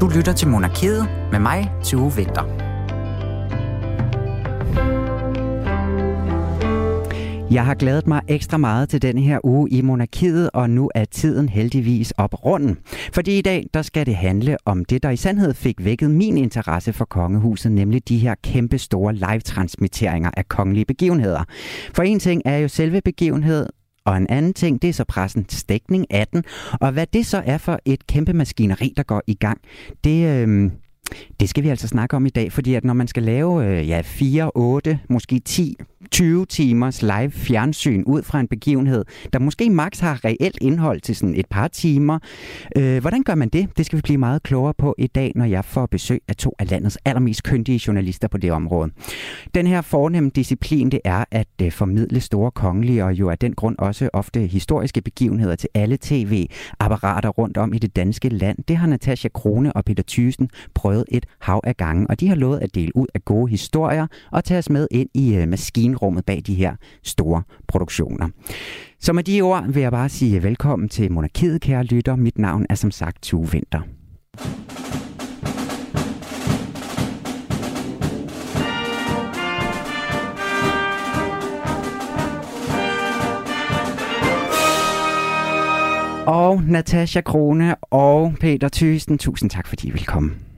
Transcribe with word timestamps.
Du 0.00 0.08
lytter 0.08 0.32
til 0.32 0.48
Monarkiet 0.48 1.08
med 1.32 1.38
mig, 1.38 1.72
Tue 1.84 2.12
Vinter. 2.16 2.44
Jeg 7.50 7.64
har 7.64 7.74
glædet 7.74 8.06
mig 8.06 8.20
ekstra 8.28 8.56
meget 8.56 8.88
til 8.88 9.02
denne 9.02 9.20
her 9.20 9.38
uge 9.44 9.70
i 9.70 9.82
Monarkiet, 9.82 10.50
og 10.54 10.70
nu 10.70 10.90
er 10.94 11.04
tiden 11.04 11.48
heldigvis 11.48 12.10
op 12.10 12.44
runden. 12.44 12.78
Fordi 13.12 13.38
i 13.38 13.42
dag, 13.42 13.66
der 13.74 13.82
skal 13.82 14.06
det 14.06 14.16
handle 14.16 14.56
om 14.64 14.84
det, 14.84 15.02
der 15.02 15.10
i 15.10 15.16
sandhed 15.16 15.54
fik 15.54 15.84
vækket 15.84 16.10
min 16.10 16.36
interesse 16.36 16.92
for 16.92 17.04
kongehuset, 17.04 17.72
nemlig 17.72 18.08
de 18.08 18.18
her 18.18 18.34
kæmpe 18.44 18.78
store 18.78 19.14
live-transmitteringer 19.14 20.30
af 20.36 20.48
kongelige 20.48 20.84
begivenheder. 20.84 21.44
For 21.94 22.02
en 22.02 22.18
ting 22.18 22.42
er 22.44 22.56
jo 22.56 22.68
selve 22.68 23.00
begivenhed, 23.04 23.66
og 24.04 24.16
en 24.16 24.26
anden 24.28 24.54
ting, 24.54 24.82
det 24.82 24.88
er 24.88 24.92
så 24.92 25.04
pressens 25.04 25.64
dækning 25.64 26.06
af 26.10 26.26
den. 26.26 26.44
Og 26.80 26.92
hvad 26.92 27.06
det 27.06 27.26
så 27.26 27.42
er 27.46 27.58
for 27.58 27.78
et 27.84 28.06
kæmpe 28.06 28.32
maskineri, 28.32 28.94
der 28.96 29.02
går 29.02 29.22
i 29.26 29.34
gang, 29.34 29.60
det, 30.04 30.26
øh, 30.26 30.70
det 31.40 31.48
skal 31.48 31.64
vi 31.64 31.68
altså 31.68 31.88
snakke 31.88 32.16
om 32.16 32.26
i 32.26 32.30
dag, 32.30 32.52
fordi 32.52 32.74
at 32.74 32.84
når 32.84 32.94
man 32.94 33.08
skal 33.08 33.22
lave 33.22 33.66
øh, 33.66 33.88
ja, 33.88 34.00
4, 34.04 34.50
8, 34.54 35.00
måske 35.08 35.38
10 35.38 35.76
20 36.10 36.46
timers 36.46 37.02
live 37.02 37.30
fjernsyn 37.30 38.02
ud 38.06 38.22
fra 38.22 38.40
en 38.40 38.48
begivenhed, 38.48 39.04
der 39.32 39.38
måske 39.38 39.70
max 39.70 40.00
har 40.00 40.24
reelt 40.24 40.58
indhold 40.60 41.00
til 41.00 41.16
sådan 41.16 41.34
et 41.34 41.46
par 41.46 41.68
timer. 41.68 42.18
Øh, 42.76 43.00
hvordan 43.00 43.22
gør 43.22 43.34
man 43.34 43.48
det? 43.48 43.68
Det 43.76 43.86
skal 43.86 43.96
vi 43.96 44.02
blive 44.02 44.18
meget 44.18 44.42
klogere 44.42 44.74
på 44.78 44.94
i 44.98 45.06
dag, 45.06 45.32
når 45.34 45.44
jeg 45.44 45.64
får 45.64 45.86
besøg 45.86 46.22
af 46.28 46.36
to 46.36 46.54
af 46.58 46.70
landets 46.70 46.98
allermest 47.04 47.42
kyndige 47.42 47.80
journalister 47.86 48.28
på 48.28 48.38
det 48.38 48.52
område. 48.52 48.90
Den 49.54 49.66
her 49.66 49.80
fornemme 49.80 50.30
disciplin, 50.34 50.90
det 50.90 51.00
er 51.04 51.24
at 51.30 51.48
øh, 51.62 51.72
formidle 51.72 52.20
store 52.20 52.50
kongelige 52.50 53.04
og 53.04 53.12
jo 53.12 53.30
af 53.30 53.38
den 53.38 53.54
grund 53.54 53.76
også 53.78 54.10
ofte 54.12 54.40
historiske 54.40 55.00
begivenheder 55.00 55.56
til 55.56 55.68
alle 55.74 55.98
tv-apparater 56.00 57.28
rundt 57.28 57.56
om 57.56 57.72
i 57.72 57.78
det 57.78 57.96
danske 57.96 58.28
land. 58.28 58.58
Det 58.68 58.76
har 58.76 58.86
Natasha 58.86 59.28
Krone 59.28 59.72
og 59.72 59.84
Peter 59.84 60.02
Thyssen 60.08 60.50
prøvet 60.74 61.04
et 61.08 61.26
hav 61.38 61.60
af 61.64 61.76
gange, 61.76 62.06
og 62.10 62.20
de 62.20 62.28
har 62.28 62.34
lovet 62.34 62.58
at 62.58 62.74
dele 62.74 62.96
ud 62.96 63.06
af 63.14 63.24
gode 63.24 63.50
historier 63.50 64.06
og 64.32 64.44
tage 64.44 64.58
os 64.58 64.70
med 64.70 64.88
ind 64.90 65.08
i 65.14 65.34
øh, 65.34 65.48
maskinen 65.48 65.89
maskinrummet 65.90 66.24
bag 66.24 66.42
de 66.46 66.54
her 66.54 66.76
store 67.02 67.42
produktioner. 67.68 68.28
Så 69.00 69.12
med 69.12 69.24
de 69.24 69.40
ord 69.40 69.72
vil 69.72 69.82
jeg 69.82 69.90
bare 69.90 70.08
sige 70.08 70.42
velkommen 70.42 70.88
til 70.88 71.12
Monarkiet, 71.12 71.60
kære 71.60 71.84
lytter. 71.84 72.16
Mit 72.16 72.38
navn 72.38 72.66
er 72.70 72.74
som 72.74 72.90
sagt 72.90 73.22
Tue 73.22 73.50
Vinter. 73.50 73.80
Og 86.26 86.62
Natasha 86.62 87.20
Krone 87.20 87.74
og 87.80 88.34
Peter 88.40 88.68
Thyssen, 88.68 89.18
tusind 89.18 89.50
tak 89.50 89.66
fordi 89.66 89.88
I 89.88 89.90
vil 89.90 90.06
komme. 90.06 90.49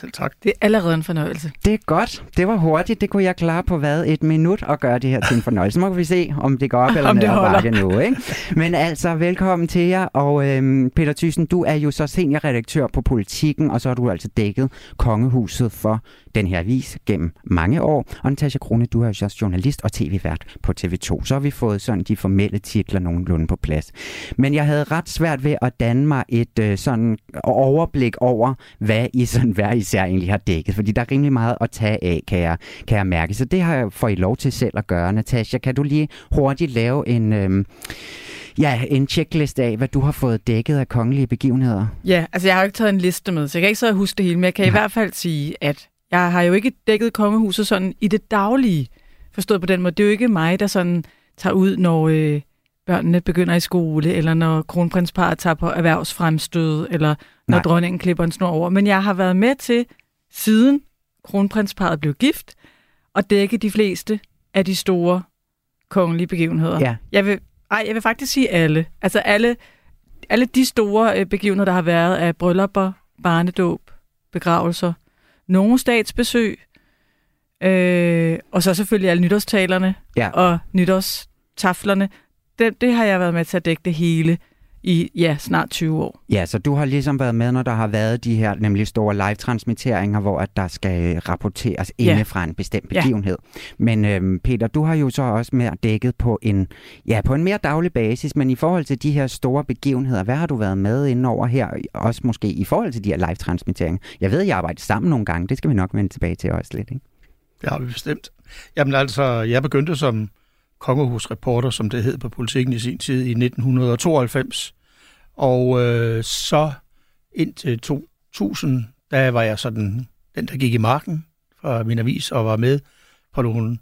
Selv 0.00 0.12
tak. 0.12 0.32
Det 0.42 0.48
er 0.48 0.66
allerede 0.66 0.94
en 0.94 1.02
fornøjelse. 1.02 1.52
Det 1.64 1.74
er 1.74 1.78
godt. 1.86 2.24
Det 2.36 2.48
var 2.48 2.56
hurtigt. 2.56 3.00
Det 3.00 3.10
kunne 3.10 3.22
jeg 3.22 3.36
klare 3.36 3.62
på 3.62 3.78
hvad? 3.78 4.06
Et 4.06 4.22
minut 4.22 4.64
at 4.68 4.80
gøre 4.80 4.98
det 4.98 5.10
her 5.10 5.20
til 5.20 5.36
en 5.36 5.42
fornøjelse. 5.42 5.74
Så 5.74 5.80
må 5.80 5.88
vi 5.88 6.04
se, 6.04 6.34
om 6.38 6.58
det 6.58 6.70
går 6.70 6.78
op 6.78 6.96
eller 6.96 7.12
ned 7.12 7.22
ad 7.22 7.28
bakke 7.28 7.70
nu. 7.70 7.98
Ikke? 7.98 8.16
Men 8.56 8.74
altså, 8.74 9.14
velkommen 9.14 9.68
til 9.68 9.82
jer. 9.82 10.04
Og 10.04 10.48
øhm, 10.48 10.90
Peter 10.96 11.12
Thyssen, 11.12 11.46
du 11.46 11.64
er 11.64 11.74
jo 11.74 11.90
så 11.90 12.06
seniorredaktør 12.06 12.86
på 12.92 13.00
Politikken, 13.00 13.70
og 13.70 13.80
så 13.80 13.88
har 13.88 13.94
du 13.94 14.10
altså 14.10 14.28
dækket 14.36 14.72
Kongehuset 14.96 15.72
for 15.72 16.02
den 16.34 16.46
her 16.46 16.58
avis 16.58 16.98
gennem 17.06 17.32
mange 17.44 17.82
år. 17.82 18.04
Og 18.22 18.30
Natasha 18.30 18.58
Krone, 18.58 18.86
du 18.86 19.02
er 19.02 19.06
jo 19.06 19.24
også 19.24 19.38
journalist 19.40 19.80
og 19.84 19.92
tv-vært 19.92 20.44
på 20.62 20.72
TV2. 20.80 21.24
Så 21.24 21.34
har 21.34 21.40
vi 21.40 21.50
fået 21.50 21.82
sådan 21.82 22.04
de 22.04 22.16
formelle 22.16 22.58
titler 22.58 23.00
nogenlunde 23.00 23.46
på 23.46 23.56
plads. 23.56 23.92
Men 24.36 24.54
jeg 24.54 24.66
havde 24.66 24.84
ret 24.84 25.08
svært 25.08 25.44
ved 25.44 25.56
at 25.62 25.80
danne 25.80 26.06
mig 26.06 26.24
et 26.28 26.58
øh, 26.60 26.78
sådan 26.78 27.18
overblik 27.44 28.16
over, 28.16 28.54
hvad 28.78 29.06
I 29.14 29.24
sådan 29.24 29.50
hver 29.50 29.72
især 29.90 30.04
egentlig 30.04 30.30
har 30.30 30.36
dækket. 30.36 30.74
Fordi 30.74 30.92
der 30.92 31.02
er 31.02 31.10
rimelig 31.10 31.32
meget 31.32 31.56
at 31.60 31.70
tage 31.70 32.04
af, 32.04 32.22
kan 32.28 32.38
jeg, 32.38 32.56
kan 32.86 32.96
jeg 32.96 33.06
mærke. 33.06 33.34
Så 33.34 33.44
det 33.44 33.62
har 33.62 33.74
jeg 33.74 33.92
får 33.92 34.08
I 34.08 34.14
lov 34.14 34.36
til 34.36 34.52
selv 34.52 34.78
at 34.78 34.86
gøre. 34.86 35.12
Natasha, 35.12 35.58
kan 35.58 35.74
du 35.74 35.82
lige 35.82 36.08
hurtigt 36.32 36.70
lave 36.70 37.08
en... 37.08 37.32
Øh, 37.32 37.64
ja, 38.58 38.80
en 38.88 39.08
checklist 39.08 39.58
af, 39.58 39.76
hvad 39.76 39.88
du 39.88 40.00
har 40.00 40.12
fået 40.12 40.46
dækket 40.46 40.76
af 40.76 40.88
kongelige 40.88 41.26
begivenheder? 41.26 41.86
Ja, 42.04 42.26
altså 42.32 42.48
jeg 42.48 42.54
har 42.54 42.62
jo 42.62 42.66
ikke 42.66 42.76
taget 42.76 42.90
en 42.90 42.98
liste 42.98 43.32
med, 43.32 43.48
så 43.48 43.58
jeg 43.58 43.62
kan 43.62 43.68
ikke 43.68 43.78
så 43.78 43.92
huske 43.92 44.18
det 44.18 44.24
hele, 44.24 44.36
men 44.36 44.44
jeg 44.44 44.54
kan 44.54 44.66
i 44.66 44.70
hvert 44.70 44.92
fald 44.92 45.12
sige, 45.12 45.54
at 45.60 45.88
jeg 46.10 46.32
har 46.32 46.42
jo 46.42 46.52
ikke 46.52 46.72
dækket 46.86 47.12
kongehuset 47.12 47.66
sådan 47.66 47.94
i 48.00 48.08
det 48.08 48.30
daglige, 48.30 48.88
forstået 49.32 49.60
på 49.60 49.66
den 49.66 49.82
måde. 49.82 49.94
Det 49.94 50.02
er 50.02 50.06
jo 50.06 50.10
ikke 50.10 50.28
mig, 50.28 50.60
der 50.60 50.66
sådan 50.66 51.04
tager 51.36 51.54
ud, 51.54 51.76
når 51.76 52.08
øh, 52.08 52.40
børnene 52.90 53.20
begynder 53.20 53.54
i 53.54 53.60
skole, 53.60 54.12
eller 54.12 54.34
når 54.34 54.62
kronprinsparet 54.62 55.38
tager 55.38 55.54
på 55.54 55.68
erhvervsfremstød, 55.68 56.86
eller 56.90 57.14
når 57.48 57.56
Nej. 57.56 57.62
dronningen 57.62 57.98
klipper 57.98 58.24
en 58.24 58.32
snor 58.32 58.48
over. 58.48 58.68
Men 58.68 58.86
jeg 58.86 59.04
har 59.04 59.14
været 59.14 59.36
med 59.36 59.54
til, 59.54 59.86
siden 60.30 60.82
kronprinsparet 61.24 62.00
blev 62.00 62.14
gift, 62.14 62.54
at 63.16 63.30
dække 63.30 63.56
de 63.56 63.70
fleste 63.70 64.20
af 64.54 64.64
de 64.64 64.76
store 64.76 65.22
kongelige 65.88 66.26
begivenheder. 66.26 66.80
Ja. 66.80 66.96
Jeg 67.12 67.26
vil, 67.26 67.40
ej, 67.70 67.84
jeg 67.86 67.94
vil 67.94 68.02
faktisk 68.02 68.32
sige 68.32 68.50
alle. 68.50 68.86
Altså 69.02 69.18
alle, 69.18 69.56
alle 70.28 70.44
de 70.44 70.66
store 70.66 71.20
øh, 71.20 71.26
begivenheder, 71.26 71.64
der 71.64 71.72
har 71.72 71.82
været 71.82 72.16
af 72.16 72.36
bryllupper, 72.36 72.92
barnedåb, 73.22 73.80
begravelser, 74.32 74.92
nogle 75.48 75.78
statsbesøg, 75.78 76.60
øh, 77.62 78.38
og 78.52 78.62
så 78.62 78.74
selvfølgelig 78.74 79.10
alle 79.10 79.22
nytårstalerne 79.22 79.94
ja. 80.16 80.30
og 80.30 80.58
nytårstaflerne. 80.72 82.08
Det, 82.60 82.80
det 82.80 82.92
har 82.92 83.04
jeg 83.04 83.20
været 83.20 83.34
med 83.34 83.44
til 83.44 83.56
at 83.56 83.64
dække 83.64 83.82
det 83.84 83.94
hele 83.94 84.38
i 84.82 85.10
ja, 85.14 85.36
snart 85.38 85.70
20 85.70 86.02
år. 86.02 86.22
Ja, 86.30 86.46
så 86.46 86.58
du 86.58 86.74
har 86.74 86.84
ligesom 86.84 87.20
været 87.20 87.34
med, 87.34 87.52
når 87.52 87.62
der 87.62 87.72
har 87.72 87.86
været 87.86 88.24
de 88.24 88.36
her 88.36 88.54
nemlig 88.54 88.86
store 88.86 89.14
live-transmitteringer, 89.14 90.20
hvor 90.20 90.38
at 90.38 90.56
der 90.56 90.68
skal 90.68 91.18
rapporteres 91.18 91.92
ja. 91.98 92.12
inde 92.12 92.24
fra 92.24 92.44
en 92.44 92.54
bestemt 92.54 92.88
begivenhed. 92.88 93.36
Ja. 93.54 93.60
Men 93.78 94.04
øhm, 94.04 94.38
Peter, 94.38 94.66
du 94.66 94.84
har 94.84 94.94
jo 94.94 95.10
så 95.10 95.22
også 95.22 95.56
mere 95.56 95.72
dækket 95.82 96.16
på 96.16 96.38
en, 96.42 96.66
ja, 97.06 97.20
på 97.24 97.34
en 97.34 97.44
mere 97.44 97.58
daglig 97.62 97.92
basis, 97.92 98.36
men 98.36 98.50
i 98.50 98.54
forhold 98.54 98.84
til 98.84 99.02
de 99.02 99.10
her 99.10 99.26
store 99.26 99.64
begivenheder, 99.64 100.24
hvad 100.24 100.36
har 100.36 100.46
du 100.46 100.56
været 100.56 100.78
med 100.78 101.06
inden 101.06 101.24
over 101.24 101.46
her, 101.46 101.68
også 101.94 102.20
måske 102.24 102.48
i 102.48 102.64
forhold 102.64 102.92
til 102.92 103.04
de 103.04 103.08
her 103.08 103.16
live-transmitteringer? 103.16 103.98
Jeg 104.20 104.30
ved, 104.30 104.40
at 104.40 104.46
jeg 104.46 104.56
arbejder 104.56 104.80
sammen 104.80 105.10
nogle 105.10 105.24
gange, 105.24 105.48
det 105.48 105.58
skal 105.58 105.70
vi 105.70 105.74
nok 105.74 105.90
vende 105.94 106.08
tilbage 106.08 106.34
til 106.34 106.52
også 106.52 106.70
lidt, 106.74 106.90
ikke? 106.90 107.04
Det 107.60 107.68
har 107.68 107.78
vi 107.78 107.86
bestemt. 107.86 108.28
Jamen 108.76 108.94
altså, 108.94 109.22
jeg 109.22 109.62
begyndte 109.62 109.96
som 109.96 110.28
kongehusreporter, 110.80 111.70
som 111.70 111.90
det 111.90 112.02
hed 112.02 112.18
på 112.18 112.28
politikken 112.28 112.72
i 112.72 112.78
sin 112.78 112.98
tid, 112.98 113.26
i 113.26 113.30
1992. 113.30 114.74
Og 115.36 115.80
øh, 115.80 116.24
så 116.24 116.72
indtil 117.34 117.78
2000, 117.78 118.84
der 119.10 119.30
var 119.30 119.42
jeg 119.42 119.58
sådan 119.58 120.06
den, 120.34 120.46
der 120.46 120.56
gik 120.56 120.74
i 120.74 120.78
marken 120.78 121.26
fra 121.60 121.82
min 121.82 121.98
avis 121.98 122.30
og 122.30 122.44
var 122.44 122.56
med 122.56 122.80
på 123.34 123.42
nogle 123.42 123.78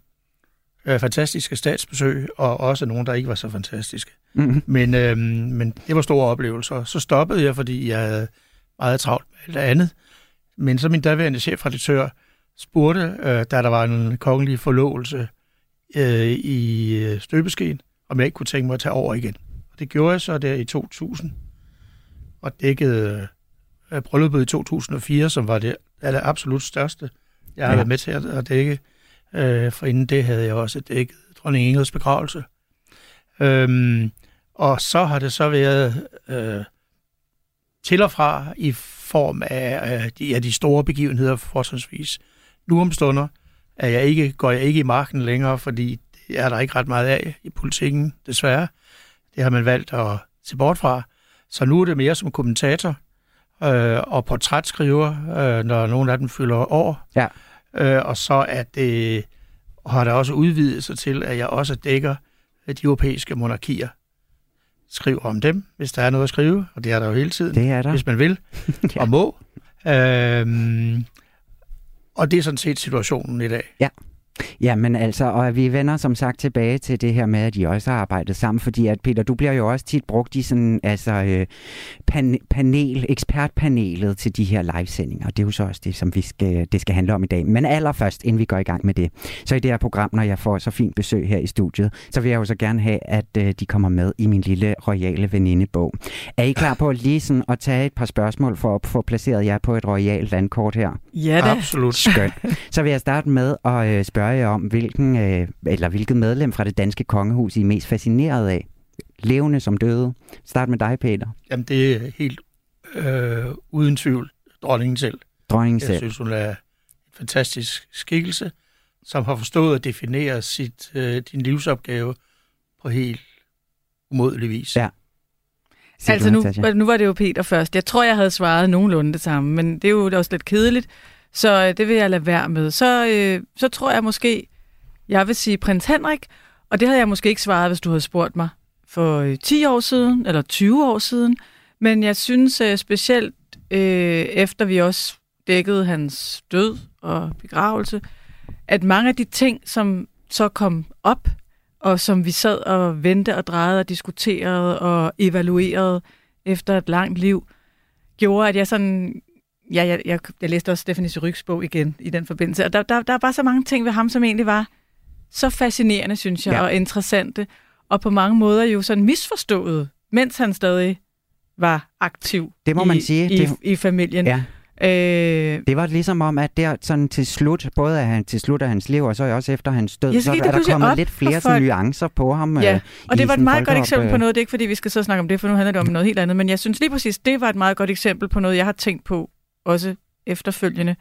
øh, 0.84 1.00
fantastiske 1.00 1.56
statsbesøg, 1.56 2.28
og 2.37 2.60
også 2.60 2.87
nogle, 2.87 3.06
der 3.06 3.14
ikke 3.14 3.28
var 3.28 3.34
så 3.34 3.48
fantastiske. 3.48 4.10
Mm-hmm. 4.34 4.62
Men, 4.66 4.94
øh, 4.94 5.19
men 5.19 5.75
det 5.87 5.97
var 5.97 6.03
store 6.03 6.26
oplevelser. 6.26 6.84
Så 6.84 7.00
stoppede 7.00 7.42
jeg, 7.44 7.56
fordi 7.56 7.91
jeg 7.91 7.98
havde 8.00 8.28
meget 8.78 9.00
travlt 9.00 9.26
med 9.31 9.56
alt 9.56 9.70
andet. 9.70 9.91
Men 10.58 10.78
så 10.78 10.88
min 10.88 11.00
daværende 11.00 11.41
chefredaktør 11.41 12.08
spurgte, 12.58 13.00
øh, 13.00 13.44
da 13.50 13.62
der 13.62 13.69
var 13.69 13.84
en 13.84 14.16
kongelig 14.16 14.60
forlovelse 14.60 15.28
øh, 15.97 16.26
i 16.31 16.94
øh, 16.97 17.21
støbeskeen, 17.21 17.81
om 18.09 18.19
jeg 18.19 18.26
ikke 18.26 18.34
kunne 18.34 18.47
tænke 18.47 18.66
mig 18.66 18.75
at 18.75 18.81
tage 18.81 18.93
over 18.93 19.15
igen. 19.15 19.37
Og 19.72 19.78
det 19.78 19.88
gjorde 19.88 20.12
jeg 20.12 20.21
så 20.21 20.38
der 20.38 20.54
i 20.54 20.65
2000, 20.65 21.32
og 22.43 22.60
dækkede 22.60 23.28
øh, 23.93 24.03
brylluppet 24.03 24.43
i 24.43 24.47
2004, 24.47 25.31
som 25.31 25.49
var 25.49 25.59
det 25.59 25.76
aller 26.03 26.21
absolut 26.22 26.62
største, 26.62 27.10
jeg 27.56 27.66
har 27.66 27.72
ja. 27.72 27.76
været 27.76 27.88
med 27.88 27.99
til 27.99 28.10
at, 28.10 28.25
at 28.25 28.49
dække. 28.49 28.78
Øh, 29.34 29.72
for 29.72 29.87
inden 29.87 30.06
det 30.06 30.25
havde 30.25 30.44
jeg 30.44 30.54
også 30.54 30.81
dækket 30.81 31.16
dronning 31.37 31.69
Ingrids 31.69 31.91
begravelse. 31.91 32.44
Øhm, 33.41 34.12
og 34.55 34.81
så 34.81 35.05
har 35.05 35.19
det 35.19 35.32
så 35.32 35.49
været 35.49 36.09
øh, 36.28 36.65
til 37.84 38.03
og 38.03 38.10
fra 38.10 38.55
i 38.56 38.72
form 38.72 39.43
af, 39.43 39.79
af, 39.82 40.12
de, 40.12 40.35
af 40.35 40.43
de 40.43 40.52
store 40.52 40.85
begivenheder 40.85 41.37
fortrinsvis. 41.37 42.19
Nu 42.67 42.81
om 42.81 42.93
stunder 42.93 43.29
er 43.78 43.88
jeg 43.88 44.02
ikke, 44.04 44.32
går 44.32 44.50
jeg 44.50 44.60
ikke 44.60 44.80
i 44.80 44.82
marken 44.82 45.22
længere, 45.22 45.58
fordi 45.58 46.00
det 46.28 46.38
er 46.38 46.48
der 46.48 46.58
ikke 46.58 46.75
ret 46.75 46.88
meget 46.88 47.06
af 47.06 47.34
i 47.42 47.50
politikken, 47.50 48.14
desværre. 48.26 48.69
Det 49.34 49.42
har 49.42 49.50
man 49.50 49.64
valgt 49.64 49.92
at 49.92 50.19
se 50.44 50.56
bort 50.56 50.78
fra. 50.78 51.02
Så 51.50 51.64
nu 51.64 51.80
er 51.80 51.84
det 51.84 51.96
mere 51.96 52.14
som 52.14 52.30
kommentator 52.30 52.94
øh, 53.62 54.02
og 54.06 54.25
portrætskriver, 54.25 55.06
øh, 55.38 55.64
når 55.64 55.86
nogle 55.86 56.12
af 56.12 56.19
dem 56.19 56.28
fylder 56.28 56.72
år. 56.72 57.08
Ja. 57.16 57.26
Øh, 57.75 58.02
og 58.04 58.16
så 58.16 58.44
er 58.48 58.62
det, 58.62 59.25
har 59.86 60.04
der 60.04 60.12
også 60.12 60.32
udvidet 60.32 60.84
sig 60.84 60.98
til, 60.98 61.22
at 61.22 61.38
jeg 61.38 61.46
også 61.46 61.75
dækker 61.75 62.14
de 62.69 62.84
europæiske 62.84 63.34
monarkier. 63.34 63.88
Skriver 64.90 65.20
om 65.20 65.40
dem, 65.40 65.64
hvis 65.76 65.92
der 65.92 66.02
er 66.02 66.10
noget 66.10 66.22
at 66.22 66.28
skrive, 66.28 66.66
og 66.75 66.84
det 66.84 66.92
er 66.92 66.98
der 66.98 67.06
jo 67.06 67.12
hele 67.12 67.30
tiden, 67.30 67.54
det 67.54 67.70
er 67.70 67.82
der. 67.82 67.90
hvis 67.90 68.06
man 68.06 68.19
vil 68.19 68.38
ja. 68.94 69.00
og 69.02 69.08
må. 69.08 69.36
Øh, 69.86 70.46
og 72.19 72.31
det 72.31 72.38
er 72.38 72.43
sådan 72.43 72.59
set 72.59 72.79
situationen 72.79 73.41
i 73.41 73.49
dag. 73.49 73.75
Ja. 73.81 73.88
Ja, 74.61 74.75
men 74.75 74.96
altså, 74.96 75.25
og 75.25 75.56
vi 75.56 75.73
vender 75.73 75.96
som 75.96 76.14
sagt 76.14 76.38
tilbage 76.38 76.79
til 76.79 77.00
det 77.00 77.14
her 77.14 77.26
med, 77.26 77.40
at 77.40 77.56
I 77.56 77.62
også 77.64 77.90
har 77.90 77.99
arbejdet 77.99 78.37
sammen, 78.37 78.61
fordi 78.61 78.87
at 78.87 79.00
Peter, 79.00 79.23
du 79.23 79.35
bliver 79.35 79.52
jo 79.52 79.73
også 79.73 79.85
tit 79.85 80.05
brugt 80.05 80.35
i 80.35 80.43
sådan, 80.43 80.81
altså, 80.82 81.12
øh, 81.12 81.46
pan, 82.06 82.38
panel, 82.50 83.06
ekspertpanelet 83.08 84.19
til 84.19 84.37
de 84.37 84.44
her 84.44 84.62
livesendinger, 84.79 85.26
og 85.26 85.37
det 85.37 85.43
er 85.43 85.46
jo 85.46 85.50
så 85.50 85.64
også 85.64 85.81
det, 85.85 85.94
som 85.94 86.14
vi 86.14 86.20
skal, 86.20 86.67
det 86.73 86.81
skal 86.81 86.94
handle 86.94 87.14
om 87.14 87.25
i 87.25 87.26
dag. 87.26 87.46
Men 87.46 87.64
allerførst, 87.64 88.25
inden 88.25 88.38
vi 88.38 88.44
går 88.44 88.58
i 88.58 88.62
gang 88.62 88.87
med 88.87 88.94
det, 88.94 89.11
så 89.44 89.55
i 89.55 89.58
det 89.58 89.70
her 89.70 89.79
program, 89.79 90.11
når 90.12 90.23
jeg 90.23 90.38
får 90.38 90.58
så 90.58 90.70
fint 90.70 90.94
besøg 90.94 91.29
her 91.29 91.38
i 91.38 91.46
studiet, 91.46 91.93
så 92.11 92.20
vil 92.20 92.29
jeg 92.31 92.37
jo 92.37 92.44
så 92.44 92.55
gerne 92.55 92.81
have, 92.81 92.99
at 93.02 93.26
øh, 93.38 93.55
de 93.61 93.67
kommer 93.67 93.88
med 93.88 94.12
i 94.19 94.26
min 94.26 94.40
lille 94.40 94.75
royale 94.88 95.32
venindebog. 95.32 95.93
Er 96.37 96.43
I 96.43 96.52
klar 96.52 96.75
på 96.75 96.93
lige 96.93 97.20
sådan 97.20 97.43
at 97.49 97.58
tage 97.58 97.87
et 97.87 97.93
par 97.93 98.06
spørgsmål 98.06 98.56
for 98.56 98.75
at 98.75 98.87
få 98.87 99.02
placeret 99.02 99.46
jer 99.46 99.58
på 99.62 99.76
et 99.76 99.87
royalt 99.87 100.31
landkort 100.31 100.75
her? 100.75 100.90
Ja 101.14 101.40
da. 101.44 101.50
Absolut. 101.50 101.94
Skønt. 101.94 102.32
Så 102.70 102.82
vil 102.82 102.90
jeg 102.90 103.00
starte 103.00 103.29
med 103.29 103.56
at 103.64 103.87
øh, 103.87 104.05
spørge 104.05 104.27
jer 104.30 104.46
om, 104.48 104.62
hvilken, 104.62 105.16
øh, 105.16 105.48
eller 105.66 105.88
hvilket 105.88 106.16
medlem 106.16 106.52
fra 106.52 106.64
det 106.64 106.78
danske 106.78 107.04
kongehus 107.04 107.56
I 107.56 107.60
er 107.60 107.64
mest 107.64 107.86
fascineret 107.86 108.48
af. 108.48 108.66
Levende 109.19 109.60
som 109.60 109.76
døde. 109.76 110.14
Start 110.44 110.69
med 110.69 110.78
dig, 110.78 110.98
Peter. 111.00 111.26
Jamen, 111.50 111.64
det 111.64 111.96
er 111.96 112.10
helt 112.16 112.40
øh, 112.94 113.46
uden 113.70 113.96
tvivl 113.96 114.30
dronningen 114.62 114.96
selv. 114.96 115.19
Dronningen 115.48 115.80
Jeg 115.80 115.86
selv. 115.86 115.98
synes, 115.98 116.16
hun 116.16 116.32
er 116.32 116.50
en 116.50 116.56
fantastisk 117.12 117.88
skikkelse, 117.92 118.50
som 119.04 119.25
har 119.25 119.36
forstået 119.36 119.76
at 119.76 119.84
definere 119.84 120.42
sit, 120.42 120.90
øh, 120.94 121.22
din 121.32 121.40
livsopgave 121.40 122.14
på 122.82 122.88
helt 122.88 123.20
umodelig 124.10 124.48
vis. 124.48 124.76
Ja. 124.76 124.88
Siger 125.98 126.12
Altså 126.14 126.30
nu, 126.30 126.72
nu 126.75 126.86
var 126.86 126.96
det 126.96 127.04
jo 127.04 127.12
Peter 127.12 127.42
først. 127.42 127.75
Jeg 127.75 127.86
tror, 127.86 128.02
jeg 128.04 128.16
havde 128.16 128.30
svaret 128.30 128.70
nogenlunde 128.70 129.12
det 129.12 129.20
samme, 129.20 129.50
men 129.54 129.75
det 129.75 129.84
er 129.84 129.92
jo 129.92 130.10
også 130.12 130.28
lidt 130.30 130.44
kedeligt, 130.44 130.88
så 131.32 131.66
øh, 131.69 131.76
det 131.76 131.88
vil 131.88 131.96
jeg 131.96 132.10
lade 132.10 132.26
være 132.26 132.48
med. 132.48 132.70
Så, 132.70 133.06
øh, 133.06 133.42
så 133.56 133.69
tror 133.69 133.92
jeg 133.92 134.04
måske, 134.04 134.48
jeg 135.08 135.26
vil 135.26 135.34
sige 135.34 135.58
prins 135.58 135.84
Henrik, 135.84 136.26
og 136.70 136.80
det 136.80 136.88
havde 136.88 136.98
jeg 136.98 137.08
måske 137.08 137.28
ikke 137.28 137.42
svaret, 137.42 137.70
hvis 137.70 137.80
du 137.80 137.88
havde 137.88 138.00
spurgt 138.00 138.36
mig 138.36 138.48
for 138.86 139.19
øh, 139.19 139.38
10 139.42 139.64
år 139.64 139.80
siden, 139.80 140.26
eller 140.26 140.42
20 140.42 140.86
år 140.86 140.98
siden. 140.98 141.36
Men 141.80 142.02
jeg 142.02 142.16
synes 142.16 142.60
øh, 142.60 142.76
specielt, 142.76 143.34
øh, 143.70 143.80
efter 144.20 144.64
vi 144.64 144.78
også 144.78 145.14
dækkede 145.46 145.84
hans 145.84 146.42
død 146.52 146.78
og 147.02 147.32
begravelse, 147.40 148.00
at 148.69 148.82
mange 148.82 149.08
af 149.08 149.16
de 149.16 149.25
ting, 149.25 149.60
som 149.64 150.08
så 150.30 150.48
kom 150.48 150.86
op, 151.02 151.28
og 151.80 152.00
som 152.00 152.25
vi 152.25 152.30
sad 152.30 152.58
og 152.58 153.02
vendte 153.04 153.36
og 153.36 153.46
drejede 153.46 153.80
og 153.80 153.88
diskuterede 153.88 154.78
og 154.78 155.12
evaluerede 155.19 156.02
efter 156.44 156.78
et 156.78 156.88
langt 156.88 157.19
liv, 157.19 157.46
gjorde, 158.16 158.48
at 158.48 158.56
jeg 158.56 158.66
sådan... 158.66 159.22
Ja, 159.75 159.87
jeg, 159.87 160.00
jeg, 160.05 160.19
jeg 160.41 160.50
læste 160.50 160.73
også 160.73 160.82
Stephanie 160.82 161.11
Suryks 161.11 161.43
bog 161.43 161.65
igen 161.65 161.94
i 162.00 162.11
den 162.11 162.26
forbindelse, 162.26 162.65
og 162.65 162.73
der, 162.73 162.82
der, 162.82 163.03
der 163.03 163.12
er 163.12 163.19
bare 163.19 163.32
så 163.32 163.43
mange 163.43 163.65
ting 163.65 163.85
ved 163.85 163.93
ham, 163.93 164.09
som 164.09 164.25
egentlig 164.25 164.47
var 164.47 164.67
så 165.31 165.50
fascinerende, 165.50 166.17
synes 166.17 166.47
jeg, 166.47 166.53
Ja. 166.53 166.62
og 166.62 166.75
interessante, 166.75 167.47
og 167.91 168.00
på 168.00 168.11
mange 168.11 168.37
måder 168.37 168.65
jo 168.65 168.82
sådan 168.82 169.05
misforstået, 169.05 169.88
mens 170.12 170.37
han 170.38 170.53
stadig 170.55 170.99
var 171.59 171.88
aktiv 172.00 172.53
Det 172.67 172.76
må 172.76 172.85
i, 172.85 172.87
man 172.88 173.00
sige. 173.00 173.35
i, 173.35 173.38
Det- 173.38 173.56
i 173.62 173.76
familien. 173.76 174.26
Ja. 174.26 174.43
Øh, 174.82 175.62
Det 175.67 175.76
var 175.76 175.87
ligesom 175.87 176.21
om, 176.21 176.38
at 176.38 176.56
der 176.56 176.76
sådan 176.81 177.09
til 177.09 177.26
slut, 177.26 177.69
både 177.76 178.00
af 178.00 178.06
han, 178.06 178.25
til 178.25 178.41
slut 178.41 178.62
af 178.62 178.69
hans 178.69 178.88
liv, 178.88 179.05
og 179.05 179.17
så 179.17 179.25
også 179.25 179.53
efter 179.53 179.71
hans 179.71 179.97
død, 179.99 180.12
Ja, 180.12 180.19
så 180.21 180.25
så 180.25 180.32
er 180.44 180.50
der 180.50 180.61
kommet 180.71 180.97
lidt 180.97 181.11
flere 181.11 181.41
folk. 181.41 181.62
nuancer 181.62 182.09
på 182.09 182.35
ham. 182.35 182.59
Ja, 182.62 182.75
øh, 182.75 182.81
og 183.09 183.19
det 183.19 183.29
var 183.29 183.35
et 183.35 183.41
meget 183.41 183.67
godt 183.67 183.79
eksempel 183.79 184.09
på 184.09 184.14
øh, 184.14 184.21
noget. 184.21 184.35
Det 184.35 184.38
er 184.41 184.43
ikke, 184.43 184.50
fordi 184.50 184.67
vi 184.67 184.75
skal 184.75 184.91
så 184.91 185.03
snakke 185.03 185.21
om 185.21 185.29
det, 185.29 185.41
for 185.41 185.49
nu 185.49 185.55
handler 185.55 185.73
det 185.73 185.81
om 185.81 185.87
noget 185.87 186.06
helt 186.06 186.19
andet. 186.19 186.37
Men 186.37 186.49
jeg 186.49 186.59
synes 186.59 186.81
lige 186.81 186.91
præcis, 186.91 187.19
det 187.19 187.41
var 187.41 187.49
et 187.49 187.56
meget 187.56 187.76
godt 187.76 187.91
eksempel 187.91 188.29
på 188.29 188.41
noget, 188.41 188.56
jeg 188.56 188.64
har 188.64 188.73
tænkt 188.73 189.05
på 189.05 189.31
også 189.69 189.94
efterfølgende. 190.26 190.97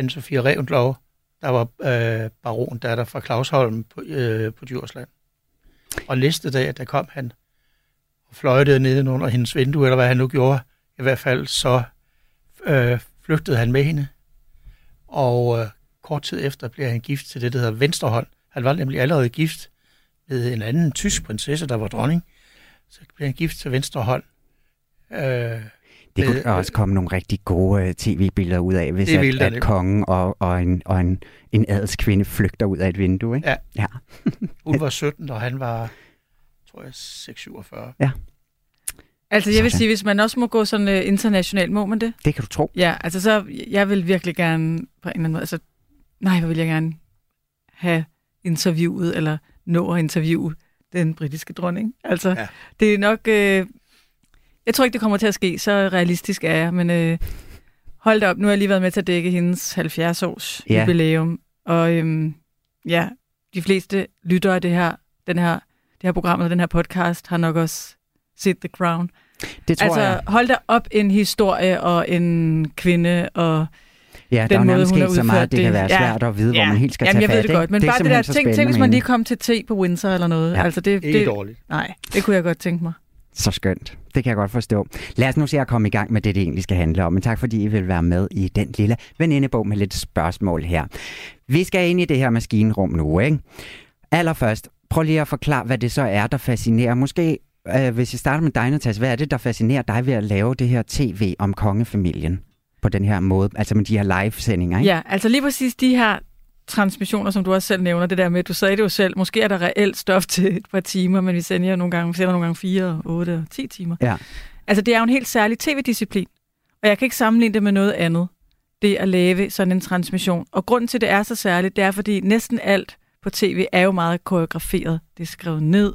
Anne-Sophie 0.00 0.40
Revendlov, 0.44 0.96
der 1.42 1.48
var 1.48 1.68
øh, 1.80 2.30
barondatter 2.42 3.04
fra 3.04 3.20
Clausholm 3.20 3.84
på, 3.84 4.02
øh, 4.06 4.54
på 4.54 4.64
Djursland. 4.64 5.08
Og 6.08 6.18
næste 6.18 6.50
dag, 6.50 6.74
der 6.76 6.84
kom 6.84 7.06
han 7.10 7.32
og 8.28 8.34
fløjtede 8.36 8.80
nedenunder 8.80 9.28
hendes 9.28 9.56
vindue, 9.56 9.86
eller 9.86 9.96
hvad 9.96 10.08
han 10.08 10.16
nu 10.16 10.28
gjorde. 10.28 10.60
I 10.98 11.02
hvert 11.02 11.18
fald 11.18 11.46
så 11.46 11.82
øh, 12.64 13.00
flygtede 13.22 13.56
han 13.56 13.72
med 13.72 13.84
hende, 13.84 14.06
og 15.10 15.58
øh, 15.58 15.66
kort 16.02 16.22
tid 16.22 16.46
efter 16.46 16.68
blev 16.68 16.86
han 16.86 17.00
gift 17.00 17.26
til 17.26 17.40
det, 17.40 17.52
der 17.52 17.58
hedder 17.58 17.72
Venstrehånd. 17.72 18.26
Han 18.48 18.64
var 18.64 18.72
nemlig 18.72 19.00
allerede 19.00 19.28
gift 19.28 19.70
med 20.28 20.52
en 20.52 20.62
anden 20.62 20.92
tysk 20.92 21.24
prinsesse, 21.24 21.66
der 21.66 21.74
var 21.74 21.88
dronning. 21.88 22.24
Så 22.90 23.00
blev 23.16 23.26
han 23.26 23.34
gift 23.34 23.58
til 23.58 23.70
Venstrehånd. 23.72 24.22
Øh, 25.12 25.18
Det 26.16 26.26
kunne 26.26 26.48
Øh, 26.50 26.56
også 26.56 26.72
komme 26.72 26.94
nogle 26.94 27.08
rigtig 27.12 27.38
gode 27.44 27.88
øh, 27.88 27.94
tv-billeder 27.94 28.58
ud 28.58 28.74
af, 28.74 28.92
hvis 28.92 29.08
at, 29.08 29.14
at 29.46 29.52
nemlig. 29.52 29.62
kongen 29.62 30.04
og, 30.08 30.36
og, 30.42 30.62
en, 30.62 30.82
og 30.84 31.00
en, 31.00 31.22
en 31.52 31.64
adelskvinde 31.68 32.24
flygter 32.24 32.66
ud 32.66 32.78
af 32.78 32.88
et 32.88 32.98
vindue. 32.98 33.36
Ikke? 33.36 33.48
Ja. 33.48 33.56
ja. 33.76 33.86
hun 34.66 34.80
var 34.80 34.90
17, 34.90 35.30
og 35.30 35.40
han 35.40 35.60
var, 35.60 35.90
tror 36.70 36.82
jeg, 36.82 36.90
6-47. 36.90 37.92
Altså 39.30 39.50
jeg 39.50 39.62
vil 39.62 39.70
sige, 39.72 39.88
hvis 39.88 40.04
man 40.04 40.20
også 40.20 40.40
må 40.40 40.46
gå 40.46 40.64
sådan 40.64 40.88
uh, 40.88 41.06
internationalt, 41.06 41.72
må 41.72 41.86
man 41.86 41.98
det? 41.98 42.12
Det 42.24 42.34
kan 42.34 42.42
du 42.42 42.48
tro. 42.48 42.70
Ja, 42.76 42.94
altså 43.04 43.20
så, 43.20 43.44
jeg 43.70 43.88
vil 43.88 44.06
virkelig 44.06 44.36
gerne 44.36 44.78
på 44.78 45.08
en 45.08 45.10
eller 45.10 45.14
anden 45.14 45.32
måde, 45.32 45.42
altså, 45.42 45.58
nej, 46.20 46.38
hvor 46.38 46.48
vil 46.48 46.56
jeg 46.56 46.66
gerne 46.66 46.92
have 47.72 48.04
interviewet, 48.44 49.16
eller 49.16 49.38
nå 49.66 49.92
at 49.92 49.98
interviewe 49.98 50.54
den 50.92 51.14
britiske 51.14 51.52
dronning. 51.52 51.94
Altså, 52.04 52.28
Ja. 52.30 52.46
det 52.80 52.94
er 52.94 52.98
nok, 52.98 53.20
øh, 53.28 53.66
jeg 54.66 54.74
tror 54.74 54.84
ikke, 54.84 54.92
det 54.92 55.00
kommer 55.00 55.16
til 55.16 55.26
at 55.26 55.34
ske, 55.34 55.58
så 55.58 55.70
realistisk 55.72 56.44
er 56.44 56.54
jeg, 56.54 56.74
men 56.74 56.90
øh, 56.90 57.18
hold 57.96 58.20
da 58.20 58.30
op, 58.30 58.38
nu 58.38 58.44
har 58.46 58.50
jeg 58.52 58.58
lige 58.58 58.68
været 58.68 58.82
med 58.82 58.90
til 58.90 59.00
at 59.00 59.06
dække 59.06 59.30
hendes 59.30 59.78
70-års 59.78 60.62
Ja. 60.70 60.80
jubilæum, 60.80 61.40
og 61.66 61.92
øhm, 61.92 62.34
ja, 62.88 63.08
de 63.54 63.62
fleste 63.62 64.06
lyttere 64.24 64.54
af 64.54 64.62
det 64.62 64.70
her, 64.70 64.92
den 65.26 65.38
her, 65.38 65.52
det 65.54 66.02
her 66.02 66.12
program, 66.12 66.40
eller 66.40 66.48
den 66.48 66.60
her 66.60 66.66
podcast, 66.66 67.26
har 67.26 67.36
nok 67.36 67.56
også 67.56 67.96
set 68.36 68.58
The 68.58 68.68
Crown. 68.68 69.10
Det 69.68 69.78
tror 69.78 69.84
altså, 69.86 70.00
jeg. 70.00 70.20
hold 70.26 70.48
da 70.48 70.54
op 70.68 70.86
en 70.90 71.10
historie 71.10 71.80
og 71.80 72.04
en 72.08 72.66
kvinde 72.76 73.28
og 73.34 73.66
Ja, 74.32 74.36
der 74.36 74.42
er 74.42 74.46
den 74.48 74.56
måde, 74.58 74.66
nærmest 74.66 74.94
ikke 74.96 75.08
så 75.10 75.22
meget, 75.22 75.36
udført 75.38 75.52
det 75.52 75.58
kan 75.58 75.64
det. 75.66 75.72
være 75.72 75.86
Ja. 75.90 75.98
svært 75.98 76.22
at 76.22 76.36
vide, 76.38 76.52
hvor 76.54 76.64
man 76.64 76.76
helt 76.76 76.94
skal 76.94 77.04
Jamen, 77.06 77.20
tage 77.20 77.22
jeg 77.22 77.28
ved 77.28 77.36
fat. 77.36 77.42
det 77.42 77.48
ikke? 77.50 77.58
godt, 77.58 77.70
men 77.70 77.80
det 77.80 77.88
bare 77.88 77.98
det 77.98 78.06
der, 78.10 78.22
tænk, 78.22 78.54
tænk, 78.54 78.68
hvis 78.68 78.78
man 78.78 78.90
lige 78.90 79.00
kom 79.00 79.24
til 79.24 79.38
te 79.38 79.62
på 79.68 79.74
Windsor 79.74 80.08
eller 80.08 80.26
noget. 80.26 80.52
Ja. 80.56 80.62
Altså, 80.62 80.80
det, 80.80 81.04
Ikke 81.04 81.18
det, 81.18 81.26
dårligt. 81.26 81.58
nej, 81.68 81.92
det 82.14 82.24
kunne 82.24 82.36
jeg 82.36 82.42
godt 82.44 82.58
tænke 82.58 82.84
mig. 82.84 82.92
Så 83.34 83.50
skønt. 83.50 83.98
Det 84.14 84.24
kan 84.24 84.28
jeg 84.30 84.36
godt 84.36 84.50
forstå. 84.50 84.86
Lad 85.16 85.28
os 85.28 85.36
nu 85.36 85.46
se 85.46 85.60
at 85.60 85.66
komme 85.68 85.88
i 85.88 85.90
gang 85.90 86.12
med 86.12 86.20
det, 86.20 86.34
det 86.34 86.42
egentlig 86.42 86.62
skal 86.62 86.76
handle 86.76 87.04
om. 87.04 87.12
Men 87.12 87.22
tak 87.22 87.38
fordi 87.38 87.62
I 87.62 87.66
vil 87.66 87.88
være 87.88 88.02
med 88.02 88.28
i 88.30 88.48
den 88.48 88.74
lille 88.78 88.96
venindebog 89.18 89.66
med 89.68 89.76
lidt 89.76 89.94
spørgsmål 89.94 90.62
her. 90.64 90.84
Vi 91.48 91.64
skal 91.64 91.90
ind 91.90 92.00
i 92.00 92.04
det 92.04 92.16
her 92.16 92.30
maskinrum 92.30 92.90
nu, 92.90 93.20
ikke? 93.20 93.38
Allerførst, 94.12 94.68
prøv 94.90 95.02
lige 95.02 95.20
at 95.20 95.28
forklare, 95.28 95.64
hvad 95.64 95.78
det 95.78 95.92
så 95.92 96.02
er, 96.02 96.26
der 96.26 96.36
fascinerer. 96.38 96.94
Måske, 96.94 97.38
øh, 97.68 97.94
hvis 97.94 98.14
jeg 98.14 98.18
starter 98.18 98.42
med 98.42 98.50
dig, 98.50 98.70
Natas, 98.70 98.96
hvad 98.96 99.12
er 99.12 99.16
det, 99.16 99.30
der 99.30 99.38
fascinerer 99.38 99.82
dig 99.82 100.06
ved 100.06 100.12
at 100.12 100.24
lave 100.24 100.54
det 100.54 100.68
her 100.68 100.82
tv 100.86 101.34
om 101.38 101.54
kongefamilien 101.54 102.40
på 102.82 102.88
den 102.88 103.04
her 103.04 103.20
måde? 103.20 103.50
Altså 103.56 103.74
med 103.74 103.84
de 103.84 103.98
her 103.98 104.22
live-sendinger, 104.22 104.78
ikke? 104.78 104.90
Ja, 104.90 105.02
altså 105.06 105.28
lige 105.28 105.42
præcis 105.42 105.74
de 105.74 105.96
her 105.96 106.18
transmissioner, 106.66 107.30
som 107.30 107.44
du 107.44 107.54
også 107.54 107.68
selv 107.68 107.82
nævner, 107.82 108.06
det 108.06 108.18
der 108.18 108.28
med, 108.28 108.44
du 108.44 108.54
sagde 108.54 108.76
det 108.76 108.82
jo 108.82 108.88
selv, 108.88 109.18
måske 109.18 109.42
er 109.42 109.48
der 109.48 109.62
reelt 109.62 109.96
stof 109.96 110.26
til 110.26 110.56
et 110.56 110.66
par 110.72 110.80
timer, 110.80 111.20
men 111.20 111.34
vi 111.34 111.40
sender 111.40 111.70
jo 111.70 111.76
nogle 111.76 111.90
gange, 111.90 112.12
vi 112.12 112.16
sender 112.16 112.32
nogle 112.32 112.44
gange 112.44 112.56
4, 112.56 113.02
8 113.04 113.34
og 113.34 113.44
10 113.50 113.66
timer. 113.66 113.96
Ja. 114.00 114.16
Altså 114.66 114.82
det 114.82 114.94
er 114.94 114.98
jo 114.98 115.02
en 115.02 115.10
helt 115.10 115.28
særlig 115.28 115.58
tv-disciplin, 115.58 116.26
og 116.82 116.88
jeg 116.88 116.98
kan 116.98 117.06
ikke 117.06 117.16
sammenligne 117.16 117.54
det 117.54 117.62
med 117.62 117.72
noget 117.72 117.92
andet, 117.92 118.28
det 118.82 118.96
at 118.96 119.08
lave 119.08 119.50
sådan 119.50 119.72
en 119.72 119.80
transmission. 119.80 120.46
Og 120.52 120.66
grunden 120.66 120.88
til, 120.88 120.98
at 120.98 121.00
det 121.00 121.10
er 121.10 121.22
så 121.22 121.34
særligt, 121.34 121.76
det 121.76 121.84
er, 121.84 121.90
fordi 121.90 122.20
næsten 122.20 122.60
alt 122.62 122.96
på 123.22 123.30
tv 123.30 123.64
er 123.72 123.80
jo 123.80 123.92
meget 123.92 124.24
koreograferet. 124.24 125.00
Det 125.16 125.22
er 125.22 125.26
skrevet 125.26 125.62
ned, 125.62 125.92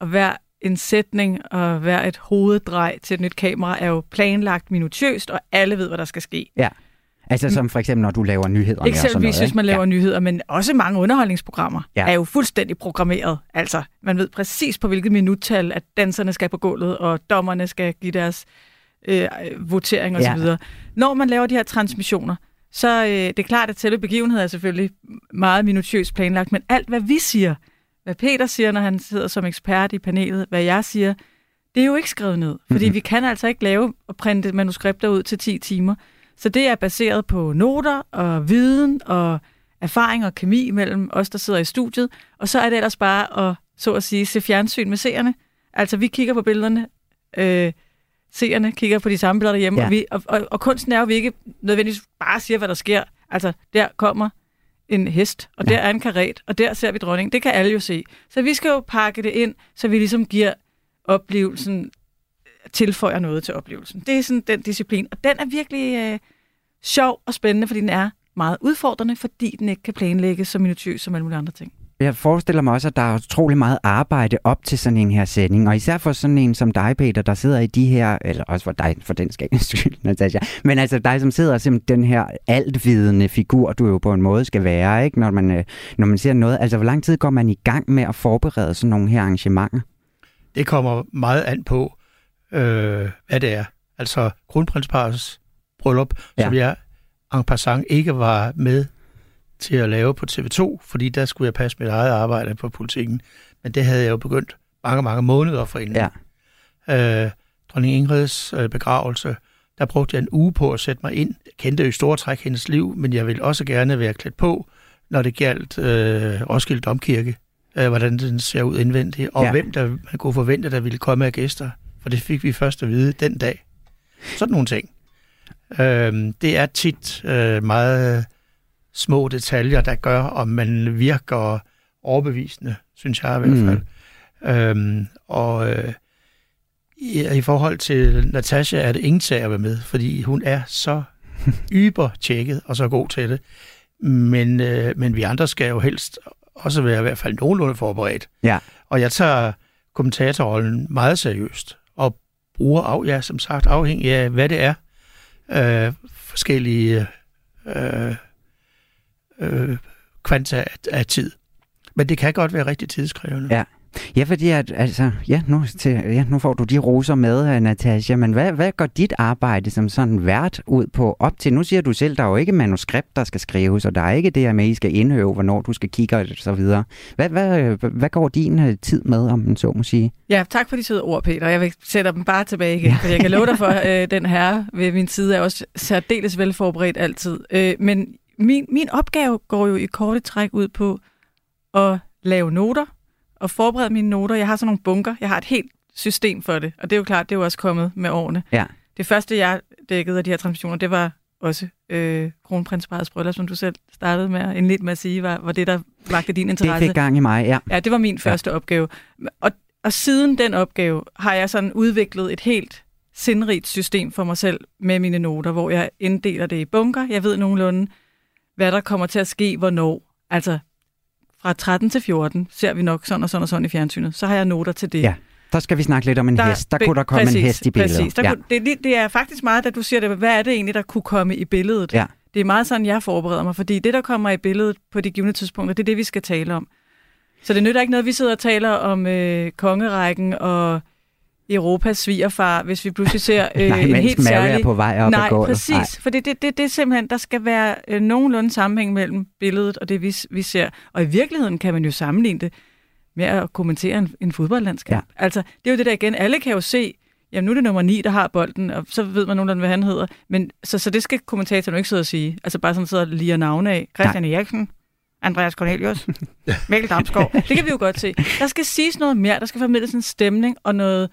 og 0.00 0.06
hver 0.06 0.32
en 0.62 0.76
sætning 0.76 1.52
og 1.52 1.78
hver 1.78 2.06
et 2.06 2.16
hoveddrej 2.16 2.98
til 3.02 3.14
et 3.14 3.20
nyt 3.20 3.36
kamera 3.36 3.76
er 3.80 3.86
jo 3.86 4.02
planlagt 4.10 4.70
minutiøst, 4.70 5.30
og 5.30 5.40
alle 5.52 5.78
ved, 5.78 5.88
hvad 5.88 5.98
der 5.98 6.04
skal 6.04 6.22
ske. 6.22 6.50
Altså 7.30 7.50
som 7.50 7.68
for 7.68 7.78
eksempel, 7.78 8.02
når 8.02 8.10
du 8.10 8.22
laver 8.22 8.48
nyheder. 8.48 8.84
Eksempelvis, 8.84 9.38
hvis 9.38 9.54
man 9.54 9.66
laver 9.66 9.80
ja. 9.80 9.86
nyheder, 9.86 10.20
men 10.20 10.42
også 10.48 10.74
mange 10.74 11.00
underholdningsprogrammer 11.00 11.80
ja. 11.96 12.08
er 12.08 12.12
jo 12.12 12.24
fuldstændig 12.24 12.78
programmeret. 12.78 13.38
Altså, 13.54 13.82
man 14.02 14.18
ved 14.18 14.28
præcis 14.28 14.78
på 14.78 14.88
hvilket 14.88 15.12
minuttal, 15.12 15.72
at 15.72 15.82
danserne 15.96 16.32
skal 16.32 16.48
på 16.48 16.56
gulvet, 16.58 16.98
og 16.98 17.20
dommerne 17.30 17.66
skal 17.66 17.94
give 17.94 18.12
deres 18.12 18.44
øh, 19.08 19.28
votering 19.58 20.16
osv. 20.16 20.42
Ja. 20.42 20.56
Når 20.94 21.14
man 21.14 21.28
laver 21.28 21.46
de 21.46 21.54
her 21.54 21.62
transmissioner, 21.62 22.36
så 22.72 23.04
øh, 23.04 23.10
det 23.10 23.38
er 23.38 23.42
klart, 23.42 23.70
at 23.70 23.80
selve 23.80 23.98
begivenheden 23.98 24.42
er 24.42 24.46
selvfølgelig 24.46 24.90
meget 25.34 25.64
minutiøst 25.64 26.14
planlagt, 26.14 26.52
men 26.52 26.62
alt, 26.68 26.88
hvad 26.88 27.00
vi 27.00 27.18
siger, 27.18 27.54
hvad 28.08 28.14
Peter 28.14 28.46
siger, 28.46 28.72
når 28.72 28.80
han 28.80 28.98
sidder 28.98 29.26
som 29.26 29.44
ekspert 29.44 29.92
i 29.92 29.98
panelet, 29.98 30.46
hvad 30.48 30.62
jeg 30.62 30.84
siger, 30.84 31.14
det 31.74 31.80
er 31.80 31.86
jo 31.86 31.94
ikke 31.94 32.10
skrevet 32.10 32.38
ned. 32.38 32.58
Fordi 32.70 32.84
mm-hmm. 32.84 32.94
vi 32.94 33.00
kan 33.00 33.24
altså 33.24 33.46
ikke 33.46 33.64
lave 33.64 33.94
og 34.06 34.16
printe 34.16 34.52
manuskripter 34.52 35.08
ud 35.08 35.22
til 35.22 35.38
10 35.38 35.58
timer. 35.58 35.94
Så 36.36 36.48
det 36.48 36.66
er 36.66 36.74
baseret 36.74 37.26
på 37.26 37.52
noter 37.52 38.02
og 38.12 38.48
viden 38.48 39.00
og 39.06 39.38
erfaring 39.80 40.26
og 40.26 40.34
kemi 40.34 40.70
mellem 40.70 41.10
os, 41.12 41.30
der 41.30 41.38
sidder 41.38 41.58
i 41.58 41.64
studiet. 41.64 42.08
Og 42.38 42.48
så 42.48 42.58
er 42.58 42.70
det 42.70 42.76
ellers 42.76 42.96
bare 42.96 43.48
at, 43.48 43.54
så 43.76 43.94
at 43.94 44.02
sige, 44.02 44.26
se 44.26 44.40
fjernsyn 44.40 44.88
med 44.88 44.96
seerne. 44.96 45.34
Altså, 45.72 45.96
vi 45.96 46.06
kigger 46.06 46.34
på 46.34 46.42
billederne, 46.42 46.86
øh, 47.38 47.72
seerne 48.32 48.72
kigger 48.72 48.98
på 48.98 49.08
de 49.08 49.18
samme 49.18 49.40
billeder 49.40 49.52
derhjemme, 49.52 49.80
ja. 49.80 49.86
og, 49.86 49.90
vi, 49.90 50.06
og, 50.10 50.22
og, 50.28 50.48
og 50.50 50.60
kunsten 50.60 50.92
er 50.92 50.96
jo, 50.96 51.02
at 51.02 51.08
vi 51.08 51.14
ikke 51.14 51.32
nødvendigvis 51.60 52.02
bare 52.20 52.40
siger, 52.40 52.58
hvad 52.58 52.68
der 52.68 52.74
sker. 52.74 53.04
Altså, 53.30 53.52
der 53.72 53.88
kommer 53.96 54.28
en 54.88 55.08
hest, 55.08 55.48
og 55.56 55.64
ja. 55.66 55.72
der 55.72 55.78
er 55.78 55.90
en 55.90 56.00
karet, 56.00 56.42
og 56.46 56.58
der 56.58 56.74
ser 56.74 56.92
vi 56.92 56.98
dronningen. 56.98 57.32
Det 57.32 57.42
kan 57.42 57.52
alle 57.52 57.72
jo 57.72 57.80
se. 57.80 58.04
Så 58.30 58.42
vi 58.42 58.54
skal 58.54 58.68
jo 58.68 58.80
pakke 58.80 59.22
det 59.22 59.30
ind, 59.30 59.54
så 59.74 59.88
vi 59.88 59.98
ligesom 59.98 60.26
giver 60.26 60.54
oplevelsen, 61.04 61.90
tilføjer 62.72 63.18
noget 63.18 63.44
til 63.44 63.54
oplevelsen. 63.54 64.00
Det 64.00 64.18
er 64.18 64.22
sådan 64.22 64.40
den 64.40 64.62
disciplin, 64.62 65.08
og 65.10 65.24
den 65.24 65.36
er 65.38 65.46
virkelig 65.46 65.96
øh, 65.96 66.18
sjov 66.82 67.22
og 67.26 67.34
spændende, 67.34 67.66
fordi 67.66 67.80
den 67.80 67.88
er 67.88 68.10
meget 68.36 68.56
udfordrende, 68.60 69.16
fordi 69.16 69.56
den 69.58 69.68
ikke 69.68 69.82
kan 69.82 69.94
planlægges 69.94 70.48
så 70.48 70.58
minutiøst 70.58 71.04
som 71.04 71.14
alle 71.14 71.22
mulige 71.22 71.38
andre 71.38 71.52
ting. 71.52 71.72
Jeg 72.00 72.16
forestiller 72.16 72.62
mig 72.62 72.72
også, 72.72 72.88
at 72.88 72.96
der 72.96 73.02
er 73.02 73.14
utrolig 73.14 73.58
meget 73.58 73.78
arbejde 73.82 74.38
op 74.44 74.64
til 74.64 74.78
sådan 74.78 74.96
en 74.96 75.10
her 75.10 75.24
sætning, 75.24 75.68
og 75.68 75.76
især 75.76 75.98
for 75.98 76.12
sådan 76.12 76.38
en 76.38 76.54
som 76.54 76.70
dig, 76.70 76.96
Peter, 76.98 77.22
der 77.22 77.34
sidder 77.34 77.58
i 77.60 77.66
de 77.66 77.86
her, 77.86 78.18
eller 78.20 78.44
også 78.44 78.64
for 78.64 78.72
dig, 78.72 78.96
for 79.00 79.14
den 79.14 79.30
skal 79.32 79.48
skyld, 79.60 79.94
Natasha, 80.04 80.38
men 80.64 80.78
altså 80.78 80.98
dig, 80.98 81.20
som 81.20 81.30
sidder 81.30 81.58
som 81.58 81.80
den 81.80 82.04
her 82.04 82.26
altvidende 82.46 83.28
figur, 83.28 83.72
du 83.72 83.86
jo 83.86 83.98
på 83.98 84.12
en 84.12 84.22
måde 84.22 84.44
skal 84.44 84.64
være, 84.64 85.04
ikke? 85.04 85.20
Når, 85.20 85.30
man, 85.30 85.50
øh, 85.50 85.64
når 85.98 86.06
man 86.06 86.18
ser 86.18 86.32
noget. 86.32 86.58
Altså, 86.60 86.76
hvor 86.76 86.84
lang 86.84 87.04
tid 87.04 87.16
går 87.16 87.30
man 87.30 87.48
i 87.48 87.58
gang 87.64 87.90
med 87.90 88.02
at 88.02 88.14
forberede 88.14 88.74
sådan 88.74 88.90
nogle 88.90 89.08
her 89.08 89.20
arrangementer? 89.20 89.80
Det 90.54 90.66
kommer 90.66 91.02
meget 91.12 91.42
an 91.42 91.64
på, 91.64 91.92
øh, 92.52 93.10
hvad 93.28 93.40
det 93.40 93.54
er. 93.54 93.64
Altså, 93.98 94.30
kronprinsparets 94.50 95.40
bryllup, 95.78 96.14
ja. 96.38 96.44
som 96.44 96.54
jeg 96.54 96.76
en 97.34 97.44
passant 97.44 97.84
ikke 97.90 98.16
var 98.16 98.52
med 98.56 98.84
til 99.58 99.76
at 99.76 99.88
lave 99.88 100.14
på 100.14 100.26
TV2, 100.30 100.78
fordi 100.82 101.08
der 101.08 101.24
skulle 101.24 101.46
jeg 101.46 101.54
passe 101.54 101.76
mit 101.80 101.88
eget 101.88 102.10
arbejde 102.10 102.54
på 102.54 102.68
politikken. 102.68 103.20
Men 103.62 103.72
det 103.72 103.84
havde 103.84 104.02
jeg 104.02 104.10
jo 104.10 104.16
begyndt 104.16 104.56
mange, 104.84 105.02
mange 105.02 105.22
måneder 105.22 105.64
for 105.64 105.78
inden. 105.78 106.08
Ja. 106.88 107.24
Øh, 107.24 107.30
dronning 107.68 107.94
Ingrids 107.94 108.52
øh, 108.52 108.68
begravelse, 108.68 109.36
der 109.78 109.86
brugte 109.86 110.16
jeg 110.16 110.22
en 110.22 110.28
uge 110.32 110.52
på 110.52 110.72
at 110.72 110.80
sætte 110.80 111.00
mig 111.04 111.14
ind. 111.14 111.34
Jeg 111.46 111.52
kendte 111.58 111.82
jo 111.82 111.88
i 111.88 111.92
store 111.92 112.16
træk 112.16 112.40
hendes 112.40 112.68
liv, 112.68 112.94
men 112.96 113.12
jeg 113.12 113.26
ville 113.26 113.44
også 113.44 113.64
gerne 113.64 113.98
være 113.98 114.14
klædt 114.14 114.36
på, 114.36 114.68
når 115.10 115.22
det 115.22 115.36
galt 115.36 115.78
øh, 115.78 116.42
Roskilde 116.42 116.80
Domkirke, 116.80 117.36
øh, 117.76 117.88
hvordan 117.88 118.18
den 118.18 118.40
ser 118.40 118.62
ud 118.62 118.78
indvendigt, 118.78 119.30
og 119.34 119.44
ja. 119.44 119.50
hvem 119.50 119.72
der 119.72 119.88
man 119.88 120.18
kunne 120.18 120.34
forvente, 120.34 120.70
der 120.70 120.80
ville 120.80 120.98
komme 120.98 121.26
af 121.26 121.32
gæster. 121.32 121.70
For 122.02 122.08
det 122.08 122.22
fik 122.22 122.44
vi 122.44 122.52
først 122.52 122.82
at 122.82 122.88
vide 122.88 123.12
den 123.12 123.38
dag. 123.38 123.64
Sådan 124.36 124.52
nogle 124.52 124.66
ting. 124.66 124.90
Øh, 125.80 126.32
det 126.42 126.56
er 126.56 126.66
tit 126.66 127.24
øh, 127.24 127.64
meget 127.64 128.26
små 128.98 129.28
detaljer, 129.28 129.80
der 129.80 129.94
gør, 129.94 130.22
om 130.22 130.48
man 130.48 130.98
virker 130.98 131.58
overbevisende, 132.02 132.74
synes 132.96 133.22
jeg 133.22 133.36
i 133.36 133.48
hvert 133.48 133.66
fald. 133.66 133.80
Mm. 134.42 134.48
Øhm, 134.48 135.06
og 135.28 135.70
øh, 135.70 135.92
i, 136.96 137.36
i 137.36 137.40
forhold 137.40 137.78
til 137.78 138.30
Natasha 138.32 138.80
er 138.80 138.92
det 138.92 139.00
ingen 139.00 139.20
sag 139.20 139.40
at 139.40 139.50
være 139.50 139.58
med, 139.58 139.78
fordi 139.80 140.22
hun 140.22 140.42
er 140.44 140.62
så 140.66 141.02
yber 141.72 142.10
tjekket 142.20 142.60
og 142.64 142.76
så 142.76 142.88
god 142.88 143.08
til 143.08 143.30
det. 143.30 143.40
Men, 144.00 144.60
øh, 144.60 144.98
men 144.98 145.16
vi 145.16 145.22
andre 145.22 145.48
skal 145.48 145.68
jo 145.68 145.80
helst 145.80 146.18
også 146.54 146.82
være 146.82 146.98
i 146.98 147.02
hvert 147.02 147.18
fald 147.18 147.34
nogenlunde 147.40 147.74
forberedt. 147.74 148.28
Ja. 148.42 148.58
Og 148.88 149.00
jeg 149.00 149.12
tager 149.12 149.52
kommentatorrollen 149.94 150.86
meget 150.90 151.18
seriøst 151.18 151.76
og 151.96 152.16
bruger 152.54 152.82
af, 152.82 153.06
ja, 153.06 153.20
som 153.20 153.38
sagt 153.38 153.66
afhængig 153.66 154.12
af, 154.12 154.30
hvad 154.30 154.48
det 154.48 154.60
er, 154.60 154.74
øh, 155.50 155.92
forskellige 156.12 157.06
øh, 157.66 158.14
øh, 159.40 159.76
kvanta 160.22 160.56
af, 160.56 160.76
af 160.92 161.06
tid. 161.06 161.30
Men 161.94 162.08
det 162.08 162.18
kan 162.18 162.32
godt 162.32 162.52
være 162.52 162.66
rigtig 162.66 162.88
tidskrævende. 162.88 163.48
Ja. 163.50 163.64
Ja, 164.16 164.24
fordi 164.24 164.48
at, 164.48 164.72
altså, 164.76 165.10
ja, 165.28 165.42
nu, 165.46 165.64
til, 165.78 165.92
ja, 165.92 166.24
nu 166.28 166.38
får 166.38 166.54
du 166.54 166.64
de 166.64 166.78
roser 166.78 167.14
med, 167.14 167.56
uh, 167.56 167.62
Natasja, 167.62 168.16
men 168.16 168.32
hvad, 168.32 168.52
hvad 168.52 168.72
går 168.76 168.86
dit 168.86 169.14
arbejde 169.18 169.70
som 169.70 169.88
sådan 169.88 170.26
vært 170.26 170.62
ud 170.66 170.86
på 170.86 171.16
op 171.18 171.38
til? 171.38 171.52
Nu 171.52 171.62
siger 171.62 171.82
du 171.82 171.92
selv, 171.92 172.16
der 172.16 172.22
er 172.22 172.28
jo 172.28 172.36
ikke 172.36 172.52
manuskript, 172.52 173.16
der 173.16 173.24
skal 173.24 173.40
skrives, 173.40 173.84
og 173.84 173.94
der 173.94 174.00
er 174.00 174.12
ikke 174.12 174.30
det 174.30 174.42
her 174.42 174.52
med, 174.52 174.64
at 174.64 174.70
I 174.70 174.74
skal 174.74 174.96
indhøve, 174.96 175.32
hvornår 175.32 175.62
du 175.62 175.72
skal 175.72 175.88
kigge 175.90 176.16
og 176.16 176.26
så 176.36 176.52
videre. 176.52 176.84
Hvad, 177.16 177.28
hvad, 177.28 177.76
hvad 177.90 178.10
går 178.10 178.28
din 178.28 178.58
uh, 178.58 178.74
tid 178.82 179.02
med, 179.02 179.30
om 179.30 179.38
man 179.38 179.56
så 179.56 179.72
må 179.76 179.82
sige? 179.82 180.12
Ja, 180.28 180.44
tak 180.50 180.68
for 180.68 180.76
de 180.76 180.82
søde 180.82 181.02
ord, 181.02 181.22
Peter. 181.22 181.48
Jeg 181.48 181.60
vil 181.60 181.72
sætte 181.84 182.12
dem 182.12 182.24
bare 182.24 182.44
tilbage 182.44 182.76
igen, 182.76 182.90
ja. 182.90 182.96
for 183.00 183.08
jeg 183.08 183.20
kan 183.20 183.30
love 183.30 183.46
dig 183.46 183.58
for, 183.58 183.68
uh, 183.68 184.04
den 184.16 184.26
her 184.26 184.64
ved 184.72 184.92
min 184.92 185.08
side 185.08 185.36
er 185.36 185.40
også 185.40 185.64
særdeles 185.76 186.38
velforberedt 186.38 186.96
altid. 186.96 187.38
Uh, 187.54 187.84
men 187.84 188.06
min, 188.38 188.66
min 188.68 188.90
opgave 188.90 189.38
går 189.38 189.66
jo 189.66 189.76
i 189.76 189.86
korte 189.86 190.20
træk 190.20 190.50
ud 190.52 190.68
på 190.68 191.00
at 191.74 191.98
lave 192.22 192.50
noter 192.50 192.84
og 193.36 193.50
forberede 193.50 193.92
mine 193.92 194.10
noter. 194.10 194.34
Jeg 194.34 194.46
har 194.46 194.56
sådan 194.56 194.66
nogle 194.66 194.78
bunker. 194.84 195.14
Jeg 195.20 195.28
har 195.28 195.38
et 195.38 195.44
helt 195.44 195.72
system 195.94 196.42
for 196.42 196.58
det, 196.58 196.72
og 196.78 196.90
det 196.90 196.96
er 196.96 196.98
jo 196.98 197.04
klart, 197.04 197.28
det 197.28 197.34
er 197.34 197.38
jo 197.38 197.44
også 197.44 197.58
kommet 197.58 197.92
med 197.94 198.10
årene. 198.10 198.42
Ja. 198.52 198.64
Det 198.96 199.06
første, 199.06 199.36
jeg 199.36 199.60
dækkede 199.88 200.18
af 200.18 200.24
de 200.24 200.30
her 200.30 200.36
transmissioner, 200.36 200.76
det 200.76 200.90
var 200.90 201.12
også 201.40 201.68
øh, 201.90 202.30
kronprinsparets 202.44 203.10
bryllup, 203.10 203.34
som 203.34 203.46
du 203.46 203.54
selv 203.54 203.74
startede 203.92 204.28
med, 204.28 204.56
en 204.56 204.68
lidt 204.68 204.82
med 204.82 204.92
at 204.92 204.98
sige, 204.98 205.22
var, 205.22 205.40
var 205.42 205.52
det, 205.52 205.66
der 205.66 205.78
vagte 206.10 206.32
din 206.32 206.48
interesse. 206.48 206.80
Det 206.80 206.88
fik 206.88 206.94
gang 206.94 207.16
i 207.16 207.20
mig, 207.20 207.46
ja. 207.46 207.58
Ja, 207.70 207.80
det 207.80 207.92
var 207.92 207.98
min 207.98 208.18
første 208.18 208.50
ja. 208.50 208.56
opgave. 208.56 208.88
Og, 209.40 209.52
og 209.84 209.92
siden 209.92 210.38
den 210.38 210.54
opgave 210.54 211.02
har 211.16 211.34
jeg 211.34 211.50
sådan 211.50 211.72
udviklet 211.72 212.32
et 212.32 212.40
helt 212.40 212.84
sindrigt 213.14 213.66
system 213.66 214.12
for 214.12 214.24
mig 214.24 214.36
selv 214.36 214.60
med 214.80 214.98
mine 214.98 215.18
noter, 215.18 215.52
hvor 215.52 215.70
jeg 215.70 215.90
inddeler 216.00 216.46
det 216.46 216.56
i 216.56 216.64
bunker. 216.64 217.06
Jeg 217.10 217.22
ved 217.22 217.36
nogenlunde, 217.36 217.90
hvad 218.58 218.72
der 218.72 218.80
kommer 218.80 219.06
til 219.06 219.18
at 219.18 219.26
ske, 219.26 219.56
hvornår. 219.56 220.02
Altså, 220.30 220.58
fra 221.42 221.52
13 221.52 221.90
til 221.90 222.00
14 222.00 222.48
ser 222.50 222.74
vi 222.74 222.82
nok 222.82 223.06
sådan 223.06 223.22
og 223.22 223.30
sådan 223.30 223.42
og 223.42 223.48
sådan 223.48 223.64
i 223.64 223.68
fjernsynet. 223.68 224.14
Så 224.14 224.26
har 224.26 224.34
jeg 224.34 224.44
noter 224.44 224.72
til 224.72 224.92
det. 224.92 225.02
Ja. 225.02 225.14
Der 225.52 225.60
skal 225.60 225.78
vi 225.78 225.82
snakke 225.82 226.06
lidt 226.06 226.18
om 226.18 226.28
en 226.28 226.36
der, 226.36 226.44
hest. 226.44 226.70
Der 226.70 226.78
kunne 226.78 226.94
der 226.94 227.02
komme 227.02 227.24
præcis, 227.24 227.36
en 227.36 227.42
hest 227.42 227.66
i 227.66 227.70
billedet. 227.70 227.98
Præcis. 227.98 228.14
Der 228.14 228.22
ja. 228.22 228.34
kunne, 228.34 228.44
det, 228.50 228.78
det 228.84 228.96
er 228.96 229.08
faktisk 229.08 229.42
meget, 229.42 229.64
da 229.64 229.70
du 229.70 229.82
siger 229.82 230.00
det, 230.00 230.16
hvad 230.16 230.38
er 230.38 230.42
det 230.42 230.52
egentlig, 230.52 230.74
der 230.74 230.82
kunne 230.82 231.02
komme 231.02 231.36
i 231.36 231.44
billedet? 231.44 231.92
Ja. 231.92 232.06
Det 232.34 232.40
er 232.40 232.44
meget 232.44 232.66
sådan, 232.66 232.86
jeg 232.86 233.02
forbereder 233.02 233.42
mig, 233.42 233.56
fordi 233.56 233.78
det, 233.78 233.94
der 233.94 234.00
kommer 234.00 234.30
i 234.30 234.36
billedet 234.36 234.76
på 234.92 235.00
de 235.00 235.10
givende 235.10 235.32
tidspunkter, 235.32 235.74
det 235.74 235.82
er 235.82 235.84
det, 235.84 235.96
vi 235.96 236.04
skal 236.04 236.22
tale 236.22 236.54
om. 236.54 236.68
Så 237.42 237.54
det 237.54 237.62
nytter 237.62 237.80
ikke 237.80 237.90
noget, 237.90 238.06
vi 238.06 238.12
sidder 238.12 238.32
og 238.32 238.38
taler 238.38 238.70
om 238.70 239.06
øh, 239.06 239.52
kongerækken 239.52 240.34
og 240.34 240.80
Europas 241.50 241.98
svigerfar, 241.98 242.62
hvis 242.62 242.84
vi 242.84 242.90
pludselig 242.90 243.20
ser 243.20 243.48
øh, 243.56 243.68
Nej, 243.68 243.80
en 243.80 243.94
helt 243.94 244.22
særlig... 244.22 244.54
er 244.54 244.62
på 244.62 244.74
vej 244.74 245.00
op 245.00 245.10
Nej, 245.10 245.28
præcis. 245.28 245.70
Nej. 245.70 245.84
For 246.00 246.10
det, 246.10 246.24
det, 246.24 246.42
det, 246.42 246.56
det 246.56 246.64
er 246.64 246.68
simpelthen, 246.68 247.06
der 247.06 247.16
skal 247.16 247.44
være 247.44 247.74
øh, 247.88 248.00
nogenlunde 248.00 248.50
sammenhæng 248.50 248.92
mellem 248.92 249.26
billedet 249.40 249.78
og 249.78 249.88
det, 249.88 250.02
vi, 250.02 250.16
vi 250.30 250.42
ser. 250.42 250.70
Og 250.92 251.02
i 251.02 251.06
virkeligheden 251.06 251.58
kan 251.58 251.74
man 251.74 251.84
jo 251.84 251.90
sammenligne 251.90 252.40
det 252.40 252.52
med 253.16 253.24
at 253.24 253.52
kommentere 253.52 253.98
en, 253.98 254.14
en 254.20 254.32
fodboldlandskab. 254.32 254.94
Ja. 254.94 255.00
Altså, 255.16 255.42
det 255.64 255.70
er 255.70 255.74
jo 255.74 255.76
det 255.76 255.86
der 255.86 255.92
igen. 255.92 256.14
Alle 256.14 256.40
kan 256.40 256.52
jo 256.52 256.60
se, 256.60 256.94
jamen 257.32 257.44
nu 257.44 257.50
er 257.50 257.54
det 257.54 257.64
nummer 257.64 257.82
9, 257.82 258.02
der 258.02 258.10
har 258.10 258.28
bolden, 258.28 258.70
og 258.70 258.86
så 258.88 259.02
ved 259.02 259.26
man 259.26 259.36
nogenlunde, 259.36 259.60
hvad 259.60 259.70
han 259.70 259.82
hedder. 259.82 260.06
Men, 260.28 260.50
så, 260.64 260.78
så 260.78 260.90
det 260.90 261.02
skal 261.02 261.18
kommentatoren 261.18 261.74
jo 261.74 261.76
ikke 261.76 261.88
sidde 261.88 262.00
og 262.00 262.06
sige. 262.06 262.38
Altså 262.44 262.58
bare 262.58 262.74
sådan 262.74 262.86
sidde 262.86 263.02
og 263.02 263.06
lige 263.06 263.38
navne 263.38 263.70
af. 263.70 263.88
Christian 263.96 264.22
Nej. 264.22 264.32
Eriksen, 264.32 264.70
Andreas 265.22 265.52
Cornelius, 265.52 266.06
Mikkel 266.68 266.90
Damsgaard. 266.90 267.32
Det 267.32 267.56
kan 267.56 267.64
vi 267.64 267.70
jo 267.70 267.76
godt 267.80 268.00
se. 268.00 268.14
Der 268.38 268.46
skal 268.46 268.64
siges 268.64 268.98
noget 268.98 269.16
mere. 269.16 269.40
Der 269.40 269.46
skal 269.46 269.58
formidles 269.58 269.92
en 269.92 270.02
stemning 270.02 270.56
og 270.64 270.74
noget 270.74 271.10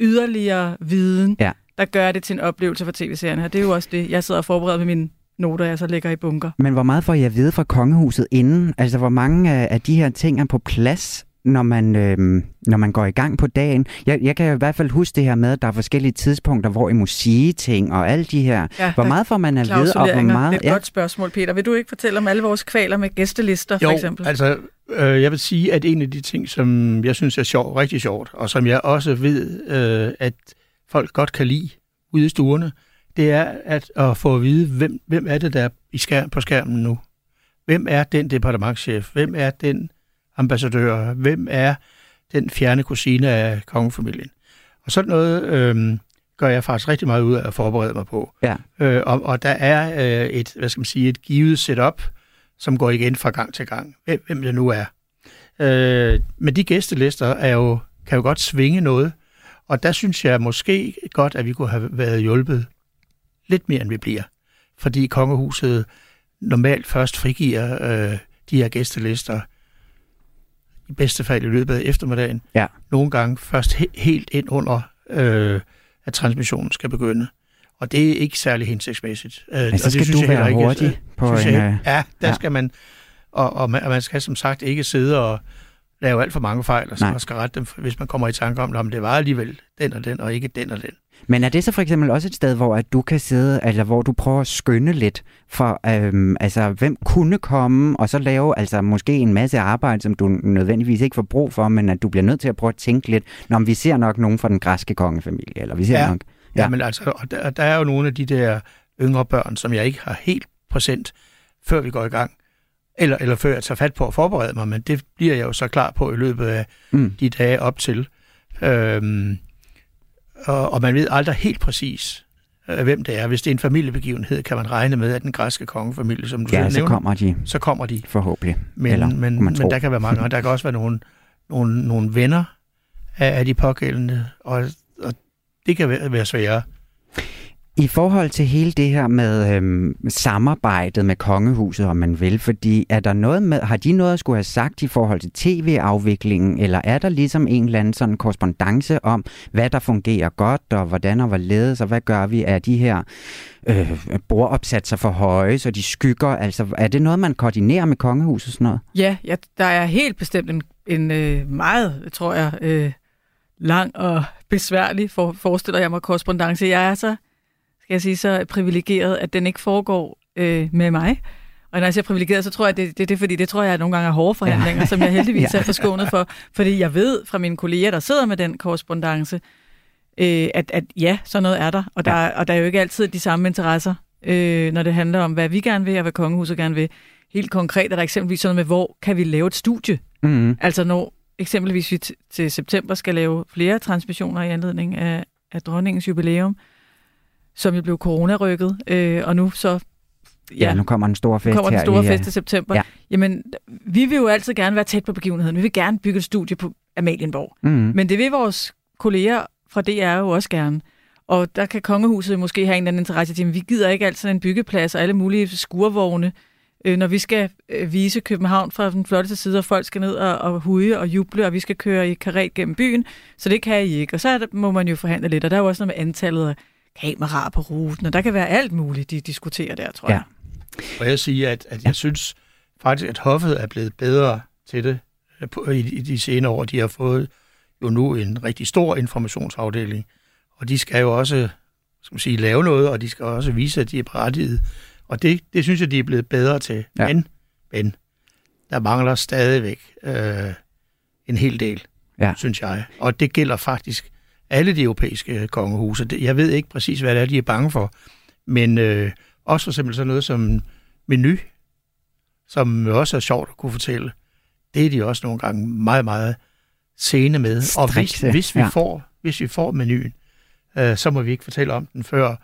yderligere 0.00 0.76
viden, 0.80 1.36
ja. 1.40 1.52
der 1.78 1.84
gør 1.84 2.12
det 2.12 2.22
til 2.22 2.34
en 2.34 2.40
oplevelse 2.40 2.84
for 2.84 2.92
tv-serierne. 2.92 3.44
Og 3.44 3.52
det 3.52 3.58
er 3.58 3.62
jo 3.62 3.70
også 3.70 3.88
det, 3.92 4.10
jeg 4.10 4.24
sidder 4.24 4.38
og 4.38 4.44
forbereder 4.44 4.78
med 4.78 4.86
mine 4.86 5.08
noter, 5.38 5.64
jeg 5.64 5.78
så 5.78 5.86
lægger 5.86 6.10
i 6.10 6.16
bunker. 6.16 6.50
Men 6.58 6.72
hvor 6.72 6.82
meget 6.82 7.04
får 7.04 7.14
jeg 7.14 7.26
at 7.26 7.34
vide 7.34 7.52
fra 7.52 7.64
kongehuset 7.64 8.26
inden? 8.30 8.74
Altså, 8.78 8.98
hvor 8.98 9.08
mange 9.08 9.50
af 9.50 9.80
de 9.80 9.96
her 9.96 10.10
ting 10.10 10.40
er 10.40 10.44
på 10.44 10.58
plads, 10.58 11.26
når 11.44 11.62
man, 11.62 11.96
øh, 11.96 12.42
når 12.66 12.76
man 12.76 12.92
går 12.92 13.04
i 13.04 13.10
gang 13.10 13.38
på 13.38 13.46
dagen. 13.46 13.86
Jeg, 14.06 14.18
jeg 14.22 14.36
kan 14.36 14.54
i 14.54 14.58
hvert 14.58 14.74
fald 14.74 14.90
huske 14.90 15.16
det 15.16 15.24
her 15.24 15.34
med, 15.34 15.52
at 15.52 15.62
der 15.62 15.68
er 15.68 15.72
forskellige 15.72 16.12
tidspunkter, 16.12 16.70
hvor 16.70 16.88
I 16.88 16.92
må 16.92 17.06
sige 17.06 17.52
ting 17.52 17.92
og 17.92 18.10
alle 18.10 18.24
de 18.24 18.42
her. 18.42 18.66
Ja, 18.78 18.94
hvor 18.94 19.04
meget 19.04 19.26
får 19.26 19.38
man 19.38 19.58
at 19.58 19.68
vide? 19.68 19.92
Og 19.96 20.12
hvor 20.12 20.22
meget, 20.22 20.52
det 20.52 20.56
er 20.56 20.60
et 20.60 20.64
ja. 20.64 20.72
godt 20.72 20.86
spørgsmål, 20.86 21.30
Peter. 21.30 21.52
Vil 21.52 21.66
du 21.66 21.74
ikke 21.74 21.88
fortælle 21.88 22.18
om 22.18 22.28
alle 22.28 22.42
vores 22.42 22.62
kvaler 22.62 22.96
med 22.96 23.14
gæstelister, 23.14 23.78
jo, 23.82 23.88
for 23.88 23.92
eksempel? 23.92 24.26
altså, 24.26 24.56
øh, 24.90 25.22
jeg 25.22 25.30
vil 25.30 25.38
sige, 25.38 25.72
at 25.72 25.84
en 25.84 26.02
af 26.02 26.10
de 26.10 26.20
ting, 26.20 26.48
som 26.48 27.04
jeg 27.04 27.14
synes 27.14 27.38
er 27.38 27.42
sjov, 27.42 27.74
rigtig 27.74 28.00
sjovt, 28.00 28.30
og 28.32 28.50
som 28.50 28.66
jeg 28.66 28.80
også 28.84 29.14
ved, 29.14 29.68
øh, 29.68 30.14
at 30.18 30.34
folk 30.90 31.12
godt 31.12 31.32
kan 31.32 31.46
lide 31.46 31.70
ude 32.12 32.26
i 32.26 32.28
stuerne, 32.28 32.72
det 33.16 33.30
er 33.30 33.52
at, 33.64 33.92
at 33.96 34.16
få 34.16 34.36
at 34.36 34.42
vide, 34.42 34.66
hvem, 34.66 35.00
hvem 35.06 35.26
er 35.28 35.38
det, 35.38 35.52
der 35.52 35.60
er 35.60 35.68
i 35.92 35.98
skærm, 35.98 36.30
på 36.30 36.40
skærmen 36.40 36.82
nu? 36.82 36.98
Hvem 37.66 37.86
er 37.88 38.04
den 38.04 38.30
departementchef? 38.30 39.08
Hvem 39.12 39.34
er 39.36 39.50
den 39.50 39.90
ambassadør? 40.40 41.14
Hvem 41.14 41.46
er 41.50 41.74
den 42.32 42.50
fjerne 42.50 42.82
kusine 42.82 43.28
af 43.28 43.66
kongefamilien? 43.66 44.30
Og 44.84 44.92
sådan 44.92 45.08
noget 45.08 45.44
øh, 45.44 45.98
gør 46.36 46.48
jeg 46.48 46.64
faktisk 46.64 46.88
rigtig 46.88 47.08
meget 47.08 47.22
ud 47.22 47.34
af 47.34 47.46
at 47.46 47.54
forberede 47.54 47.94
mig 47.94 48.06
på. 48.06 48.32
Ja. 48.42 48.56
Øh, 48.80 49.02
og, 49.06 49.22
og 49.22 49.42
der 49.42 49.50
er 49.50 49.92
øh, 50.24 50.30
et, 50.30 50.52
hvad 50.56 50.68
skal 50.68 50.80
man 50.80 50.84
sige, 50.84 51.08
et 51.08 51.22
givet 51.22 51.58
setup, 51.58 52.02
som 52.58 52.78
går 52.78 52.90
igen 52.90 53.16
fra 53.16 53.30
gang 53.30 53.54
til 53.54 53.66
gang, 53.66 53.96
hvem, 54.04 54.22
hvem 54.26 54.42
det 54.42 54.54
nu 54.54 54.68
er. 54.68 54.84
Øh, 55.58 56.20
men 56.38 56.56
de 56.56 56.64
gæstelister 56.64 57.26
er 57.26 57.52
jo, 57.52 57.78
kan 58.06 58.16
jo 58.16 58.22
godt 58.22 58.40
svinge 58.40 58.80
noget, 58.80 59.12
og 59.68 59.82
der 59.82 59.92
synes 59.92 60.24
jeg 60.24 60.40
måske 60.40 60.94
godt, 61.12 61.34
at 61.34 61.44
vi 61.44 61.52
kunne 61.52 61.68
have 61.68 61.88
været 61.92 62.20
hjulpet 62.20 62.66
lidt 63.48 63.68
mere, 63.68 63.80
end 63.80 63.88
vi 63.88 63.96
bliver. 63.96 64.22
Fordi 64.78 65.06
kongehuset 65.06 65.84
normalt 66.40 66.86
først 66.86 67.16
frigiver 67.16 67.82
øh, 67.82 68.18
de 68.50 68.56
her 68.56 68.68
gæstelister 68.68 69.40
i 70.90 70.94
bedste 70.94 71.24
fald 71.24 71.42
i 71.42 71.46
løbet 71.46 71.74
af 71.74 71.80
eftermiddagen. 71.84 72.42
Ja. 72.54 72.66
Nogle 72.92 73.10
gange 73.10 73.36
først 73.36 73.72
he- 73.74 73.84
helt 74.00 74.28
ind 74.32 74.46
under, 74.50 74.80
øh, 75.10 75.60
at 76.06 76.12
transmissionen 76.12 76.72
skal 76.72 76.90
begynde. 76.90 77.26
Og 77.80 77.92
det 77.92 78.10
er 78.10 78.14
ikke 78.14 78.38
særlig 78.38 78.66
hensigtsmæssigt. 78.68 79.44
Øh, 79.52 79.60
Men 79.64 79.72
og 79.72 79.78
så 79.78 79.84
det 79.84 79.92
skal 79.92 80.04
synes 80.04 80.20
du 80.20 80.26
jeg 80.26 80.38
være 80.38 80.48
ikke, 80.48 80.62
hurtig 80.64 80.86
øh, 80.86 80.96
på 81.16 81.36
synes 81.36 81.46
en... 81.46 81.52
jeg, 81.60 81.70
øh, 81.72 81.78
Ja, 81.86 81.90
der 81.90 82.02
ja. 82.22 82.28
ja. 82.28 82.34
skal 82.34 82.52
man, 82.52 82.70
og, 83.32 83.56
og, 83.56 83.70
man, 83.70 83.82
og 83.82 83.90
man 83.90 84.02
skal 84.02 84.20
som 84.22 84.36
sagt 84.36 84.62
ikke 84.62 84.84
sidde 84.84 85.30
og 85.32 85.38
lave 86.02 86.22
alt 86.22 86.32
for 86.32 86.40
mange 86.40 86.64
fejl, 86.64 86.88
og, 86.92 86.98
så, 86.98 87.04
Nej. 87.04 87.18
skal 87.18 87.36
rette 87.36 87.60
dem, 87.60 87.66
hvis 87.76 87.98
man 87.98 88.08
kommer 88.08 88.28
i 88.28 88.32
tanke 88.32 88.62
om, 88.62 88.76
om 88.76 88.90
det 88.90 89.02
var 89.02 89.16
alligevel 89.16 89.60
den 89.80 89.92
og 89.92 90.04
den, 90.04 90.20
og 90.20 90.34
ikke 90.34 90.48
den 90.48 90.70
og 90.70 90.82
den. 90.82 90.90
Men 91.26 91.44
er 91.44 91.48
det 91.48 91.64
så 91.64 91.72
for 91.72 91.82
eksempel 91.82 92.10
også 92.10 92.28
et 92.28 92.34
sted, 92.34 92.54
hvor 92.56 92.76
at 92.76 92.92
du 92.92 93.02
kan 93.02 93.20
sidde, 93.20 93.60
eller 93.64 93.84
hvor 93.84 94.02
du 94.02 94.12
prøver 94.12 94.40
at 94.40 94.46
skynde 94.46 94.92
lidt 94.92 95.22
for, 95.48 95.80
øhm, 95.88 96.36
altså, 96.40 96.68
hvem 96.70 96.96
kunne 97.04 97.38
komme, 97.38 98.00
og 98.00 98.08
så 98.08 98.18
lave 98.18 98.58
altså 98.58 98.80
måske 98.82 99.12
en 99.12 99.34
masse 99.34 99.58
arbejde, 99.58 100.02
som 100.02 100.14
du 100.14 100.28
nødvendigvis 100.28 101.00
ikke 101.00 101.14
får 101.14 101.22
brug 101.22 101.52
for, 101.52 101.68
men 101.68 101.88
at 101.88 102.02
du 102.02 102.08
bliver 102.08 102.22
nødt 102.24 102.40
til 102.40 102.48
at 102.48 102.56
prøve 102.56 102.68
at 102.68 102.76
tænke 102.76 103.08
lidt, 103.10 103.24
når 103.48 103.58
vi 103.60 103.74
ser 103.74 103.96
nok 103.96 104.18
nogen 104.18 104.38
fra 104.38 104.48
den 104.48 104.60
græske 104.60 104.94
kongefamilie, 104.94 105.58
eller 105.62 105.74
vi 105.74 105.84
ser 105.84 105.98
Ja. 105.98 106.08
nok... 106.08 106.20
Ja, 106.56 106.62
Ja. 106.62 106.68
men 106.68 106.80
altså, 106.80 107.12
og 107.16 107.30
der, 107.30 107.50
der 107.50 107.62
er 107.62 107.78
jo 107.78 107.84
nogle 107.84 108.08
af 108.08 108.14
de 108.14 108.26
der 108.26 108.60
yngre 109.02 109.24
børn, 109.24 109.56
som 109.56 109.74
jeg 109.74 109.84
ikke 109.84 110.00
har 110.02 110.18
helt 110.22 110.46
præsent, 110.70 111.12
før 111.66 111.80
vi 111.80 111.90
går 111.90 112.04
i 112.04 112.08
gang, 112.08 112.30
eller, 112.98 113.16
eller 113.20 113.34
før 113.36 113.54
jeg 113.54 113.62
tager 113.62 113.76
fat 113.76 113.94
på 113.94 114.06
at 114.06 114.14
forberede 114.14 114.52
mig, 114.54 114.68
men 114.68 114.80
det 114.80 115.02
bliver 115.16 115.34
jeg 115.34 115.44
jo 115.44 115.52
så 115.52 115.68
klar 115.68 115.90
på 115.96 116.12
i 116.12 116.16
løbet 116.16 116.46
af 116.46 116.66
Mm. 116.90 117.10
de 117.20 117.30
dage 117.30 117.62
op 117.62 117.78
til. 117.78 118.08
Øhm, 118.62 119.38
og, 120.46 120.72
og 120.72 120.80
man 120.82 120.94
ved 120.94 121.06
aldrig 121.10 121.34
helt 121.34 121.60
præcis, 121.60 122.26
øh, 122.68 122.82
hvem 122.84 123.02
det 123.04 123.18
er. 123.18 123.26
Hvis 123.26 123.42
det 123.42 123.50
er 123.50 123.54
en 123.54 123.58
familiebegivenhed, 123.58 124.42
kan 124.42 124.56
man 124.56 124.70
regne 124.70 124.96
med, 124.96 125.12
at 125.12 125.22
den 125.22 125.32
græske 125.32 125.66
kongefamilie, 125.66 126.28
som 126.28 126.46
du 126.46 126.56
Ja, 126.56 126.62
selv 126.62 126.70
så 126.72 126.78
nævner, 126.78 126.88
kommer 126.94 127.14
de 127.14 127.36
så 127.44 127.58
kommer 127.58 127.86
de. 127.86 128.02
forhåbentlig. 128.06 128.56
Men, 128.74 128.92
Eller, 128.92 129.06
men, 129.08 129.44
men 129.44 129.54
der 129.54 129.78
kan 129.78 129.90
være 129.90 130.00
mange, 130.00 130.22
og 130.22 130.30
der 130.30 130.40
kan 130.40 130.50
også 130.50 130.62
være 130.62 130.72
nogle, 130.72 131.00
nogle, 131.48 131.88
nogle 131.88 132.14
venner 132.14 132.44
af, 133.18 133.38
af 133.38 133.44
de 133.44 133.54
pågældende, 133.54 134.26
og, 134.40 134.64
og 135.02 135.14
det 135.66 135.76
kan 135.76 135.88
være, 135.88 136.12
være 136.12 136.26
sværere. 136.26 136.62
I 137.76 137.88
forhold 137.88 138.30
til 138.30 138.46
hele 138.46 138.72
det 138.72 138.88
her 138.88 139.06
med 139.06 139.54
øhm, 139.54 139.94
samarbejdet 140.08 141.04
med 141.04 141.16
kongehuset, 141.16 141.86
om 141.86 141.96
man 141.96 142.20
vil, 142.20 142.38
fordi 142.38 142.86
er 142.88 143.00
der 143.00 143.12
noget 143.12 143.42
med, 143.42 143.60
har 143.60 143.76
de 143.76 143.92
noget 143.92 144.12
at 144.12 144.18
skulle 144.18 144.36
have 144.36 144.44
sagt 144.44 144.82
i 144.82 144.86
forhold 144.86 145.20
til 145.20 145.30
tv-afviklingen, 145.30 146.58
eller 146.58 146.80
er 146.84 146.98
der 146.98 147.08
ligesom 147.08 147.46
en 147.48 147.64
eller 147.64 147.78
anden 147.78 147.92
sådan 147.92 148.16
korrespondence 148.16 149.04
om, 149.04 149.24
hvad 149.52 149.70
der 149.70 149.78
fungerer 149.78 150.28
godt, 150.28 150.62
og 150.70 150.84
hvordan 150.84 151.20
og 151.20 151.28
hvorledes, 151.28 151.80
og 151.80 151.86
hvad 151.86 152.00
gør 152.00 152.26
vi 152.26 152.44
af 152.44 152.62
de 152.62 152.76
her 152.76 153.02
øh, 153.66 154.06
bordopsatser 154.28 154.96
for 154.96 155.10
høje, 155.10 155.58
så 155.58 155.70
de 155.70 155.82
skygger, 155.82 156.28
altså 156.28 156.66
er 156.78 156.88
det 156.88 157.02
noget, 157.02 157.18
man 157.18 157.34
koordinerer 157.34 157.84
med 157.84 157.96
kongehuset 157.96 158.52
sådan 158.52 158.64
noget? 158.64 158.80
Ja, 158.94 159.16
ja 159.24 159.36
der 159.58 159.64
er 159.64 159.84
helt 159.84 160.16
bestemt 160.16 160.50
en, 160.50 160.62
en 160.86 161.10
øh, 161.10 161.50
meget, 161.50 162.08
tror 162.12 162.34
jeg, 162.34 162.52
øh, 162.60 162.92
lang 163.58 163.96
og 163.96 164.24
besværlig, 164.48 165.10
for, 165.10 165.32
forestiller 165.32 165.80
jeg 165.80 165.90
mig, 165.90 166.02
korrespondence. 166.02 166.66
Jeg 166.66 166.90
er 166.90 166.94
så, 166.94 167.16
skal 167.90 167.94
jeg 167.94 168.02
sige, 168.02 168.16
så 168.16 168.44
privilegeret, 168.48 169.16
at 169.16 169.32
den 169.32 169.46
ikke 169.46 169.60
foregår 169.60 170.18
øh, 170.36 170.68
med 170.72 170.90
mig. 170.90 171.22
Og 171.72 171.80
når 171.80 171.86
jeg 171.86 171.94
siger 171.94 172.04
privilegeret, 172.04 172.44
så 172.44 172.50
tror 172.50 172.66
jeg, 172.66 172.76
det, 172.76 172.98
det, 172.98 173.08
det 173.08 173.14
er 173.14 173.18
fordi, 173.18 173.36
det 173.36 173.48
tror 173.48 173.62
jeg 173.62 173.74
at 173.74 173.80
nogle 173.80 173.96
gange 173.96 174.08
er 174.08 174.12
hårde 174.12 174.34
forhandlinger, 174.34 174.82
ja. 174.82 174.86
som 174.86 175.00
jeg 175.00 175.12
heldigvis 175.12 175.48
Ja. 175.54 175.58
er 175.58 175.62
forskånet 175.62 176.08
for. 176.10 176.28
Fordi 176.56 176.78
jeg 176.78 176.94
ved 176.94 177.26
fra 177.26 177.38
mine 177.38 177.56
kolleger, 177.56 177.90
der 177.90 178.00
sidder 178.00 178.26
med 178.26 178.36
den 178.36 178.58
korrespondence, 178.58 179.40
øh, 180.18 180.48
at, 180.54 180.70
at 180.74 180.84
ja, 180.96 181.18
sådan 181.24 181.42
noget 181.42 181.60
er 181.60 181.70
der. 181.70 181.82
Og 181.94 182.04
der, 182.04 182.12
og 182.12 182.48
der 182.48 182.54
er 182.54 182.58
jo 182.58 182.64
ikke 182.64 182.80
altid 182.80 183.08
de 183.08 183.20
samme 183.20 183.48
interesser, 183.48 183.94
øh, 184.24 184.72
når 184.72 184.82
det 184.82 184.94
handler 184.94 185.20
om, 185.20 185.32
hvad 185.32 185.48
vi 185.48 185.60
gerne 185.60 185.84
vil, 185.84 185.96
og 185.96 186.02
hvad 186.02 186.12
kongehuset 186.12 186.56
gerne 186.56 186.74
vil. 186.74 186.88
Helt 187.32 187.50
konkret 187.50 187.92
er 187.92 187.96
der 187.96 188.02
eksempelvis 188.02 188.40
sådan 188.40 188.54
noget 188.56 188.66
med, 188.66 188.76
hvor 188.76 188.96
kan 189.02 189.16
vi 189.16 189.24
lave 189.24 189.46
et 189.46 189.54
studie? 189.54 189.98
Mm-hmm. 190.22 190.58
Altså 190.60 190.84
når 190.84 191.14
eksempelvis 191.38 191.92
vi 191.92 191.98
til 192.30 192.50
september 192.50 192.94
skal 192.94 193.14
lave 193.14 193.44
flere 193.48 193.78
transmissioner 193.78 194.42
i 194.42 194.48
anledning 194.48 194.96
af, 194.96 195.24
af 195.52 195.62
dronningens 195.62 196.08
jubilæum, 196.08 196.56
som 197.60 197.74
jo 197.74 197.82
blev 197.82 197.98
coronarykket, 197.98 198.78
øh, 198.86 199.22
og 199.26 199.36
nu 199.36 199.50
så 199.50 199.78
Ja, 200.50 200.56
ja, 200.56 200.74
nu 200.74 200.82
kommer 200.82 201.06
en 201.06 201.14
stor 201.14 201.38
fest 201.38 201.56
kommer 201.56 201.70
den 201.70 201.78
her 201.78 201.84
store 201.84 202.04
i, 202.04 202.06
øh, 202.06 202.12
fest 202.12 202.28
i 202.28 202.30
september. 202.30 202.74
ja. 202.74 202.82
Jamen, 203.10 203.42
vi 203.86 204.04
vil 204.04 204.16
jo 204.16 204.26
altid 204.26 204.54
gerne 204.54 204.76
være 204.76 204.84
tæt 204.84 205.04
på 205.04 205.12
begivenheden. 205.12 205.56
Vi 205.56 205.62
vil 205.62 205.72
gerne 205.72 205.98
bygge 205.98 206.16
et 206.16 206.24
studie 206.24 206.56
på 206.56 206.72
Amalienborg. 206.96 207.56
Mm-hmm. 207.62 207.92
Men 207.94 208.08
det 208.08 208.18
vil 208.18 208.30
vores 208.30 208.74
kolleger 208.98 209.42
fra 209.70 209.82
DR 209.82 210.18
jo 210.18 210.28
også 210.28 210.48
gerne. 210.48 210.80
Og 211.28 211.56
der 211.56 211.66
kan 211.66 211.82
kongehuset 211.82 212.38
måske 212.38 212.66
have 212.66 212.76
en 212.76 212.82
eller 212.82 212.88
anden 212.88 213.00
interesse 213.00 213.42
i, 213.42 213.48
at 213.48 213.54
vi 213.54 213.62
gider 213.68 213.88
ikke 213.88 214.06
altid 214.06 214.28
en 214.30 214.40
byggeplads 214.40 214.94
og 214.94 215.00
alle 215.00 215.14
mulige 215.14 215.48
skurvogne, 215.48 216.32
øh, 216.84 216.96
når 216.96 217.06
vi 217.06 217.18
skal 217.18 217.50
øh, 217.68 217.92
vise 217.92 218.20
København 218.20 218.70
fra 218.70 218.90
den 218.90 219.06
flotteste 219.06 219.36
side, 219.36 219.58
og 219.58 219.64
folk 219.64 219.86
skal 219.86 220.00
ned 220.00 220.14
og, 220.14 220.38
og 220.38 220.60
hude 220.60 220.98
og 220.98 221.08
juble, 221.08 221.46
og 221.46 221.52
vi 221.52 221.60
skal 221.60 221.76
køre 221.76 222.10
i 222.10 222.14
karet 222.14 222.54
gennem 222.54 222.74
byen, 222.74 223.04
så 223.38 223.48
det 223.48 223.62
kan 223.62 223.86
I 223.86 223.94
ikke. 223.94 224.14
Og 224.14 224.20
så 224.20 224.38
der, 224.38 224.46
må 224.52 224.70
man 224.70 224.88
jo 224.88 224.96
forhandle 224.96 225.28
lidt, 225.28 225.44
og 225.44 225.50
der 225.50 225.56
er 225.56 225.60
jo 225.60 225.68
også 225.68 225.84
noget 225.84 225.96
med 225.98 226.06
antallet 226.06 226.48
af 226.48 226.54
kameraer 227.00 227.50
på 227.50 227.60
ruten, 227.60 228.06
og 228.06 228.12
der 228.12 228.20
kan 228.20 228.34
være 228.34 228.48
alt 228.48 228.72
muligt, 228.72 229.10
de 229.10 229.20
diskuterer 229.20 229.74
der, 229.74 229.92
tror 229.92 230.10
Ja. 230.10 230.14
jeg. 230.14 230.22
Og 231.00 231.06
jeg 231.08 231.18
sige, 231.18 231.48
at, 231.48 231.66
at 231.68 231.84
jeg 231.84 231.94
synes 231.94 232.34
faktisk, 232.82 233.08
at 233.08 233.18
hoffet 233.18 233.62
er 233.62 233.66
blevet 233.66 233.96
bedre 233.96 234.40
til 234.70 234.84
det 234.84 234.98
øh, 235.66 235.76
i, 235.76 235.80
i 235.80 236.00
de 236.00 236.18
senere 236.20 236.52
år. 236.52 236.64
De 236.64 236.78
har 236.78 236.86
fået 236.86 237.28
jo 237.82 237.90
nu 237.90 238.14
en 238.14 238.44
rigtig 238.44 238.66
stor 238.66 238.96
informationsafdeling, 238.96 240.04
og 240.56 240.68
de 240.68 240.78
skal 240.78 241.00
jo 241.00 241.18
også 241.18 241.48
skal 242.02 242.14
man 242.14 242.18
sige, 242.20 242.36
lave 242.36 242.64
noget, 242.64 242.88
og 242.88 243.00
de 243.00 243.10
skal 243.10 243.24
også 243.24 243.52
vise, 243.52 243.80
at 243.80 243.90
de 243.90 243.98
er 243.98 244.02
berettiget. 244.02 244.60
Og 245.08 245.22
det, 245.22 245.40
det 245.52 245.64
synes 245.64 245.80
jeg, 245.80 245.90
de 245.90 245.98
er 245.98 246.02
blevet 246.02 246.28
bedre 246.28 246.58
til. 246.58 246.84
Ja. 246.98 247.06
Men, 247.06 247.26
men 247.72 247.94
der 248.70 248.80
mangler 248.80 249.14
stadigvæk 249.14 249.80
øh, 250.02 250.52
en 251.26 251.36
hel 251.36 251.60
del, 251.60 251.82
Ja. 252.18 252.34
synes 252.36 252.60
jeg. 252.62 252.84
Og 253.00 253.20
det 253.20 253.32
gælder 253.32 253.56
faktisk 253.56 254.10
alle 254.50 254.76
de 254.76 254.82
europæiske 254.82 255.48
kongehuse. 255.48 256.04
Det- 256.04 256.22
Jeg 256.22 256.36
ved 256.36 256.50
ikke 256.50 256.68
præcis, 256.68 257.00
hvad 257.00 257.14
det 257.14 257.22
er, 257.22 257.26
de 257.26 257.38
er 257.38 257.42
bange 257.42 257.70
for, 257.70 257.92
men 258.46 258.78
øh, 258.78 259.10
også 259.44 259.64
for 259.64 259.70
eksempel 259.70 259.94
sådan 259.94 260.06
noget 260.06 260.24
som 260.24 260.60
menu, 261.08 261.36
som 262.48 262.86
også 262.86 263.16
er 263.16 263.20
sjovt 263.20 263.48
at 263.48 263.56
kunne 263.56 263.72
fortælle. 263.72 264.12
Det 264.74 264.86
er 264.86 264.90
de 264.90 265.04
også 265.04 265.26
nogle 265.26 265.38
gange 265.38 265.66
meget, 265.68 266.04
meget 266.04 266.36
sene 266.98 267.38
med. 267.38 267.56
Og 267.78 267.86
hvis, 267.86 267.92
Strikse, 268.10 268.30
hvis, 268.30 268.54
vi 268.54 268.60
ja. 268.60 268.68
får, 268.68 269.02
hvis 269.22 269.40
vi 269.40 269.46
får 269.46 269.70
menuen, 269.72 270.14
øh, 270.78 270.96
så 270.96 271.10
må 271.10 271.22
vi 271.22 271.30
ikke 271.30 271.44
fortælle 271.44 271.72
om 271.72 271.86
den, 271.86 272.04
før 272.04 272.36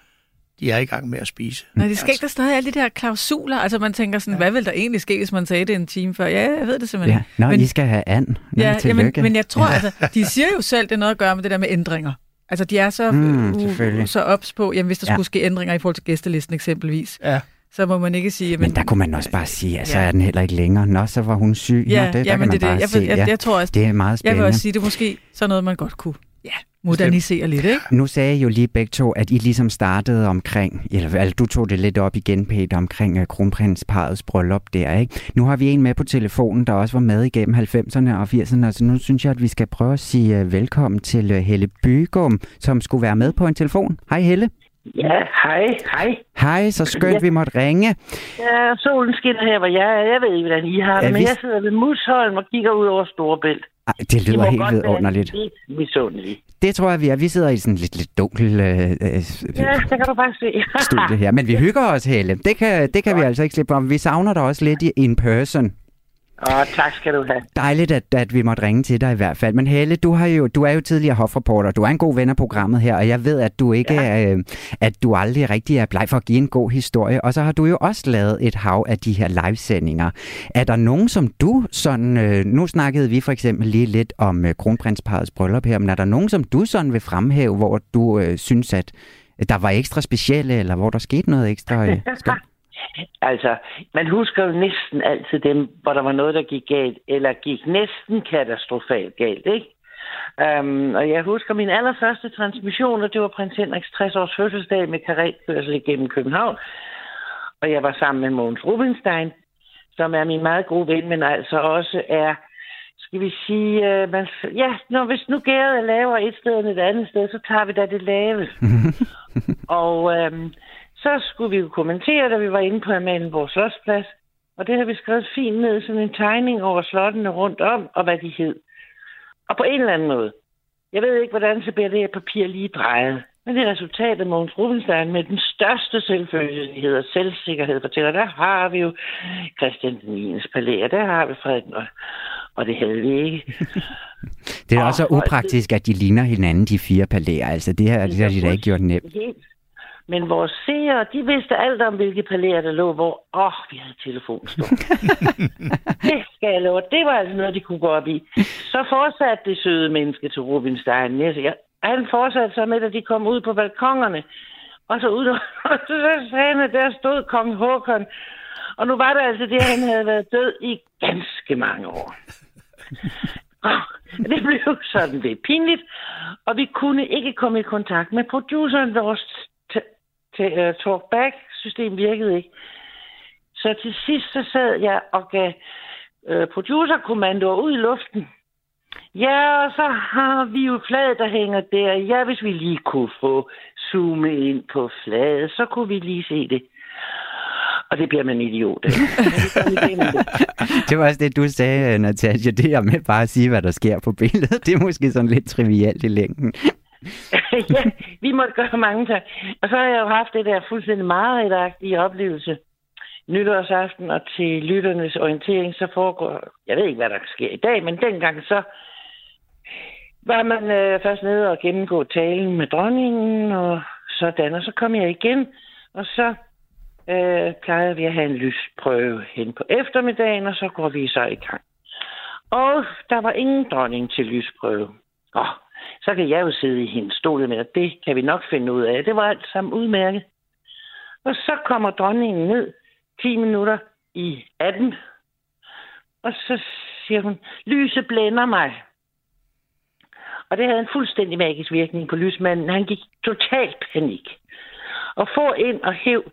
de 0.61 0.71
er 0.71 0.79
i 0.79 0.85
gang 0.85 1.09
med 1.09 1.19
at 1.19 1.27
spise. 1.27 1.65
Nej, 1.75 1.89
det 1.89 1.99
skal 1.99 2.11
ikke 2.13 2.23
der 2.23 2.29
stadig 2.29 2.57
alle 2.57 2.73
de 2.73 2.79
der 2.81 2.89
klausuler. 2.89 3.57
Altså 3.59 3.79
man 3.79 3.93
tænker 3.93 4.19
sådan, 4.19 4.33
ja. 4.35 4.39
hvad 4.39 4.51
vil 4.51 4.65
der 4.65 4.73
egentlig 4.73 5.01
ske, 5.01 5.17
hvis 5.17 5.33
man 5.33 5.47
sagde 5.47 5.65
det 5.65 5.75
en 5.75 5.87
time 5.87 6.15
før? 6.15 6.27
Ja, 6.27 6.41
jeg 6.59 6.67
ved 6.67 6.79
det 6.79 6.89
simpelthen 6.89 7.19
Ja. 7.39 7.45
Nå, 7.45 7.51
Men- 7.51 7.61
I 7.61 7.67
skal 7.67 7.87
have 7.87 8.09
and. 8.09 8.27
Nå, 8.29 8.35
Ja, 8.57 8.63
jamen, 8.69 8.81
tillykke. 8.81 9.23
men 9.23 9.37
jeg 9.37 9.49
tror, 9.49 9.67
ja. 9.67 9.73
altså, 9.73 9.91
de 10.15 10.25
siger 10.25 10.47
jo 10.57 10.61
selv, 10.61 10.87
det 10.89 10.93
er 10.93 10.97
noget 10.99 11.11
at 11.13 11.19
gøre 11.19 11.35
med 11.37 11.43
det 11.43 11.51
der 11.51 11.59
med 11.59 11.69
ændringer. 11.71 12.13
Altså, 12.49 12.65
de 12.65 12.79
er 12.79 12.91
så, 12.91 13.13
Mm, 13.13 13.53
uh, 13.55 14.07
så 14.07 14.21
ops 14.21 14.53
på, 14.53 14.73
jamen, 14.73 14.87
hvis 14.87 14.99
der 14.99 15.07
Ja. 15.09 15.13
ja. 15.13 15.17
skulle 15.17 15.27
ske 15.27 15.43
ændringer 15.43 15.75
i 15.75 15.79
forhold 15.79 15.95
til 15.95 16.05
gæstelisten 16.05 16.55
eksempelvis, 16.55 17.19
Ja. 17.25 17.41
så 17.75 17.87
må 17.87 17.99
man 17.99 18.15
ikke 18.15 18.31
sige... 18.31 18.51
Jamen, 18.51 18.69
Men 18.69 18.77
der 18.77 18.83
kunne 18.85 18.99
man 18.99 19.15
også 19.15 19.31
bare 19.31 19.47
sige, 19.47 19.81
at 19.81 19.89
så 19.89 19.99
Ja. 19.99 20.05
er 20.05 20.13
den 20.13 20.21
heller 20.21 20.41
ikke 20.43 20.55
længere. 20.55 20.87
Nå, 20.87 21.07
så 21.07 21.23
var 21.23 21.35
hun 21.35 21.55
syg. 21.55 21.87
Ja, 21.89 22.01
Nå, 22.01 22.07
det, 22.07 22.13
der 22.13 22.19
ja 22.19 22.25
kan 22.25 22.39
men 22.39 22.49
man 22.49 22.53
det 22.53 22.61
bare 22.61 22.75
det. 22.75 22.81
Jeg, 22.95 23.01
jeg, 23.03 23.09
jeg, 23.09 23.17
ja. 23.19 23.27
jeg 23.27 23.41
tror 23.41 23.61
også, 23.61 23.71
Det 23.75 23.85
er 23.85 23.93
meget 23.93 24.11
jeg 24.11 24.19
spændende. 24.19 24.39
vil 24.43 24.47
også 24.49 24.61
sige, 24.61 24.73
det 24.73 24.79
er 24.81 24.85
måske 24.85 25.19
sådan 25.35 25.49
noget, 25.49 25.65
man 25.65 25.77
godt 25.77 25.97
kunne 25.97 26.15
ja, 26.47 26.51
modernisere 26.85 27.49
lidt, 27.49 27.65
ikke? 27.65 27.81
Nu 27.91 28.07
sagde 28.07 28.37
I 28.37 28.41
jo 28.41 28.49
lige 28.49 28.69
begge 28.69 28.91
to, 28.91 29.11
at 29.11 29.31
I 29.31 29.35
ligesom 29.39 29.71
startede 29.71 30.29
omkring, 30.29 30.87
eller 30.91 31.19
altså, 31.19 31.35
du 31.39 31.47
tog 31.47 31.71
det 31.71 31.81
lidt 31.81 31.99
op 31.99 32.17
igen, 32.17 32.47
Peter, 32.47 32.77
omkring 32.77 33.21
uh, 33.21 33.25
kronprinsparets 33.25 34.23
bryllup 34.23 34.63
der, 34.73 34.93
ikke? 34.99 35.21
Nu 35.35 35.45
har 35.45 35.57
vi 35.57 35.69
en 35.69 35.83
med 35.83 35.95
på 35.95 36.05
telefonen, 36.05 36.65
der 36.65 36.73
også 36.73 36.93
var 36.93 37.01
med 37.01 37.23
igennem 37.23 37.55
90'erne 37.55 38.15
og 38.15 38.23
80'erne, 38.23 38.71
så 38.71 38.85
nu 38.85 38.99
synes 38.99 39.25
jeg, 39.25 39.31
at 39.31 39.43
vi 39.43 39.49
skal 39.49 39.67
prøve 39.67 39.93
at 39.93 40.01
sige 40.01 40.41
uh, 40.41 40.53
velkommen 40.53 41.01
til 41.01 41.31
uh, 41.31 41.37
Helle 41.37 41.69
Bygum, 41.83 42.41
som 42.61 42.81
skulle 42.81 43.03
være 43.03 43.17
med 43.17 43.33
på 43.33 43.47
en 43.47 43.55
telefon. 43.55 43.99
Hej 44.11 44.21
Helle. 44.21 44.51
Ja, 44.95 45.19
hej, 45.45 45.65
hej. 45.93 46.17
Hej, 46.39 46.71
så 46.71 46.85
skønt, 46.85 47.23
vi 47.23 47.31
måtte 47.31 47.59
ringe. 47.59 47.95
Ja, 48.39 48.75
solen 48.79 49.15
skinner 49.15 49.45
her, 49.45 49.59
hvor 49.59 49.67
jeg 49.67 49.91
er. 50.01 50.05
Jeg 50.13 50.21
ved 50.21 50.37
ikke, 50.37 50.49
hvordan 50.49 50.65
I 50.67 50.81
har 50.81 50.97
det, 51.01 51.07
Ja, 51.07 51.13
men 51.13 51.19
vi- 51.19 51.27
jeg 51.29 51.37
sidder 51.41 51.61
ved 51.61 51.71
Musholm 51.71 52.37
og 52.37 52.45
kigger 52.53 52.71
ud 52.71 52.87
over 52.87 53.05
Storebælt. 53.05 53.65
Ej, 53.87 53.93
det 54.11 54.29
lyder 54.29 54.51
helt 54.51 54.63
vidunderligt. 54.73 55.33
lidt 55.35 55.53
misundelige. 55.79 56.37
Det 56.63 56.75
tror 56.75 56.91
jeg, 56.91 57.01
vi 57.01 57.09
er. 57.09 57.17
Vi 57.17 57.29
sidder 57.29 57.49
i 57.49 57.57
sådan 57.57 57.75
en 57.75 57.79
lidt, 57.79 57.97
lidt 57.97 58.19
dunkel 58.19 58.61
øh, 58.61 58.91
øh, 58.91 58.97
Ja, 59.57 59.73
det 59.91 59.97
kan 59.99 60.05
du 60.09 60.15
bare 60.15 60.35
se. 60.41 60.65
studie 60.89 61.17
her. 61.17 61.31
Men 61.33 61.47
vi 61.47 61.55
hygger 61.57 61.87
os, 61.93 62.05
Helle. 62.05 62.35
Det 62.35 62.57
kan, 62.57 62.91
det 62.95 63.05
kan 63.05 63.17
vi 63.17 63.21
altså 63.23 63.43
ikke 63.43 63.55
slippe 63.55 63.75
om. 63.75 63.91
Vi 63.91 63.99
savner 63.99 64.35
dig 64.35 64.43
også 64.43 64.65
lidt 64.65 64.83
i 64.83 64.93
in 64.97 65.17
person. 65.17 65.71
Åh, 66.43 66.67
tak 66.75 66.93
skal 66.93 67.15
du 67.15 67.25
have. 67.27 67.43
Dejligt, 67.57 67.91
at, 67.91 68.05
at 68.15 68.35
vi 68.35 68.43
måtte 68.43 68.63
ringe 68.63 68.83
til 68.83 69.01
dig 69.01 69.13
i 69.13 69.17
hvert 69.17 69.37
fald. 69.37 69.55
Men 69.55 69.67
Helle, 69.67 69.97
du, 69.97 70.13
har 70.13 70.27
jo, 70.27 70.47
du 70.47 70.63
er 70.63 70.71
jo 70.71 70.81
tidligere 70.81 71.15
hofreporter. 71.15 71.71
Du 71.71 71.83
er 71.83 71.89
en 71.89 71.99
god 71.99 72.15
ven 72.15 72.29
af 72.29 72.37
programmet 72.37 72.81
her, 72.81 72.97
og 72.97 73.09
jeg 73.09 73.25
ved, 73.25 73.41
at 73.41 73.59
du 73.59 73.73
ikke 73.73 73.95
ja. 73.95 74.33
øh, 74.33 74.39
at 74.81 75.03
du 75.03 75.15
aldrig 75.15 75.51
rigtig 75.51 75.79
er 75.79 75.87
bleg 75.87 76.09
for 76.09 76.17
at 76.17 76.25
give 76.25 76.39
en 76.39 76.49
god 76.49 76.71
historie. 76.71 77.25
Og 77.25 77.35
så 77.35 77.43
har 77.43 77.53
du 77.53 77.67
jo 77.67 77.79
også 77.81 78.11
lavet 78.11 78.39
et 78.41 78.55
hav 78.55 78.85
af 78.89 78.99
de 78.99 79.13
her 79.13 79.29
livesendinger. 79.29 80.11
Er 80.55 80.65
der 80.65 80.77
nogen, 80.77 81.09
som 81.09 81.29
du 81.41 81.65
sådan... 81.73 82.17
Øh, 82.17 82.45
nu 82.45 82.67
snakkede 82.67 83.11
vi 83.11 83.21
for 83.21 83.33
eksempel 83.33 83.67
lige 83.67 83.87
lidt 83.87 84.13
om 84.19 84.45
øh, 84.45 84.55
kronprinsparets 84.55 85.31
bryllup 85.31 85.67
her, 85.67 85.79
men 85.79 85.91
er 85.91 85.95
der 85.95 86.05
nogen, 86.05 86.29
som 86.29 86.45
du 86.45 86.65
sådan 86.65 86.93
vil 86.93 87.01
fremhæve, 87.01 87.57
hvor 87.57 87.81
du 87.95 88.19
øh, 88.19 88.39
synes, 88.39 88.73
at 88.73 88.93
der 89.49 89.59
var 89.59 89.71
ekstra 89.71 90.01
specielle, 90.01 90.55
eller 90.55 90.77
hvor 90.77 90.91
der 90.91 90.99
skete 90.99 91.31
noget 91.31 91.51
ekstra 91.51 91.87
øh? 91.87 91.99
Altså, 93.23 93.57
man 93.95 94.07
husker 94.07 94.45
jo 94.45 94.53
næsten 94.53 95.03
altid 95.03 95.39
dem, 95.41 95.69
hvor 95.83 95.93
der 95.93 96.03
var 96.03 96.13
noget, 96.13 96.35
der 96.35 96.43
gik 96.43 96.63
galt, 96.69 96.99
eller 97.09 97.33
gik 97.33 97.67
næsten 97.67 98.21
katastrofalt 98.21 99.17
galt, 99.17 99.47
ikke? 99.47 99.67
Um, 100.45 100.95
og 100.95 101.09
jeg 101.09 101.23
husker 101.23 101.55
min 101.55 101.71
allerførste 101.71 102.29
transmission, 102.29 103.03
og 103.03 103.13
det 103.13 103.21
var 103.21 103.29
prins 103.29 103.57
Henriks 103.57 103.91
60 103.91 104.17
års 104.17 104.37
fødselsdag 104.37 104.89
med 104.89 104.99
karetkørsel 104.99 105.75
igennem 105.75 106.09
København. 106.09 106.57
Og 107.61 107.71
jeg 107.71 107.83
var 107.83 107.97
sammen 107.99 108.23
med 108.23 108.31
Mogens 108.31 108.65
Rubinstein, 108.65 109.33
som 109.97 110.15
er 110.15 110.25
min 110.25 110.43
meget 110.43 110.67
gode 110.67 110.87
ven, 110.87 111.09
men 111.09 111.23
altså 111.23 111.61
også 111.61 112.03
er, 112.09 112.35
skal 112.99 113.21
vi 113.21 113.31
sige, 113.47 113.75
uh, 113.79 114.11
man, 114.13 114.27
ja, 114.55 114.75
når, 114.91 115.05
hvis 115.05 115.29
nu 115.29 115.39
gæret 115.39 115.79
er 115.79 115.83
lavere 115.83 116.23
et 116.23 116.35
sted 116.41 116.59
end 116.59 116.69
et 116.69 116.79
andet 116.79 117.09
sted, 117.09 117.29
så 117.29 117.39
tager 117.49 117.65
vi 117.65 117.73
da 117.73 117.87
det 117.87 118.03
lave. 118.03 118.49
og 119.81 120.05
um, 120.05 120.53
så 121.07 121.15
skulle 121.31 121.51
vi 121.51 121.59
jo 121.65 121.69
kommentere, 121.69 122.31
da 122.31 122.37
vi 122.37 122.53
var 122.53 122.59
inde 122.59 122.81
på 122.81 122.93
Amalienborg 122.93 123.51
Slottsplads. 123.51 124.07
Og 124.57 124.67
det 124.67 124.75
har 124.79 124.85
vi 124.85 124.95
skrevet 124.95 125.27
fint 125.35 125.59
ned, 125.61 125.83
sådan 125.83 126.03
en 126.03 126.15
tegning 126.23 126.63
over 126.63 126.83
slottene 126.83 127.29
rundt 127.29 127.61
om, 127.61 127.89
og 127.95 128.05
hvad 128.05 128.19
de 128.19 128.29
hed. 128.39 128.55
Og 129.49 129.57
på 129.57 129.63
en 129.63 129.81
eller 129.81 129.93
anden 129.93 130.09
måde, 130.09 130.33
jeg 130.93 131.03
ved 131.03 131.15
ikke, 131.21 131.33
hvordan 131.33 131.63
så 131.63 131.73
bliver 131.73 131.89
det 131.89 131.99
her 131.99 132.17
papir 132.19 132.47
lige 132.47 132.69
drejet. 132.69 133.23
Men 133.45 133.57
det 133.57 133.63
er 133.63 133.71
resultatet 133.71 134.21
af 134.21 134.27
Mogens 134.27 134.59
Rubinstein 134.59 135.13
med 135.13 135.25
den 135.25 135.39
største 135.39 136.01
selvfølgelighed 136.01 136.95
og 136.97 137.05
selvsikkerhed 137.13 137.81
fortæller. 137.81 138.13
Der 138.13 138.27
har 138.27 138.69
vi 138.69 138.79
jo 138.79 138.95
Christian 139.59 140.01
den 140.01 140.15
9. 140.15 140.41
palæ, 140.55 140.89
der 140.91 141.05
har 141.05 141.27
vi 141.27 141.35
Frederik, 141.43 141.65
og, 141.73 141.85
og 142.55 142.67
det 142.67 142.77
havde 142.77 143.01
vi 143.01 143.11
ikke. 143.25 143.45
Det 144.69 144.79
er 144.79 144.85
også 144.85 145.03
så 145.03 145.17
upraktisk, 145.17 145.73
at 145.73 145.87
de 145.87 145.93
ligner 145.93 146.23
hinanden, 146.23 146.65
de 146.65 146.79
fire 146.79 147.07
palæer. 147.07 147.47
Altså, 147.47 147.73
det 147.73 147.91
har, 147.91 148.07
det 148.07 148.17
har 148.17 148.29
de 148.29 148.41
da 148.41 148.51
ikke 148.51 148.63
gjort 148.63 148.81
nemt. 148.81 149.13
Helt. 149.13 149.45
Men 150.09 150.29
vores 150.29 150.53
seere, 150.67 151.07
de 151.13 151.27
vidste 151.27 151.57
alt 151.57 151.83
om, 151.83 151.97
hvilke 151.97 152.23
palæer 152.23 152.61
der 152.61 152.73
lå 152.73 152.93
hvor. 152.93 153.23
Åh, 153.35 153.47
oh, 153.47 153.53
vi 153.71 153.77
havde 153.77 153.95
telefonstund. 154.05 154.79
det 156.09 156.25
skal 156.35 156.53
jeg 156.53 156.63
love. 156.63 156.83
Det 156.91 157.07
var 157.07 157.13
altså 157.13 157.37
noget, 157.37 157.55
de 157.55 157.61
kunne 157.61 157.79
gå 157.79 157.89
op 157.89 158.09
i. 158.09 158.23
Så 158.73 158.85
fortsatte 158.89 159.51
det 159.51 159.59
søde 159.59 159.89
menneske 159.89 160.29
til 160.29 160.43
Rubinstein. 160.43 161.21
Jeg, 161.21 161.55
han 161.83 162.07
fortsatte 162.11 162.55
så 162.55 162.67
med, 162.67 162.83
at 162.83 162.93
de 162.93 163.03
kom 163.03 163.27
ud 163.27 163.41
på 163.41 163.53
balkongerne. 163.53 164.23
Og 164.89 165.01
så 165.01 165.09
ud, 165.09 165.27
og 165.27 165.39
så 165.87 166.27
sagde 166.31 166.53
han, 166.53 166.61
at 166.61 166.73
der 166.73 166.93
stod 166.99 167.23
kong 167.23 167.55
Håkon. 167.55 168.07
Og 168.77 168.87
nu 168.87 168.97
var 168.97 169.13
det 169.13 169.21
altså 169.21 169.47
det, 169.47 169.63
han 169.63 169.89
havde 169.89 170.07
været 170.07 170.33
død 170.33 170.53
i 170.61 170.81
ganske 171.01 171.57
mange 171.57 171.89
år. 171.89 172.15
Og 173.63 173.81
det 174.19 174.43
blev 174.43 174.77
sådan 174.83 175.21
lidt 175.21 175.43
pinligt, 175.43 175.83
og 176.47 176.57
vi 176.57 176.67
kunne 176.75 177.07
ikke 177.07 177.33
komme 177.33 177.61
i 177.61 177.63
kontakt 177.63 178.13
med 178.13 178.25
produceren. 178.25 178.95
Vores 178.95 179.49
talkback-system 180.85 181.93
øh, 181.93 181.99
virkede 181.99 182.37
ikke. 182.37 182.51
Så 183.55 183.75
til 183.83 183.95
sidst 184.07 184.33
så 184.33 184.45
sad 184.53 184.81
jeg 184.81 185.01
og 185.13 185.29
gav 185.31 185.53
uh, 186.31 186.49
producerkommandoer 186.55 187.63
ud 187.63 187.73
i 187.73 187.77
luften. 187.77 188.29
Ja, 189.15 189.65
og 189.65 189.71
så 189.71 189.87
har 190.13 190.45
vi 190.45 190.61
jo 190.67 190.81
flaget, 190.89 191.19
der 191.19 191.29
hænger 191.29 191.61
der. 191.61 191.93
Ja, 191.93 192.25
hvis 192.25 192.43
vi 192.43 192.53
lige 192.53 192.79
kunne 192.79 193.11
få 193.21 193.51
zoome 193.91 194.49
ind 194.49 194.65
på 194.73 194.91
flaget, 195.05 195.51
så 195.51 195.67
kunne 195.71 195.89
vi 195.89 195.99
lige 195.99 196.25
se 196.29 196.49
det. 196.49 196.63
Og 197.91 197.99
det 197.99 198.09
bliver 198.09 198.25
man 198.25 198.41
idiot 198.41 198.85
af. 198.85 198.91
det 200.89 200.99
var 200.99 201.07
også 201.07 201.19
det, 201.21 201.37
du 201.37 201.49
sagde, 201.49 201.95
øh, 201.95 201.99
Natasja. 201.99 202.51
Det 202.51 202.65
her 202.65 202.81
med 202.81 203.01
bare 203.07 203.23
at 203.23 203.29
sige, 203.29 203.49
hvad 203.49 203.63
der 203.63 203.71
sker 203.71 204.01
på 204.05 204.13
billedet, 204.13 204.61
det 204.67 204.75
er 204.75 204.85
måske 204.85 205.11
sådan 205.11 205.29
lidt 205.29 205.49
trivialt 205.49 206.05
i 206.05 206.09
længden. 206.09 206.53
ja, 207.75 207.83
vi 208.21 208.33
måtte 208.33 208.53
gøre 208.53 208.79
mange 208.79 209.07
ting. 209.07 209.23
Og 209.63 209.69
så 209.69 209.77
har 209.77 209.85
jeg 209.85 210.01
jo 210.01 210.09
haft 210.09 210.33
det 210.33 210.47
der 210.47 210.61
fuldstændig 210.69 211.07
meget 211.07 211.73
i 211.81 211.97
oplevelse 211.97 212.59
nytårsaften, 213.29 214.11
og 214.11 214.21
til 214.37 214.63
lytternes 214.63 215.17
orientering, 215.17 215.75
så 215.75 215.87
foregår, 215.95 216.49
jeg 216.67 216.77
ved 216.77 216.85
ikke, 216.85 216.97
hvad 216.97 217.11
der 217.11 217.19
sker 217.27 217.49
i 217.49 217.57
dag, 217.57 217.83
men 217.85 217.97
dengang 217.97 218.43
så 218.45 218.63
var 220.23 220.43
man 220.43 220.71
øh, 220.71 221.03
først 221.03 221.23
nede 221.23 221.51
og 221.51 221.59
gennemgå 221.63 222.05
talen 222.05 222.57
med 222.57 222.67
dronningen, 222.67 223.53
og 223.53 223.81
sådan, 224.09 224.55
og 224.55 224.63
så 224.63 224.73
kom 224.77 224.95
jeg 224.95 225.11
igen, 225.11 225.47
og 225.95 226.05
så 226.05 226.35
øh, 227.09 227.53
plejede 227.63 227.97
vi 227.97 228.05
at 228.05 228.13
have 228.13 228.27
en 228.27 228.37
lysprøve 228.37 229.25
hen 229.35 229.53
på 229.53 229.65
eftermiddagen, 229.69 230.47
og 230.47 230.55
så 230.55 230.69
går 230.69 230.89
vi 230.89 231.09
så 231.09 231.25
i 231.25 231.35
gang. 231.35 231.63
Og 232.51 232.85
der 233.11 233.21
var 233.21 233.33
ingen 233.33 233.71
dronning 233.71 234.11
til 234.11 234.27
lysprøve. 234.27 234.89
Åh, 235.35 235.47
så 236.03 236.15
kan 236.15 236.29
jeg 236.29 236.41
jo 236.41 236.53
sidde 236.53 236.83
i 236.83 236.87
hendes 236.87 237.17
stol 237.17 237.49
med, 237.49 237.57
at 237.57 237.75
det 237.75 237.99
kan 238.05 238.17
vi 238.17 238.23
nok 238.23 238.43
finde 238.51 238.73
ud 238.73 238.83
af. 238.83 239.05
Det 239.05 239.17
var 239.17 239.23
alt 239.23 239.47
sammen 239.53 239.73
udmærket. 239.73 240.23
Og 241.25 241.35
så 241.35 241.59
kommer 241.65 241.91
dronningen 241.91 242.49
ned 242.49 242.73
10 243.23 243.37
minutter 243.37 243.79
i 244.15 244.45
18, 244.59 244.95
og 246.23 246.33
så 246.33 246.63
siger 247.07 247.23
hun, 247.23 247.39
lyset 247.67 248.07
blænder 248.07 248.47
mig. 248.47 248.83
Og 250.51 250.57
det 250.57 250.67
havde 250.67 250.81
en 250.81 250.89
fuldstændig 250.93 251.39
magisk 251.39 251.73
virkning 251.73 252.09
på 252.09 252.17
lysmanden. 252.17 252.69
Han 252.69 252.85
gik 252.85 252.99
totalt 253.25 253.85
panik. 253.93 254.29
Og 255.17 255.29
få 255.35 255.53
ind 255.53 255.81
og 255.83 255.93
hæv 255.93 256.33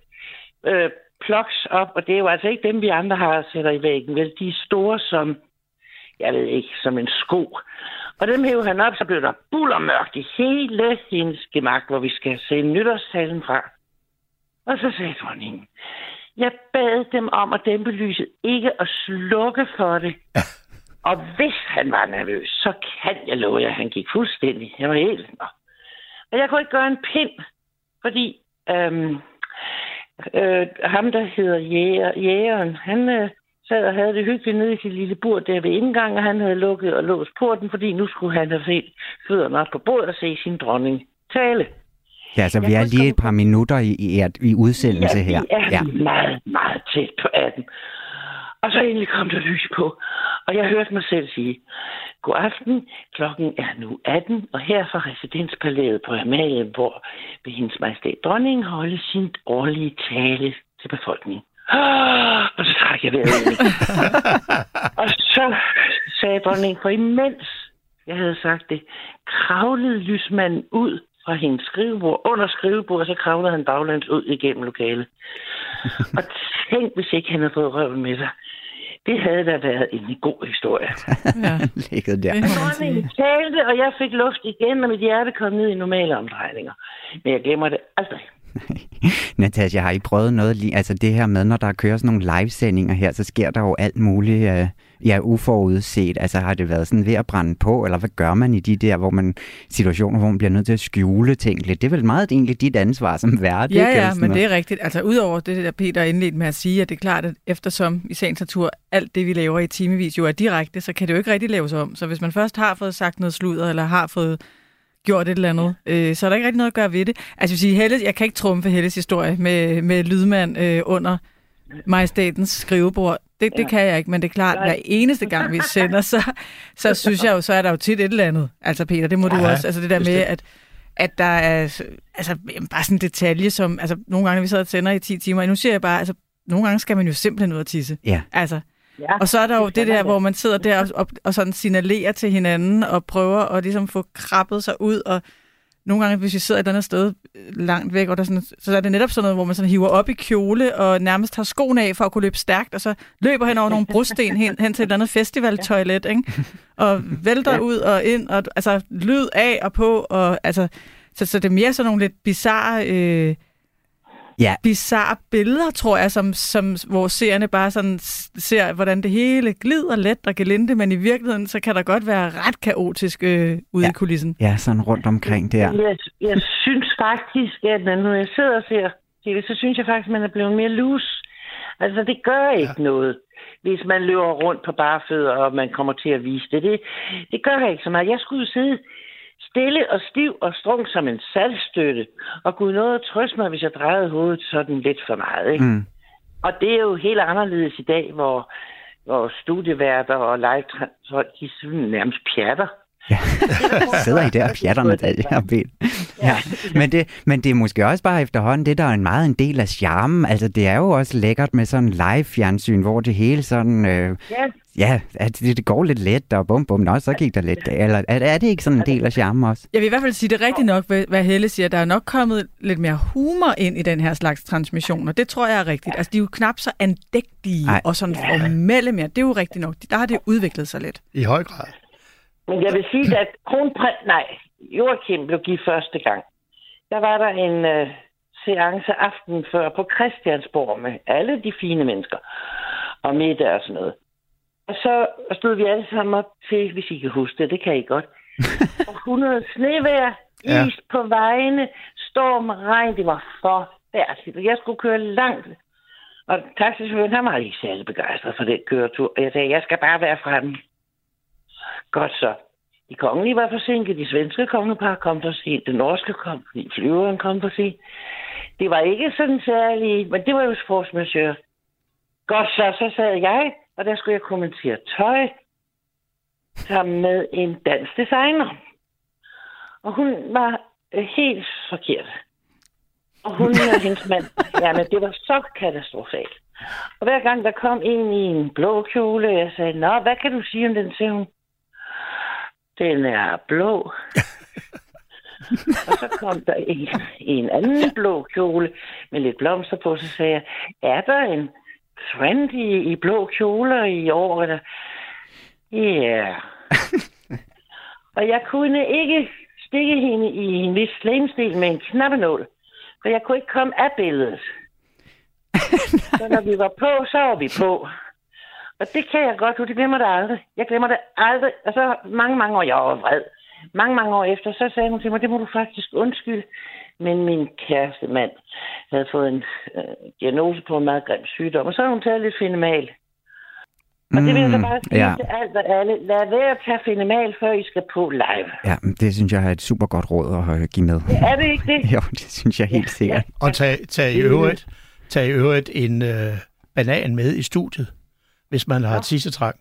øh, 0.65 0.91
ploks 1.25 1.65
op, 1.69 1.91
og 1.95 2.07
det 2.07 2.15
er 2.15 2.19
jo 2.19 2.27
altså 2.27 2.47
ikke 2.47 2.67
dem, 2.67 2.81
vi 2.81 2.87
andre 2.87 3.15
har 3.15 3.45
sætter 3.53 3.71
i 3.71 3.81
væggen. 3.81 4.15
Vel, 4.15 4.33
de 4.39 4.47
er 4.47 4.63
store 4.65 4.99
som, 4.99 5.37
jeg 6.19 6.33
ved 6.33 6.45
ikke, 6.45 6.69
som 6.83 6.97
en 6.97 7.07
sko. 7.07 7.57
Og 8.19 8.27
dem 8.27 8.43
hævde 8.43 8.67
han 8.67 8.81
op, 8.81 8.93
så 8.95 9.05
blev 9.05 9.21
der 9.21 9.33
bullermørkt 9.51 10.15
i 10.15 10.27
hele 10.37 10.99
hendes 11.09 11.47
gemak, 11.53 11.83
hvor 11.87 11.99
vi 11.99 12.09
skal 12.09 12.39
se 12.39 12.61
nytårstalen 12.61 13.43
fra. 13.43 13.69
Og 14.65 14.77
så 14.77 14.93
sagde 14.97 15.15
dronningen, 15.21 15.67
jeg 16.37 16.51
bad 16.73 17.05
dem 17.11 17.29
om 17.29 17.53
at 17.53 17.61
dæmpe 17.65 17.91
lyset, 17.91 18.27
ikke 18.43 18.81
at 18.81 18.87
slukke 19.05 19.67
for 19.77 19.99
det. 19.99 20.15
Og 21.09 21.15
hvis 21.35 21.59
han 21.67 21.91
var 21.91 22.05
nervøs, 22.05 22.49
så 22.49 22.73
kan 23.03 23.17
jeg 23.27 23.37
love 23.37 23.61
jer, 23.61 23.67
at 23.67 23.73
han 23.73 23.89
gik 23.89 24.07
fuldstændig. 24.13 24.75
Jeg 24.79 24.89
var 24.89 24.95
helt... 24.95 25.29
Og 26.31 26.39
jeg 26.39 26.49
kunne 26.49 26.61
ikke 26.61 26.71
gøre 26.71 26.87
en 26.87 27.03
pind, 27.13 27.31
fordi 28.01 28.39
øhm, 28.69 29.17
øh, 30.33 30.67
ham, 30.83 31.11
der 31.11 31.23
hedder 31.23 31.57
jæger, 31.57 32.19
jægeren, 32.19 32.75
han 32.75 33.09
øh, 33.09 33.29
sad 33.67 33.85
og 33.85 33.93
havde 33.93 34.13
det 34.13 34.25
hyggeligt 34.25 34.57
nede 34.57 34.73
i 34.73 34.77
sit 34.81 34.93
lille 34.93 35.15
bur 35.15 35.39
der 35.39 35.61
ved 35.61 35.71
indgangen, 35.71 36.17
og 36.17 36.23
han 36.23 36.39
havde 36.39 36.55
lukket 36.55 36.93
og 36.93 37.03
låst 37.03 37.31
porten, 37.39 37.69
fordi 37.69 37.93
nu 37.93 38.07
skulle 38.07 38.39
han 38.39 38.51
have 38.51 38.63
set 38.65 38.93
fødderne 39.27 39.59
op 39.59 39.67
på 39.71 39.77
bordet 39.77 40.09
og 40.09 40.15
se 40.19 40.37
sin 40.43 40.57
dronning 40.57 41.07
tale. 41.33 41.65
Ja, 42.37 42.49
så 42.49 42.59
vi 42.59 42.73
er 42.73 42.83
lige 42.83 43.09
et 43.09 43.15
par 43.15 43.31
minutter 43.31 43.77
i, 43.77 43.91
i, 43.99 44.13
i 44.49 44.55
udsendelse 44.55 45.17
ja, 45.17 45.23
her. 45.23 45.41
Ja, 45.51 45.83
vi 45.83 45.99
er 45.99 46.03
meget, 46.03 46.39
meget 46.45 46.81
tæt 46.93 47.09
på 47.21 47.27
18. 47.33 47.65
Og 48.61 48.71
så 48.71 48.79
endelig 48.79 49.07
kom 49.07 49.29
der 49.29 49.39
lys 49.39 49.67
på, 49.75 49.85
og 50.47 50.55
jeg 50.55 50.69
hørte 50.69 50.93
mig 50.93 51.03
selv 51.09 51.27
sige, 51.35 51.59
God 52.21 52.35
aften, 52.37 52.87
klokken 53.13 53.53
er 53.57 53.71
nu 53.79 53.99
18, 54.05 54.47
og 54.53 54.59
her 54.59 54.85
fra 54.91 54.99
residenspalæet 54.99 56.01
på 56.05 56.13
Amalienborg 56.13 57.01
vil 57.45 57.53
hendes 57.53 57.79
majestæt 57.79 58.15
dronningen 58.23 58.63
holde 58.63 58.99
sin 59.11 59.35
årlige 59.45 59.95
tale 60.09 60.53
til 60.81 60.87
befolkningen. 60.87 61.43
Og 62.57 62.65
så 62.65 62.73
trak 62.79 63.03
jeg 63.03 63.13
vejret 63.13 63.29
Og 65.01 65.09
så 65.09 65.55
sagde 66.19 66.39
dronningen 66.39 66.81
for 66.81 66.89
imens, 66.89 67.71
jeg 68.07 68.17
havde 68.17 68.35
sagt 68.41 68.69
det, 68.69 68.81
kravlede 69.25 69.99
lysmanden 69.99 70.63
ud 70.71 70.99
fra 71.25 71.33
hendes 71.33 71.65
skrivebord, 71.65 72.21
under 72.25 72.47
skrivebordet, 72.47 73.09
og 73.09 73.15
så 73.15 73.21
kravlede 73.23 73.51
han 73.51 73.65
baglands 73.65 74.09
ud 74.09 74.23
igennem 74.23 74.63
lokalet. 74.63 75.07
og 76.17 76.23
tænk, 76.69 76.91
hvis 76.95 77.13
ikke 77.13 77.31
han 77.31 77.39
havde 77.39 77.53
fået 77.53 77.73
røven 77.73 78.01
med 78.01 78.17
sig. 78.17 78.29
Det 79.05 79.21
havde 79.21 79.43
da 79.45 79.57
været 79.57 79.87
en 79.91 80.17
god 80.21 80.47
historie. 80.47 80.89
ja. 81.43 81.55
Ligget 81.91 82.23
der. 82.23 82.33
Dronningen 82.33 83.09
talte, 83.23 83.67
og 83.67 83.77
jeg 83.77 83.91
fik 83.97 84.11
luft 84.11 84.43
igen, 84.43 84.83
og 84.83 84.89
mit 84.89 84.99
hjerte 84.99 85.31
kom 85.31 85.53
ned 85.53 85.67
i 85.67 85.75
normale 85.75 86.17
omdrejninger. 86.17 86.73
Men 87.23 87.33
jeg 87.33 87.43
glemmer 87.43 87.69
det 87.69 87.77
aldrig. 87.97 88.21
Natasja, 89.37 89.81
har 89.81 89.91
I 89.91 89.99
prøvet 89.99 90.33
noget 90.33 90.55
lige, 90.55 90.75
altså 90.75 90.93
det 90.93 91.13
her 91.13 91.25
med, 91.25 91.43
når 91.43 91.57
der 91.57 91.73
kører 91.73 91.97
sådan 91.97 92.13
nogle 92.13 92.39
livesendinger 92.39 92.93
her, 92.93 93.11
så 93.11 93.23
sker 93.23 93.51
der 93.51 93.61
jo 93.61 93.75
alt 93.79 93.97
muligt, 93.97 94.51
uh, 94.51 94.67
ja, 95.05 95.19
uforudset. 95.21 96.17
Altså 96.19 96.39
har 96.39 96.53
det 96.53 96.69
været 96.69 96.87
sådan 96.87 97.05
ved 97.05 97.13
at 97.13 97.27
brænde 97.27 97.55
på, 97.55 97.85
eller 97.85 97.97
hvad 97.97 98.09
gør 98.15 98.33
man 98.33 98.53
i 98.53 98.59
de 98.59 98.75
der, 98.75 98.97
hvor 98.97 99.09
man, 99.09 99.35
situationer, 99.69 100.19
hvor 100.19 100.27
man 100.27 100.37
bliver 100.37 100.51
nødt 100.51 100.65
til 100.65 100.73
at 100.73 100.79
skjule 100.79 101.35
ting 101.35 101.67
lidt? 101.67 101.81
Det 101.81 101.87
er 101.87 101.89
vel 101.89 102.05
meget 102.05 102.31
egentlig 102.31 102.61
dit 102.61 102.75
ansvar 102.75 103.17
som 103.17 103.41
vært, 103.41 103.71
Ja, 103.71 103.87
ikke? 103.87 104.01
ja, 104.01 104.07
men 104.07 104.15
sådan 104.15 104.35
det 104.35 104.43
er 104.43 104.49
rigtigt. 104.49 104.79
Altså 104.83 105.01
udover 105.01 105.39
det 105.39 105.63
der 105.63 105.71
Peter 105.71 106.03
indledte 106.03 106.37
med 106.37 106.47
at 106.47 106.55
sige, 106.55 106.81
at 106.81 106.89
det 106.89 106.95
er 106.95 106.99
klart, 106.99 107.25
at 107.25 107.33
eftersom 107.47 108.01
i 108.09 108.13
sagens 108.13 108.39
natur 108.39 108.69
alt 108.91 109.15
det, 109.15 109.25
vi 109.25 109.33
laver 109.33 109.59
i 109.59 109.67
timevis 109.67 110.17
jo 110.17 110.25
er 110.25 110.31
direkte, 110.31 110.81
så 110.81 110.93
kan 110.93 111.07
det 111.07 111.13
jo 111.13 111.17
ikke 111.17 111.31
rigtig 111.31 111.49
laves 111.49 111.73
om. 111.73 111.95
Så 111.95 112.07
hvis 112.07 112.21
man 112.21 112.31
først 112.31 112.57
har 112.57 112.75
fået 112.75 112.95
sagt 112.95 113.19
noget 113.19 113.33
sludder, 113.33 113.69
eller 113.69 113.83
har 113.83 114.07
fået 114.07 114.41
gjort 115.05 115.27
et 115.27 115.35
eller 115.35 115.49
andet, 115.49 115.75
øh, 115.85 116.15
så 116.15 116.25
er 116.25 116.29
der 116.29 116.35
ikke 116.35 116.47
rigtig 116.47 116.57
noget 116.57 116.67
at 116.67 116.73
gøre 116.73 116.93
ved 116.93 117.05
det. 117.05 117.17
Altså 117.37 117.53
jeg 117.53 117.59
sige, 117.59 117.75
Helle, 117.75 117.99
jeg 118.03 118.15
kan 118.15 118.25
ikke 118.25 118.35
trumfe 118.35 118.69
Helles 118.69 118.95
historie 118.95 119.35
med, 119.39 119.81
med 119.81 120.03
lydmand 120.03 120.57
øh, 120.57 120.81
under 120.85 121.17
majestatens 121.85 122.49
skrivebord. 122.49 123.17
Det, 123.41 123.53
det 123.57 123.69
kan 123.69 123.81
jeg 123.81 123.97
ikke, 123.97 124.11
men 124.11 124.21
det 124.21 124.27
er 124.27 124.33
klart, 124.33 124.57
hver 124.57 124.75
eneste 124.85 125.25
gang 125.25 125.51
vi 125.51 125.59
sender, 125.73 126.01
så, 126.01 126.31
så 126.77 126.93
synes 126.93 127.23
jeg 127.23 127.31
jo, 127.31 127.41
så 127.41 127.53
er 127.53 127.61
der 127.61 127.69
jo 127.69 127.77
tit 127.77 127.99
et 127.99 128.03
eller 128.03 128.25
andet. 128.25 128.49
Altså 128.61 128.85
Peter, 128.85 129.07
det 129.07 129.19
må 129.19 129.27
du 129.27 129.35
Ja, 129.35 129.51
også. 129.51 129.67
Altså 129.67 129.81
det 129.81 129.89
der 129.89 129.99
med, 129.99 130.15
at 130.15 130.43
at 130.95 131.17
der 131.17 131.23
er 131.23 131.81
altså, 132.15 132.35
bare 132.71 132.83
sådan 132.83 132.95
en 132.95 133.01
detalje, 133.01 133.49
som 133.49 133.79
altså, 133.79 133.95
nogle 134.07 134.27
gange, 134.27 134.41
vi 134.41 134.47
sidder 134.47 134.63
og 134.63 134.67
sender 134.67 134.91
i 134.91 134.99
10 134.99 135.17
timer, 135.17 135.45
nu 135.45 135.55
siger 135.55 135.73
jeg 135.73 135.81
bare, 135.81 135.99
altså, 135.99 136.13
nogle 136.47 136.65
gange 136.65 136.79
skal 136.79 136.97
man 136.97 137.07
jo 137.07 137.13
simpelthen 137.13 137.53
ud 137.53 137.57
og 137.57 137.67
tisse. 137.67 137.97
Ja. 138.05 138.21
Altså, 138.31 138.59
Ja, 138.99 139.17
og 139.21 139.29
så 139.29 139.39
er 139.39 139.47
der 139.47 139.57
jo 139.57 139.65
det 139.65 139.75
det 139.75 139.87
der, 139.87 140.03
hvor 140.03 140.19
man 140.19 140.33
sidder 140.33 140.57
der 140.57 140.79
og, 140.79 140.89
og, 140.95 141.07
og 141.23 141.33
sådan 141.33 141.53
signalerer 141.53 142.11
til 142.11 142.31
hinanden 142.31 142.83
og 142.83 143.05
prøver 143.05 143.39
at 143.39 143.63
ligesom 143.63 143.87
få 143.87 144.05
krabbet 144.13 144.63
sig 144.63 144.81
ud. 144.81 145.01
Og 145.05 145.21
nogle 145.85 146.03
gange, 146.03 146.17
hvis 146.17 146.33
vi 146.33 146.39
sidder 146.39 146.61
et 146.61 146.67
andet 146.67 146.83
sted 146.83 147.13
øh, 147.35 147.57
langt 147.57 147.93
væk, 147.93 148.09
og 148.09 148.17
der 148.17 148.23
er 148.23 148.25
sådan, 148.25 148.43
så 148.59 148.77
er 148.77 148.81
det 148.81 148.91
netop 148.91 149.11
sådan 149.11 149.23
noget, 149.23 149.37
hvor 149.37 149.43
man 149.43 149.55
sådan 149.55 149.69
hiver 149.69 149.87
op 149.87 150.09
i 150.09 150.13
kjole 150.13 150.75
og 150.75 151.01
nærmest 151.01 151.33
tager 151.33 151.43
skoene 151.43 151.83
af 151.83 151.95
for 151.95 152.05
at 152.05 152.11
kunne 152.11 152.21
løbe 152.21 152.37
stærkt, 152.37 152.73
og 152.73 152.81
så 152.81 152.93
løber 153.21 153.45
hen 153.45 153.57
over 153.57 153.69
nogle 153.69 153.85
brosten 153.85 154.37
hen, 154.37 154.55
hen 154.59 154.73
til 154.73 154.83
et 154.83 154.85
eller 154.85 154.95
andet 154.95 155.09
festivaltoilet, 155.09 156.05
ikke? 156.05 156.23
og 156.77 157.01
vælter 157.23 157.59
ud 157.59 157.77
og 157.77 158.03
ind, 158.03 158.29
og 158.29 158.43
altså 158.55 158.81
lyd 158.89 159.27
af 159.33 159.59
og 159.61 159.73
på, 159.73 160.05
og 160.09 160.39
altså, 160.43 160.67
så, 161.15 161.25
så 161.25 161.39
det 161.39 161.49
er 161.49 161.53
mere 161.53 161.73
sådan 161.73 161.87
nogle 161.87 162.03
lidt 162.03 162.23
bizarre... 162.23 162.87
Øh, 162.87 163.35
Ja. 164.39 164.55
bizarre 164.63 165.15
billeder, 165.31 165.71
tror 165.71 165.97
jeg, 165.97 166.11
som, 166.11 166.33
som, 166.33 166.65
hvor 166.89 167.07
seerne 167.07 167.47
bare 167.47 167.71
sådan 167.71 167.99
ser, 168.49 168.73
hvordan 168.73 169.01
det 169.01 169.11
hele 169.11 169.53
glider 169.53 169.95
let 169.95 170.27
og 170.27 170.35
gelinde, 170.35 170.75
men 170.75 170.91
i 170.91 170.95
virkeligheden, 170.95 171.47
så 171.47 171.59
kan 171.59 171.75
der 171.75 171.83
godt 171.83 172.07
være 172.07 172.29
ret 172.47 172.59
kaotisk 172.61 173.23
øh, 173.23 173.57
ude 173.73 173.85
Ja. 173.85 173.89
i 173.89 173.93
kulissen. 173.93 174.35
Ja, 174.39 174.57
sådan 174.57 174.81
rundt 174.81 175.05
omkring 175.05 175.51
der. 175.51 175.71
Jeg, 175.87 175.97
jeg 176.21 176.41
synes 176.63 176.87
faktisk, 177.01 177.63
at 177.63 177.81
når 178.03 178.13
jeg 178.13 178.27
sidder 178.35 178.55
og 178.57 178.63
ser 178.69 178.89
TV, 179.25 179.41
så 179.41 179.55
synes 179.57 179.77
jeg 179.77 179.85
faktisk, 179.85 180.07
at 180.07 180.11
man 180.11 180.23
er 180.23 180.27
blevet 180.35 180.55
mere 180.55 180.69
loose. 180.69 181.07
Altså, 181.79 182.03
det 182.03 182.17
gør 182.23 182.49
ikke 182.51 182.73
ja. 182.77 182.83
noget, 182.83 183.19
hvis 183.61 183.79
man 183.85 184.01
løber 184.03 184.31
rundt 184.45 184.61
på 184.65 184.71
bare 184.71 185.01
fødder, 185.09 185.31
og 185.31 185.55
man 185.55 185.69
kommer 185.69 185.93
til 185.93 186.09
at 186.09 186.23
vise 186.23 186.47
det. 186.51 186.63
Det, 186.63 186.81
det 187.31 187.43
gør 187.43 187.67
ikke 187.71 187.83
så 187.83 187.89
meget. 187.89 188.07
Jeg 188.09 188.19
skulle 188.19 188.47
sidde 188.47 188.77
stille 189.53 189.91
og 189.91 189.99
stiv 190.09 190.37
og 190.41 190.53
strung 190.53 190.87
som 190.87 191.07
en 191.07 191.19
salgstøtte, 191.33 192.07
og 192.43 192.55
kunne 192.55 192.73
noget 192.73 193.01
trøste 193.01 193.37
mig, 193.37 193.49
hvis 193.49 193.61
jeg 193.61 193.73
drejede 193.73 194.09
hovedet 194.09 194.43
sådan 194.51 194.79
lidt 194.79 195.01
for 195.07 195.15
meget. 195.15 195.51
Ikke? 195.53 195.65
Mm. 195.65 195.85
Og 196.43 196.51
det 196.61 196.71
er 196.73 196.81
jo 196.81 196.95
helt 196.95 197.19
anderledes 197.19 197.79
i 197.79 197.83
dag, 197.83 198.11
hvor, 198.13 198.51
hvor 199.05 199.31
studieværter 199.41 200.15
og 200.15 200.39
live 200.39 200.87
de 201.39 201.49
sådan 201.61 201.79
nærmest 201.79 202.19
pjatter. 202.35 202.67
Sidder 204.05 204.27
I 204.27 204.29
der 204.29 204.49
og 204.49 204.55
pjatter, 204.55 204.83
Natasja 204.83 205.35
og 205.35 205.47
Ben? 205.47 205.63
Ja. 206.21 206.37
Men, 206.73 206.91
det, 206.91 207.07
men 207.25 207.41
det 207.41 207.49
er 207.49 207.53
måske 207.53 207.87
også 207.87 208.03
bare 208.03 208.21
efterhånden 208.21 208.65
det, 208.65 208.77
der 208.77 208.83
er 208.83 208.93
en 208.93 209.03
meget 209.03 209.25
en 209.25 209.33
del 209.33 209.59
af 209.59 209.69
charmen. 209.69 210.25
Altså, 210.25 210.47
det 210.47 210.67
er 210.67 210.75
jo 210.75 210.89
også 210.89 211.17
lækkert 211.17 211.53
med 211.53 211.65
sådan 211.65 211.89
live-fjernsyn, 211.89 212.81
hvor 212.81 213.01
det 213.01 213.15
hele 213.15 213.43
sådan... 213.43 213.85
Øh, 213.85 214.15
Ja, 214.29 214.47
ja, 214.77 214.99
at 215.15 215.39
det, 215.39 215.57
det 215.57 215.65
går 215.65 215.83
lidt 215.83 215.99
let, 215.99 216.33
og 216.33 216.47
bum 216.47 216.65
bum, 216.65 216.79
nå, 216.79 216.99
så 216.99 217.13
gik 217.13 217.35
der 217.35 217.41
lidt. 217.41 217.59
Eller 217.71 218.01
er, 218.07 218.19
er 218.19 218.37
det 218.37 218.47
ikke 218.47 218.63
sådan 218.63 218.79
en 218.79 218.85
del 218.85 219.05
af 219.05 219.13
charmen 219.13 219.43
også? 219.43 219.63
Jeg 219.73 219.81
vil 219.81 219.85
i 219.85 219.89
hvert 219.89 220.01
fald 220.01 220.13
sige, 220.13 220.29
det 220.29 220.41
rigtigt 220.41 220.65
nok, 220.65 220.87
hvad 220.87 221.05
hvad 221.07 221.23
Helle 221.23 221.49
siger. 221.49 221.67
Der 221.67 221.77
er 221.77 221.85
nok 221.85 222.03
kommet 222.05 222.47
lidt 222.59 222.79
mere 222.79 222.99
humor 223.13 223.53
ind 223.57 223.77
i 223.77 223.81
den 223.81 224.01
her 224.01 224.13
slags 224.13 224.43
transmissioner. 224.43 225.11
Det 225.11 225.27
tror 225.27 225.47
jeg 225.47 225.59
er 225.59 225.67
rigtigt. 225.67 225.95
Altså, 225.97 226.09
de 226.13 226.17
er 226.17 226.19
jo 226.19 226.27
knap 226.31 226.59
så 226.59 226.71
andægtige 226.79 227.67
Ej. 227.67 227.81
og 227.83 227.95
sådan 227.95 228.15
formelle 228.15 228.91
mere. 228.91 229.07
Det 229.07 229.17
er 229.17 229.21
jo 229.21 229.31
rigtigt 229.31 229.61
nok. 229.61 229.75
Der 229.89 229.97
har 229.97 230.05
det 230.05 230.17
udviklet 230.25 230.67
sig 230.67 230.81
lidt. 230.81 231.01
I 231.13 231.23
høj 231.23 231.43
grad. 231.43 231.82
Men 232.47 232.63
jeg 232.63 232.73
vil 232.73 232.85
sige, 232.91 233.17
at 233.17 233.27
kronprins... 233.45 233.97
Nej, 234.05 234.25
Joachim 234.61 235.27
blev 235.27 235.39
givet 235.39 235.61
første 235.65 235.99
gang. 235.99 236.23
Der 236.91 236.97
var 236.97 237.17
der 237.17 237.27
en 237.27 237.65
øh, 237.65 237.89
seance 238.45 238.93
aften 238.93 239.45
før 239.51 239.69
på 239.69 239.89
Christiansborg 239.95 240.79
med 240.79 240.93
alle 241.07 241.41
de 241.43 241.53
fine 241.61 241.83
mennesker. 241.83 242.17
Og 243.03 243.15
middag 243.15 243.53
og 243.53 243.61
sådan 243.61 243.75
noget. 243.75 243.93
Og 244.67 244.75
så 244.75 245.07
stod 245.31 245.55
vi 245.55 245.63
alle 245.65 245.85
sammen 245.89 246.13
op 246.13 246.29
til, 246.49 246.73
hvis 246.73 246.91
I 246.91 246.97
kan 246.99 247.09
huske 247.09 247.43
det, 247.43 247.49
det 247.51 247.61
kan 247.63 247.75
I 247.77 247.81
godt. 247.81 248.05
Og 248.89 248.93
100 248.93 249.43
snevejr, 249.55 250.13
Ja. 250.45 250.67
is 250.67 250.79
på 250.91 251.03
vejene, 251.03 251.67
storm, 251.97 252.49
regn, 252.49 252.95
det 252.97 253.05
var 253.05 253.23
forfærdeligt. 253.41 254.45
Jeg 254.45 254.57
skulle 254.61 254.77
køre 254.77 254.97
langt. 254.99 255.47
Og 256.27 256.39
taxichaufføren, 256.57 257.13
han 257.13 257.25
var 257.25 257.37
ikke 257.37 257.57
særlig 257.61 257.85
begejstret 257.85 258.33
for 258.37 258.43
den 258.43 258.59
køretur. 258.67 259.13
Og 259.17 259.23
jeg 259.23 259.31
sagde, 259.31 259.49
jeg 259.49 259.61
skal 259.63 259.77
bare 259.77 260.01
være 260.01 260.17
fremme. 260.23 260.57
Godt 261.93 262.11
så. 262.11 262.33
De 262.89 262.95
kongelige 262.95 263.35
var 263.35 263.49
forsinket, 263.49 263.97
de 263.97 264.09
svenske 264.09 264.47
kongepar 264.47 264.95
kom 264.95 265.21
for 265.21 265.31
sent, 265.31 265.65
den 265.65 265.75
norske 265.75 266.13
kom, 266.13 266.45
fordi 266.51 266.69
flyveren 266.75 267.17
kom 267.17 267.41
for 267.41 267.49
sent. 267.55 267.75
Det 268.59 268.69
var 268.69 268.79
ikke 268.79 269.13
sådan 269.17 269.41
særligt, 269.45 270.09
men 270.09 270.25
det 270.25 270.35
var 270.35 270.43
jo 270.43 270.55
majeure. 270.93 271.35
Godt 272.27 272.47
så, 272.47 272.75
så 272.79 272.93
sad 272.95 273.13
jeg, 273.15 273.53
og 273.77 273.85
der 273.85 273.95
skulle 273.95 274.13
jeg 274.13 274.21
kommentere 274.21 274.77
tøj 274.97 275.29
sammen 276.55 277.01
med 277.01 277.27
en 277.33 277.59
dansk 277.65 277.97
designer. 277.97 278.49
Og 279.83 279.93
hun 279.93 280.33
var 280.33 280.61
øh, 280.93 281.07
helt 281.15 281.47
forkert. 281.69 282.09
Og 283.23 283.31
hun 283.37 283.49
og 283.75 283.81
hendes 283.81 284.09
mand, 284.09 284.25
jamen 284.61 284.85
det 284.91 285.01
var 285.01 285.11
så 285.11 285.41
katastrofalt. 285.55 286.37
Og 286.99 287.05
hver 287.05 287.19
gang 287.19 287.43
der 287.43 287.51
kom 287.51 287.81
en 287.83 288.13
i 288.13 288.23
en 288.25 288.53
blå 288.53 288.81
kjole, 288.81 289.27
jeg 289.27 289.51
sagde, 289.55 289.73
Nå, 289.73 289.99
hvad 289.99 290.15
kan 290.21 290.31
du 290.31 290.41
sige 290.43 290.67
om 290.67 290.73
den, 290.73 290.93
siger 290.93 291.11
hun. 291.11 291.27
Den 292.77 293.05
er 293.05 293.37
blå. 293.47 293.77
og 295.87 295.97
så 295.99 296.17
kom 296.19 296.41
der 296.41 296.53
en, 296.53 296.89
en 297.19 297.49
anden 297.49 297.93
blå 297.93 298.27
kjole 298.33 298.71
med 299.11 299.19
lidt 299.19 299.37
blomster 299.37 299.77
på, 299.77 299.97
så 299.97 300.07
sagde 300.07 300.31
jeg, 300.31 300.43
er 300.81 301.01
der 301.01 301.19
en 301.19 301.49
trend 302.11 302.53
i, 302.53 302.91
i 302.91 302.95
blå 302.95 303.29
kjoler 303.37 303.83
i 303.83 304.09
år? 304.09 304.59
Ja. 305.71 306.35
og 308.17 308.27
jeg 308.27 308.41
kunne 308.47 308.87
ikke 308.87 309.29
stikke 309.67 309.95
hende 309.95 310.29
i 310.29 310.45
en 310.45 310.75
vis 310.75 310.89
slæmstil 311.01 311.57
med 311.57 311.67
en 311.67 311.79
knappenål, 311.79 312.47
for 313.01 313.09
jeg 313.09 313.21
kunne 313.23 313.37
ikke 313.37 313.53
komme 313.53 313.81
af 313.81 313.91
billedet. 313.97 314.39
så 316.19 316.27
når 316.29 316.41
vi 316.41 316.57
var 316.57 316.71
på, 316.79 317.05
så 317.11 317.17
var 317.17 317.35
vi 317.35 317.49
på. 317.59 317.87
Og 318.79 318.85
det 318.93 319.03
kan 319.11 319.21
jeg 319.29 319.35
godt, 319.37 319.57
du 319.57 319.73
glemmer 319.73 319.97
det 319.97 320.07
aldrig. 320.07 320.39
Jeg 320.57 320.65
glemmer 320.67 320.87
det 320.87 320.97
aldrig. 321.17 321.51
Og 321.65 321.73
så 321.73 321.95
mange, 322.05 322.35
mange 322.37 322.57
år, 322.57 322.63
jeg 322.63 322.75
var 322.75 322.95
vred. 322.95 323.21
Mange, 323.73 323.95
mange 323.95 324.15
år 324.15 324.23
efter, 324.23 324.53
så 324.53 324.71
sagde 324.75 324.89
hun 324.89 324.99
til 324.99 325.11
mig, 325.11 325.21
det 325.21 325.29
må 325.29 325.37
du 325.37 325.47
faktisk 325.53 325.89
undskylde. 325.93 326.43
Men 326.99 327.25
min 327.25 327.47
kæreste 327.67 328.07
mand 328.07 328.31
havde 328.91 329.07
fået 329.11 329.27
en 329.29 329.43
øh, 329.75 329.83
diagnose 330.19 330.61
på 330.67 330.77
en 330.77 330.85
meget 330.85 331.05
grim 331.05 331.25
sygdom, 331.25 331.67
og 331.67 331.73
så 331.73 331.81
havde 331.81 331.93
hun 331.93 332.01
taget 332.01 332.21
lidt 332.21 332.35
finemal. 332.39 332.89
Og 334.15 334.21
det 334.21 334.33
vil 334.33 334.41
jeg 334.41 334.51
så 334.51 334.61
bare 334.61 334.79
sige 334.83 334.99
ja. 334.99 335.09
ja. 335.09 335.15
til 335.15 335.27
alt 335.39 335.55
og 335.57 335.65
alle. 335.79 335.93
Lad 336.07 336.29
være 336.29 336.51
at 336.51 336.57
tage 336.65 336.79
finemal, 336.85 337.35
før 337.39 337.51
I 337.51 337.63
skal 337.63 337.83
på 337.93 338.09
live. 338.09 338.49
Ja, 338.65 338.75
men 338.83 338.93
det 338.99 339.15
synes 339.15 339.33
jeg 339.33 339.45
er 339.47 339.51
et 339.51 339.61
super 339.61 339.85
godt 339.85 340.11
råd 340.11 340.27
at 340.37 340.61
øh, 340.61 340.67
give 340.73 340.85
med. 340.85 340.99
Er 341.29 341.35
det 341.35 341.47
ikke 341.55 341.65
det? 341.73 341.79
Jo, 341.95 342.01
det 342.11 342.31
synes 342.39 342.59
jeg 342.59 342.67
helt 342.67 342.89
sikkert. 342.89 343.23
Og 343.41 343.53
tag, 343.53 343.73
tag, 343.89 344.13
i 344.13 344.21
øvrigt, 344.21 344.67
tag 345.09 345.25
i 345.27 345.31
øvrigt 345.31 345.69
en 345.73 346.01
øh, 346.01 346.33
banan 346.75 347.15
med 347.15 347.35
i 347.35 347.43
studiet, 347.43 347.87
hvis 348.53 348.67
man 348.67 348.83
har 348.83 349.01
tissetrang. 349.01 349.55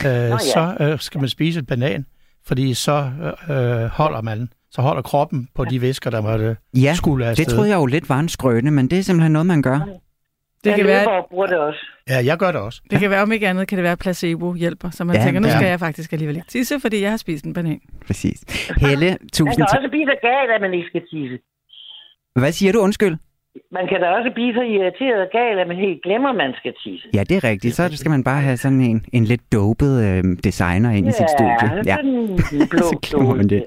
Øh, 0.00 0.06
ja. 0.12 0.38
Så 0.38 0.76
øh, 0.80 0.98
skal 1.00 1.20
man 1.20 1.28
spise 1.28 1.60
en 1.60 1.66
banan, 1.66 2.06
fordi 2.46 2.74
så 2.74 3.10
øh, 3.50 3.56
holder 4.00 4.22
man, 4.22 4.48
så 4.70 4.82
holder 4.82 5.02
kroppen 5.02 5.48
på 5.54 5.64
de 5.64 5.80
væsker, 5.80 6.10
der 6.10 6.20
måtte 6.20 6.56
Ja, 6.76 6.94
skulle 6.94 7.24
det 7.24 7.30
afsted. 7.30 7.46
troede 7.46 7.68
jeg 7.70 7.76
jo 7.76 7.86
lidt 7.86 8.08
var 8.08 8.18
en 8.18 8.28
skrøne, 8.28 8.70
men 8.70 8.90
det 8.90 8.98
er 8.98 9.02
simpelthen 9.02 9.32
noget, 9.32 9.46
man 9.46 9.62
gør. 9.62 9.78
Det 10.64 10.70
jeg 10.70 10.76
kan, 10.76 10.86
være, 10.86 11.08
og 11.08 11.26
bruger 11.30 11.46
det 11.46 11.58
også. 11.58 11.78
Ja, 12.08 12.24
jeg 12.24 12.38
gør 12.38 12.52
det 12.52 12.60
også. 12.60 12.80
det 12.90 13.00
kan 13.00 13.10
være, 13.10 13.22
om 13.22 13.32
ikke 13.32 13.48
andet, 13.48 13.68
kan 13.68 13.78
det 13.78 13.82
være 13.84 13.96
placebo 13.96 14.54
hjælper. 14.54 14.90
Så 14.90 15.04
man 15.04 15.16
Ja, 15.16 15.20
ja, 15.20 15.26
tænker, 15.26 15.40
nu 15.40 15.48
ja. 15.48 15.56
skal 15.56 15.66
jeg 15.68 15.78
faktisk 15.80 16.12
alligevel 16.12 16.36
ikke 16.36 16.48
tisse, 16.48 16.80
fordi 16.80 17.02
jeg 17.02 17.10
har 17.10 17.16
spist 17.16 17.44
en 17.44 17.52
banan. 17.54 17.80
Præcis. 18.06 18.40
Helle, 18.76 19.06
Man 19.06 19.18
tusind 19.32 19.56
kan 19.56 19.66
tak. 19.66 19.78
også 19.78 19.88
blive 19.90 20.06
så 20.06 20.16
gal, 20.22 20.54
at 20.54 20.60
man 20.60 20.74
ikke 20.74 20.86
skal 20.88 21.00
tisse. 21.12 21.38
Hvad 22.40 22.52
siger 22.52 22.72
du? 22.72 22.78
Undskyld. 22.80 23.16
Man 23.72 23.86
kan 23.90 24.00
da 24.00 24.06
også 24.06 24.30
blive 24.34 24.54
så 24.54 24.62
irriteret 24.62 25.20
og 25.20 25.28
gal, 25.32 25.58
at 25.58 25.68
man 25.68 25.76
helt 25.76 26.02
glemmer, 26.02 26.28
at 26.28 26.36
man 26.36 26.52
skal 26.56 26.72
tisse. 26.84 27.08
Ja, 27.14 27.22
det 27.28 27.36
er 27.36 27.44
rigtigt. 27.44 27.74
Så 27.74 27.96
skal 27.96 28.10
man 28.10 28.24
bare 28.24 28.40
have 28.40 28.56
sådan 28.56 28.80
en, 28.80 29.06
en 29.12 29.24
lidt 29.24 29.52
dopet 29.52 30.04
øh, 30.04 30.24
designer 30.44 30.90
ind 30.90 31.08
i 31.08 31.12
sit 31.12 31.30
studie. 31.38 31.82
Ja, 31.86 31.96
sådan 31.96 32.10
en 32.10 32.68
blå 32.72 32.78
så 32.78 32.98
glemmer 33.02 33.34
man 33.34 33.48
det. 33.48 33.64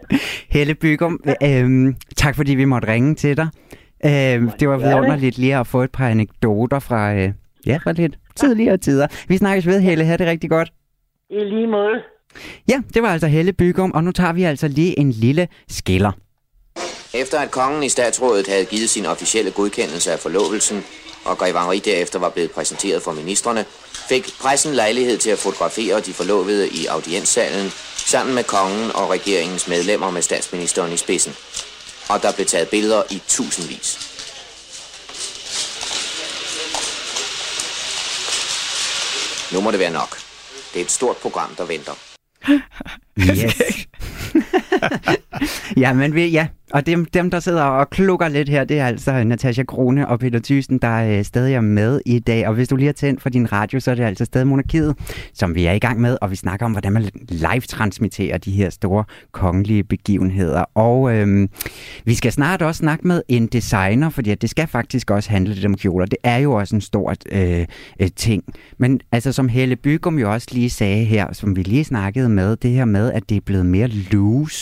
Helle 0.49 0.75
Bygum, 0.75 1.19
øh, 1.43 1.93
tak 2.17 2.35
fordi 2.35 2.55
vi 2.55 2.65
måtte 2.65 2.87
ringe 2.87 3.15
til 3.15 3.37
dig. 3.37 3.47
Øh, 4.05 4.41
det 4.59 4.69
var 4.69 4.77
vidunderligt 4.77 5.37
lige 5.37 5.57
at 5.57 5.67
få 5.67 5.81
et 5.81 5.91
par 5.91 6.07
anekdoter 6.07 6.79
fra, 6.79 7.13
øh, 7.15 7.29
ja, 7.65 7.77
fra 7.83 7.91
lidt 7.91 8.19
tidligere 8.35 8.77
tider. 8.77 9.07
Vi 9.27 9.37
snakkes 9.37 9.67
ved, 9.67 9.81
Helle. 9.81 10.05
Ha' 10.05 10.17
det 10.17 10.27
rigtig 10.27 10.49
godt. 10.49 10.71
I 11.29 11.39
lige 11.39 11.67
måde. 11.67 12.01
Ja, 12.69 12.81
det 12.93 13.01
var 13.01 13.07
altså 13.07 13.27
Helle 13.27 13.53
Bygum, 13.53 13.91
og 13.91 14.03
nu 14.03 14.11
tager 14.11 14.33
vi 14.33 14.43
altså 14.43 14.67
lige 14.67 14.99
en 14.99 15.11
lille 15.11 15.47
skiller. 15.67 16.11
Efter 17.13 17.39
at 17.39 17.51
kongen 17.51 17.83
i 17.83 17.89
statsrådet 17.89 18.47
havde 18.47 18.65
givet 18.65 18.89
sin 18.89 19.05
officielle 19.05 19.51
godkendelse 19.51 20.11
af 20.11 20.19
forlovelsen, 20.19 20.85
og 21.25 21.37
Grev 21.37 21.59
Henri 21.59 21.79
derefter 21.79 22.19
var 22.19 22.29
blevet 22.29 22.51
præsenteret 22.51 23.03
for 23.03 23.11
ministerne, 23.11 23.65
fik 24.09 24.29
pressen 24.39 24.73
lejlighed 24.73 25.17
til 25.17 25.29
at 25.29 25.39
fotografere 25.39 25.99
de 25.99 26.13
forlovede 26.13 26.69
i 26.69 26.85
audienssalen 26.85 27.71
sammen 27.97 28.35
med 28.35 28.43
kongen 28.43 28.91
og 28.91 29.09
regeringens 29.09 29.67
medlemmer 29.67 30.11
med 30.11 30.21
statsministeren 30.21 30.93
i 30.93 30.97
spidsen. 30.97 31.35
Og 32.09 32.21
der 32.21 32.31
blev 32.31 32.45
taget 32.45 32.69
billeder 32.69 33.03
i 33.09 33.21
tusindvis. 33.27 34.07
Nu 39.53 39.61
må 39.61 39.71
det 39.71 39.79
være 39.79 39.91
nok. 39.91 40.17
Det 40.73 40.81
er 40.81 40.85
et 40.85 40.91
stort 40.91 41.17
program, 41.17 41.55
der 41.55 41.65
venter. 41.65 41.93
Yes. 43.19 43.53
ja, 45.83 45.93
men 45.93 46.15
vi, 46.15 46.27
ja, 46.27 46.47
og 46.73 46.85
dem, 46.85 47.05
dem, 47.05 47.29
der 47.29 47.39
sidder 47.39 47.63
og 47.63 47.89
klukker 47.89 48.27
lidt 48.27 48.49
her, 48.49 48.63
det 48.63 48.79
er 48.79 48.85
altså 48.85 49.23
Natasha 49.23 49.63
Krone 49.63 50.07
og 50.07 50.19
Peter 50.19 50.39
Thyssen, 50.39 50.77
der 50.77 51.17
øh, 51.17 51.23
stadig 51.23 51.53
er 51.53 51.61
med 51.61 52.01
i 52.05 52.19
dag. 52.19 52.47
Og 52.47 52.53
hvis 52.53 52.67
du 52.67 52.75
lige 52.75 52.85
har 52.85 52.93
tændt 52.93 53.21
for 53.21 53.29
din 53.29 53.51
radio, 53.51 53.79
så 53.79 53.91
er 53.91 53.95
det 53.95 54.03
altså 54.03 54.25
stadig 54.25 54.47
Monarkiet, 54.47 54.95
som 55.33 55.55
vi 55.55 55.65
er 55.65 55.71
i 55.71 55.79
gang 55.79 56.01
med, 56.01 56.17
og 56.21 56.31
vi 56.31 56.35
snakker 56.35 56.65
om, 56.65 56.71
hvordan 56.71 56.93
man 56.93 57.09
live-transmitterer 57.29 58.37
de 58.37 58.51
her 58.51 58.69
store 58.69 59.03
kongelige 59.31 59.83
begivenheder. 59.83 60.63
Og 60.75 61.15
øhm, 61.15 61.49
vi 62.05 62.13
skal 62.13 62.31
snart 62.31 62.61
også 62.61 62.79
snakke 62.79 63.07
med 63.07 63.21
en 63.27 63.47
designer, 63.47 64.09
fordi 64.09 64.35
det 64.35 64.49
skal 64.49 64.67
faktisk 64.67 65.11
også 65.11 65.29
handle 65.29 65.53
lidt 65.53 65.65
om 65.65 65.77
kjoler. 65.77 66.05
Det 66.05 66.19
er 66.23 66.37
jo 66.37 66.51
også 66.51 66.75
en 66.75 66.81
stor 66.81 67.15
øh, 67.31 67.65
øh, 68.01 68.09
ting. 68.15 68.43
Men 68.77 69.01
altså, 69.11 69.31
som 69.31 69.49
Helle 69.49 69.75
Bygum 69.75 70.19
jo 70.19 70.33
også 70.33 70.47
lige 70.51 70.69
sagde 70.69 71.05
her, 71.05 71.33
som 71.33 71.55
vi 71.55 71.63
lige 71.63 71.83
snakkede 71.83 72.29
med, 72.29 72.55
det 72.55 72.71
her 72.71 72.85
med, 72.85 73.11
at 73.11 73.29
det 73.29 73.37
er 73.37 73.41
blevet 73.41 73.65
mere 73.65 73.87
loose. 73.87 74.60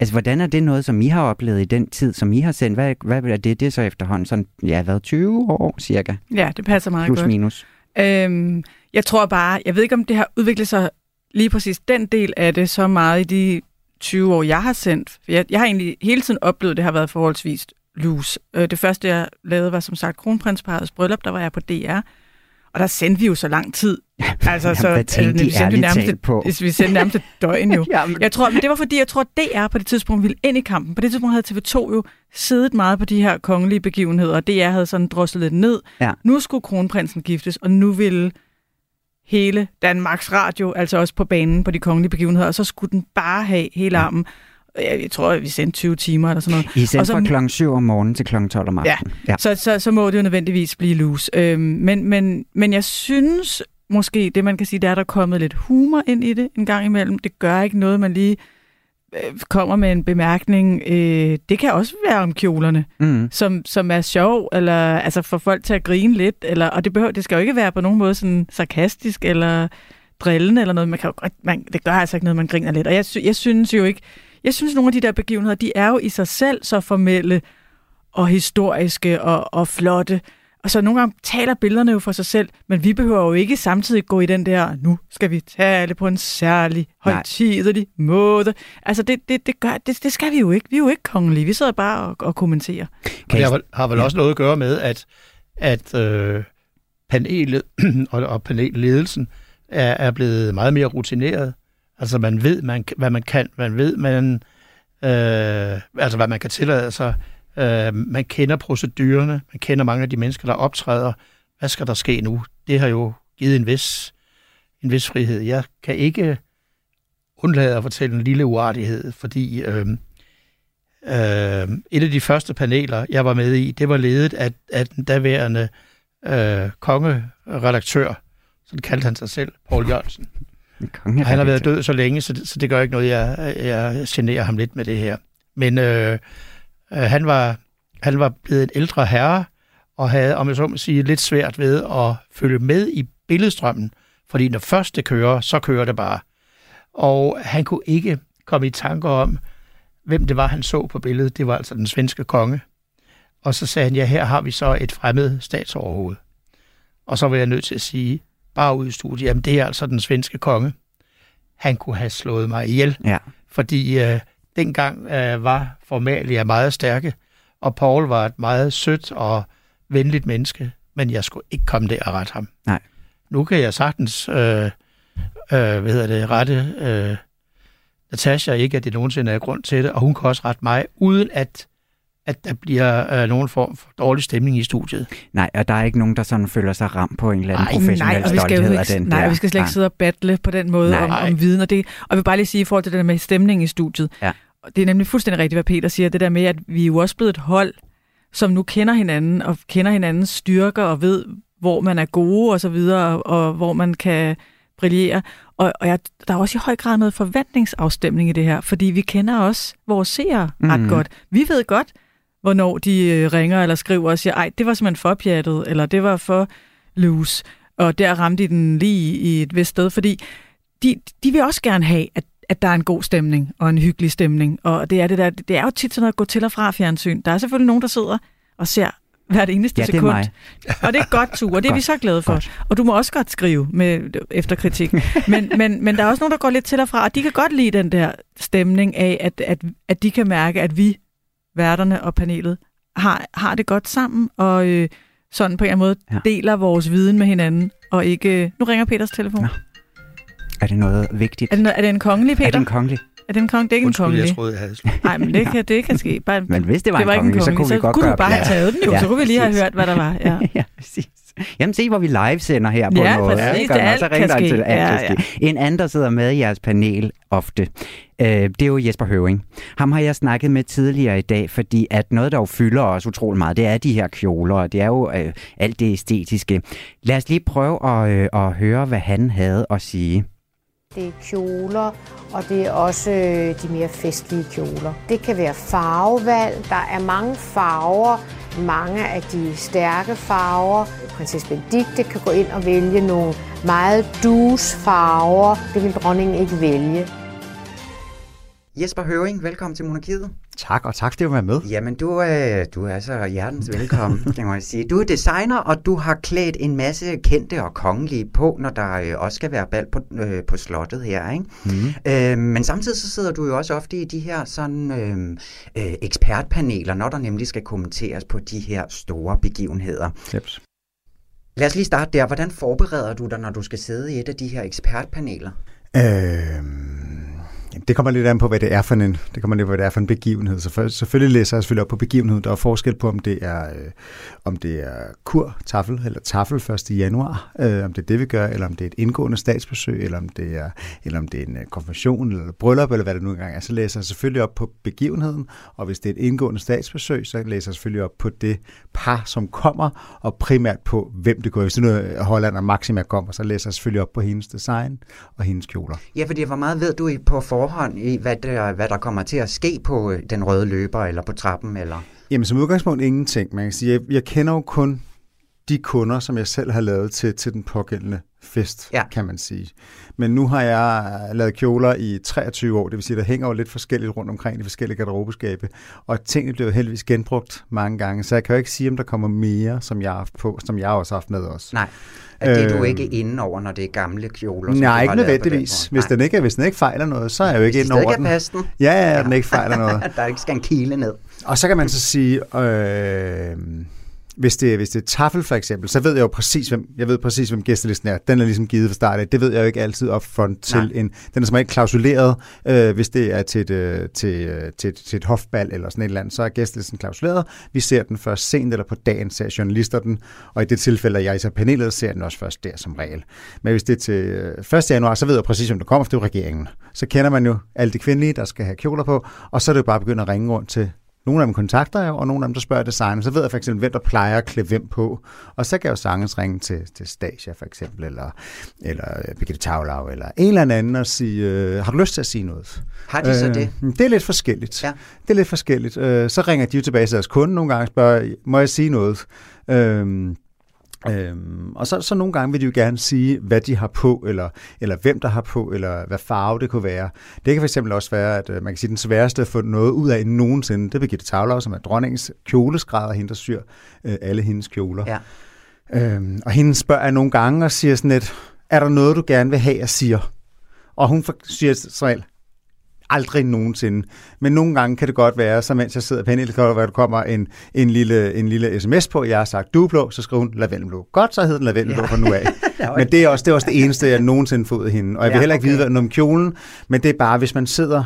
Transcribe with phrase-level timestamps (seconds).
[0.00, 2.52] Altså, hvordan er det noget, som I har oplevet i den tid, som I har
[2.52, 2.76] sendt?
[2.76, 3.60] Hvad, hvad er det?
[3.60, 6.14] Det er så efterhånden sådan, ja, hvad, 20 år cirka?
[6.34, 7.26] Ja, det passer meget Plus godt.
[7.26, 7.66] minus.
[7.98, 10.90] Øhm, jeg tror bare, jeg ved ikke, om det har udviklet sig
[11.34, 13.60] lige præcis den del af det så meget i de
[14.00, 15.18] 20 år, jeg har sendt.
[15.28, 17.66] Jeg, jeg har egentlig hele tiden oplevet, at det har været forholdsvis
[17.96, 18.40] loose.
[18.54, 21.98] Øh, det første, jeg lavede, var som sagt Kronprinsparets bryllup, der var jeg på DR.
[22.74, 23.98] Og der sendte vi jo så lang tid.
[24.46, 26.42] Altså, Jamen, så, hvad tænkte de vi sendte nærmest, talt på?
[26.46, 27.84] et- Vi sendte nærmest et døgn jo.
[27.92, 28.16] Jamen.
[28.20, 30.58] Jeg tror, men det var fordi, jeg tror, at DR på det tidspunkt ville ind
[30.58, 30.94] i kampen.
[30.94, 32.04] På det tidspunkt havde TV2 jo
[32.34, 35.80] siddet meget på de her kongelige begivenheder, og DR havde sådan droslet lidt ned.
[36.00, 36.12] Ja.
[36.24, 38.32] Nu skulle kronprinsen giftes, og nu ville
[39.26, 43.06] hele Danmarks Radio, altså også på banen på de kongelige begivenheder, og så skulle den
[43.14, 44.24] bare have hele armen.
[44.24, 44.32] Jeg,
[44.78, 46.76] jeg tror, vi sendte 20 timer eller sådan noget.
[46.76, 49.12] I Og sendte så- fra klokken 7 om morgenen til klokken 12 om Ja, aftenen.
[49.28, 49.34] Ja.
[49.38, 51.30] så, så, så må det jo nødvendigvis blive loose.
[51.34, 55.04] Øhm, men, men, men jeg synes måske, det man kan sige, det er, der er
[55.04, 57.18] kommet lidt humor ind i det en gang imellem.
[57.18, 58.36] Det gør ikke noget, man lige
[59.14, 60.82] øh, kommer med en bemærkning.
[60.86, 63.28] Øh, det kan også være om kjolerne, Mm.
[63.30, 66.36] som, som er sjov, eller altså får folk til at grine lidt.
[66.42, 69.68] Eller, og det, behøver, det skal jo ikke være på nogen måde sådan sarkastisk eller
[70.20, 70.88] drillende eller noget.
[70.88, 72.86] Man kan jo, man, det gør altså ikke noget, man griner lidt.
[72.86, 74.00] Og jeg, jeg synes jo ikke,
[74.44, 77.42] jeg synes nogle af de der begivenheder, de er jo i sig selv så formelle
[78.12, 80.20] og historiske og, og flotte.
[80.64, 83.56] Og så nogle gange taler billederne jo for sig selv, men vi behøver jo ikke
[83.56, 88.54] samtidig gå i den der, nu skal vi tale på en særlig højtidelig måde.
[88.82, 90.66] Altså det, det, det, gør, det, det skal vi jo ikke.
[90.70, 91.46] Vi er jo ikke kongelige.
[91.46, 92.86] Vi sidder bare og, og kommenterer.
[93.04, 95.06] Og Kan det har vel, har vel også noget at gøre med, at,
[95.56, 96.44] at øh,
[97.10, 97.62] panelet
[98.10, 99.28] og, og panelledelsen
[99.68, 101.54] er, er blevet meget mere rutineret.
[102.02, 103.48] Altså man ved, man, hvad man kan.
[103.56, 104.34] Man ved, man,
[105.04, 107.14] øh, altså hvad man kan tillade sig.
[107.56, 109.32] Øh, man kender procedurerne.
[109.52, 111.12] Man kender mange af de mennesker, der optræder.
[111.58, 112.42] Hvad skal der ske nu?
[112.66, 114.14] Det har jo givet en vis,
[114.82, 115.40] en vis frihed.
[115.40, 116.38] Jeg kan ikke
[117.36, 119.86] undlade at fortælle en lille uartighed, fordi øh,
[121.06, 124.86] øh, et af de første paneler, jeg var med i, det var ledet af, af
[124.86, 125.68] den daværende
[126.26, 128.22] øh, kongeredaktør,
[128.66, 130.26] sådan kaldte han sig selv, Paul Jørgensen.
[130.88, 133.54] Kongen han har været død så længe, så det, så det gør ikke noget, jeg,
[133.56, 135.16] jeg generer ham lidt med det her.
[135.56, 136.18] Men øh,
[136.92, 137.56] øh, han, var,
[138.02, 139.44] han var blevet en ældre herre,
[139.96, 143.94] og havde, om jeg så må sige, lidt svært ved at følge med i billedstrømmen,
[144.30, 146.18] fordi når først det kører, så kører det bare.
[146.94, 149.38] Og han kunne ikke komme i tanker om,
[150.04, 151.36] hvem det var, han så på billedet.
[151.36, 152.60] Det var altså den svenske konge.
[153.42, 156.16] Og så sagde han, ja, her har vi så et fremmed statsoverhoved.
[157.06, 158.22] Og så var jeg nødt til at sige,
[158.54, 160.72] bare ud i studiet, jamen det er altså den svenske konge.
[161.56, 163.18] Han kunne have slået mig ihjel, Ja.
[163.48, 164.20] fordi øh,
[164.56, 167.14] dengang øh, var formalia meget stærke,
[167.60, 169.42] og Paul var et meget sødt og
[169.88, 172.48] venligt menneske, men jeg skulle ikke komme der og rette ham.
[172.66, 172.80] Nej.
[173.30, 174.70] Nu kan jeg sagtens, øh, øh,
[175.50, 177.16] hvad hedder det, rette øh,
[178.10, 180.86] Natasha, ikke at det nogensinde er grund til det, og hun kan også rette mig,
[180.96, 181.66] uden at,
[182.26, 185.06] at der bliver øh, nogen form for dårlig stemning i studiet.
[185.32, 187.66] Nej, og der er ikke nogen, der sådan føler sig ramt på en eller anden
[187.66, 189.28] Ej, professionel nej, og vi skal jo stolthed ikke, den nej, der.
[189.28, 189.70] vi skal slet ikke Nej.
[189.72, 191.04] sidde og battle på den måde Nej.
[191.04, 191.60] om, om viden.
[191.60, 193.62] Og, det, og jeg vil bare lige sige i forhold til det der med stemning
[193.62, 194.10] i studiet.
[194.22, 194.32] Ja.
[194.76, 196.08] Det er nemlig fuldstændig rigtigt, hvad Peter siger.
[196.08, 197.74] Det der med, at vi er jo også blevet et hold,
[198.32, 201.24] som nu kender hinanden, og kender hinandens styrker, og ved,
[201.60, 204.36] hvor man er gode og så videre, og, hvor man kan
[204.78, 205.22] brillere.
[205.56, 208.84] Og, og jeg, der er også i høj grad noget forventningsafstemning i det her, fordi
[208.86, 210.88] vi kender også vores seere ret Mhm.
[210.88, 211.08] godt.
[211.30, 211.92] Vi ved godt,
[212.42, 215.86] hvornår de øh, ringer eller skriver og siger, ej, det var simpelthen for pjattet, eller
[215.86, 216.48] det var for
[216.94, 217.44] loose,
[217.78, 220.20] og der ramte de den lige i et vist sted, fordi
[220.82, 223.78] de, de vil også gerne have, at, at der er en god stemning og en
[223.78, 226.24] hyggelig stemning, og det er, det der, det er jo tit sådan noget at gå
[226.24, 227.22] til og fra fjernsyn.
[227.24, 228.18] Der er selvfølgelig nogen, der sidder
[228.58, 228.90] og ser
[229.28, 230.12] hvert eneste Ja, det sekund.
[230.12, 230.30] mig.
[230.82, 232.40] Og det er godt, Ture, og det er vi så glade for.
[232.68, 234.92] Og du må også godt skrive med efter kritik.
[235.28, 237.32] Men, men, men der er også nogen, der går lidt til derfra, og de kan
[237.32, 240.98] godt lide den der stemning af, at, at, at de kan mærke, at vi,
[241.56, 242.58] værterne og panelet,
[242.96, 244.88] har, har det godt sammen, og øh,
[245.32, 246.30] sådan på en eller anden måde Ja.
[246.30, 248.52] deler vores viden med hinanden, og ikke...
[248.58, 249.42] Nu ringer Peters telefon.
[249.42, 249.48] Nå.
[250.60, 251.52] Er det noget vigtigt?
[251.52, 252.46] Er det, er det en kongelig, Peter?
[252.46, 252.98] Er det en kongelig?
[253.28, 253.70] Er det en kong?
[253.70, 254.34] Det er ikke en Undskyld, jeg kongelig.
[254.36, 255.04] troede, jeg havde slået.
[255.04, 256.20] Nej, men det kan, det kan ske.
[256.26, 257.80] Bare, Men hvis det var, det var en ikke en kongelig, så kongelig, kunne vi
[257.80, 258.48] godt kunne gøre du bare have plads.
[258.48, 259.62] taget den jo, Ja, så kunne vi lige have præcis.
[259.62, 260.16] hørt, hvad der var.
[260.20, 260.38] Ja.
[260.54, 261.08] ja, præcis.
[261.60, 263.36] Jamen se, hvor vi livesender her på Ja, en måde.
[263.36, 265.38] præcis, det alt så kan til alt Ja, kan ske.
[265.46, 267.62] En anden, der sidder med i jeres panel ofte,
[268.20, 269.42] øh, det er jo Jesper Høving.
[269.78, 273.06] Ham har jeg snakket med tidligere i dag, fordi at noget, der jo fylder os
[273.06, 276.62] utrolig meget, det er de her kjoler, og det er jo øh, alt det æstetiske.
[277.02, 280.24] Lad os lige prøve at, øh, at høre, hvad han havde at sige.
[280.94, 281.90] Det er kjoler,
[282.32, 284.92] og det er også øh, de mere festlige kjoler.
[285.08, 286.56] Det kan være farvevalg.
[286.68, 288.16] Der er mange farver,
[288.58, 290.84] mange af de stærke farver.
[291.08, 293.34] Prinsesse Benedikte kan gå ind og vælge nogle
[293.64, 295.56] meget dus farver.
[295.74, 297.08] Det vil dronningen ikke vælge.
[298.76, 300.30] Jesper Høving, velkommen til Monarkiet.
[300.56, 301.60] Tak, og tak fordi du var med.
[301.60, 304.84] Jamen, du, øh, du er så hjertens velkommen, kan man sige.
[304.84, 308.92] Du er designer, og du har klædt en masse kendte og kongelige på, når der
[308.92, 311.44] øh, også skal være bal på, øh, på slottet her, ikke?
[311.64, 312.12] Mm.
[312.12, 315.36] Øh, men samtidig så sidder du jo også ofte i de her sådan øh,
[315.84, 320.10] øh, ekspertpaneler, når der nemlig skal kommenteres på de her store begivenheder.
[320.34, 320.62] Jeps.
[321.56, 322.26] Lad os lige starte der.
[322.26, 325.50] Hvordan forbereder du dig, når du skal sidde i et af de her ekspertpaneler?
[325.94, 327.21] Jamen,
[327.88, 329.78] det kommer lidt an på, hvad det er for en, det kommer lidt, på, hvad
[329.78, 330.60] det er for en begivenhed.
[330.60, 332.44] Så for, selvfølgelig læser jeg selvfølgelig op på begivenheden.
[332.44, 333.90] Der er forskel på, om det er, øh,
[334.44, 334.92] om det er
[335.24, 336.90] kur, tafel eller tafel 1.
[336.98, 340.02] januar, øh, om det er det, vi gør, eller om det er et indgående statsbesøg,
[340.04, 340.70] eller om det er,
[341.04, 343.60] eller om det er en øh, konfirmation, eller bryllup, eller hvad det nu engang er.
[343.60, 345.46] Så læser jeg selvfølgelig op på begivenheden,
[345.76, 348.58] og hvis det er et indgående statsbesøg, så læser jeg selvfølgelig op på det
[348.92, 351.62] par, som kommer, og primært på, hvem det går.
[351.62, 354.20] Hvis det nu er øh, Holland og Maxima kommer, så læser jeg selvfølgelig op på
[354.20, 354.98] hendes design
[355.38, 355.96] og hendes kjoler.
[356.16, 359.22] Ja, fordi hvor meget ved du i- på forhånd i, hvad der, hvad der kommer
[359.22, 362.04] til at ske på øh, den røde løber, eller på trappen, eller...
[362.30, 363.54] Jamen som udgangspunkt ingenting.
[363.54, 365.00] Man kan sige, jeg, jeg kender jo kun
[365.72, 369.02] de kunder, som jeg selv har lavet til, til den pågældende fest, Ja.
[369.12, 369.68] kan man sige.
[370.16, 373.52] Men nu har jeg lavet kjoler i 23 år, det vil sige, der hænger jo
[373.52, 375.68] lidt forskelligt rundt omkring de forskellige garderobeskabe,
[376.06, 379.04] og tingene bliver heldigvis genbrugt mange gange, så jeg kan jo ikke sige, om der
[379.04, 381.72] kommer mere, som jeg har haft på, som jeg også har haft med os.
[381.72, 381.88] Nej,
[382.40, 384.74] at det er du Øh, ikke inde over, når det er gamle kjoler.
[384.74, 385.92] Nej, ikke den nødvendigvis.
[385.92, 386.00] måde.
[386.00, 387.96] Hvis den, ikke, hvis den ikke fejler noget, så er jeg jo ikke Hvis inde
[387.96, 388.24] det over den.
[388.24, 388.60] passe den.
[388.80, 390.02] Ja, ja, ja, den ikke fejler noget.
[390.16, 391.14] der ikke skal en kile ned.
[391.44, 393.56] Og så kan man så sige, øh,
[394.42, 397.08] hvis det, hvis det er tafel for eksempel, så ved jeg jo præcis, hvem, jeg
[397.08, 398.18] ved præcis, hvem gæstelisten er.
[398.28, 399.28] Den er ligesom givet fra start af.
[399.28, 400.90] Det ved jeg jo ikke altid upfront til Nej.
[400.94, 401.10] en...
[401.34, 402.36] Den er som ikke klausuleret,
[402.68, 405.90] øh, hvis det er til et, øh, til, øh, til, et, til et hofbal eller
[405.90, 407.46] sådan et eller andet, så er gæstelisten klausuleret.
[407.72, 410.18] Vi ser den først sent eller på dagen, ser journalister den,
[410.54, 413.24] og i det tilfælde, at jeg i panelet, ser den også først der som regel.
[413.62, 414.24] Men hvis det er til
[414.72, 414.90] øh, 1.
[414.90, 416.68] januar, så ved jeg præcis, hvem der kommer, for det er jo regeringen.
[416.94, 419.72] Så kender man jo alle de kvindelige, der skal have kjoler på, og så er
[419.72, 420.90] det jo bare begyndt at ringe rundt til
[421.26, 423.22] nogle af dem kontakter jeg, og nogle af dem, der spørger designer.
[423.22, 425.20] Så ved jeg for eksempel, hvem der plejer at klæde hvem på.
[425.56, 428.30] Og så kan jeg jo sagtens ringe til, til Stasia for eksempel, eller,
[428.80, 432.20] eller øh, Birgitte Tavlau, eller en eller anden og sige, øh, har du lyst til
[432.20, 432.82] at sige noget?
[433.08, 433.70] Har de så det?
[433.80, 434.82] Det er lidt forskelligt.
[434.82, 434.92] Ja.
[435.22, 435.96] Det er lidt forskelligt.
[435.96, 438.68] Øh, så ringer de jo tilbage til deres kunde nogle gange og spørger, må jeg
[438.68, 439.26] sige noget?
[439.70, 440.36] Øhm,
[441.10, 444.24] Øhm, og så, så nogle gange vil de jo gerne sige, hvad de har på,
[444.26, 444.48] eller,
[444.80, 447.10] eller hvem der har på, eller hvad farve det kunne være.
[447.44, 449.60] Det kan fx også være, at øh, man kan sige, at den sværeste at få
[449.60, 453.62] noget ud af nogensinde, det er Birgitte Tavlau, som er dronningens kjoleskrædder, hende der syr
[454.04, 455.04] øh, alle hendes kjoler.
[455.06, 455.18] Ja.
[455.94, 458.34] Øhm, og hende spørger jeg nogle gange og siger sådan lidt,
[458.70, 460.32] er der noget, du gerne vil have, jeg siger?
[460.96, 462.24] Og hun siger regel,
[463.12, 464.08] aldrig nogensinde.
[464.40, 466.76] Men nogle gange kan det godt være, så mens jeg sidder i panelet, kan det
[466.76, 469.88] være, der kommer en, en, lille, en lille sms på, jeg har sagt du er
[469.88, 471.06] blå, så skriver hun lavendelblå.
[471.12, 472.08] Godt, så hedder den lavendelblå ja.
[472.08, 472.46] fra nu af.
[472.98, 475.18] men det er, også, det er også det eneste, jeg nogensinde får ud af hende.
[475.18, 475.76] Og jeg vil Ja, heller ikke okay.
[475.76, 476.54] vide noget om kjolen,
[476.88, 478.04] men det er bare, hvis man sidder...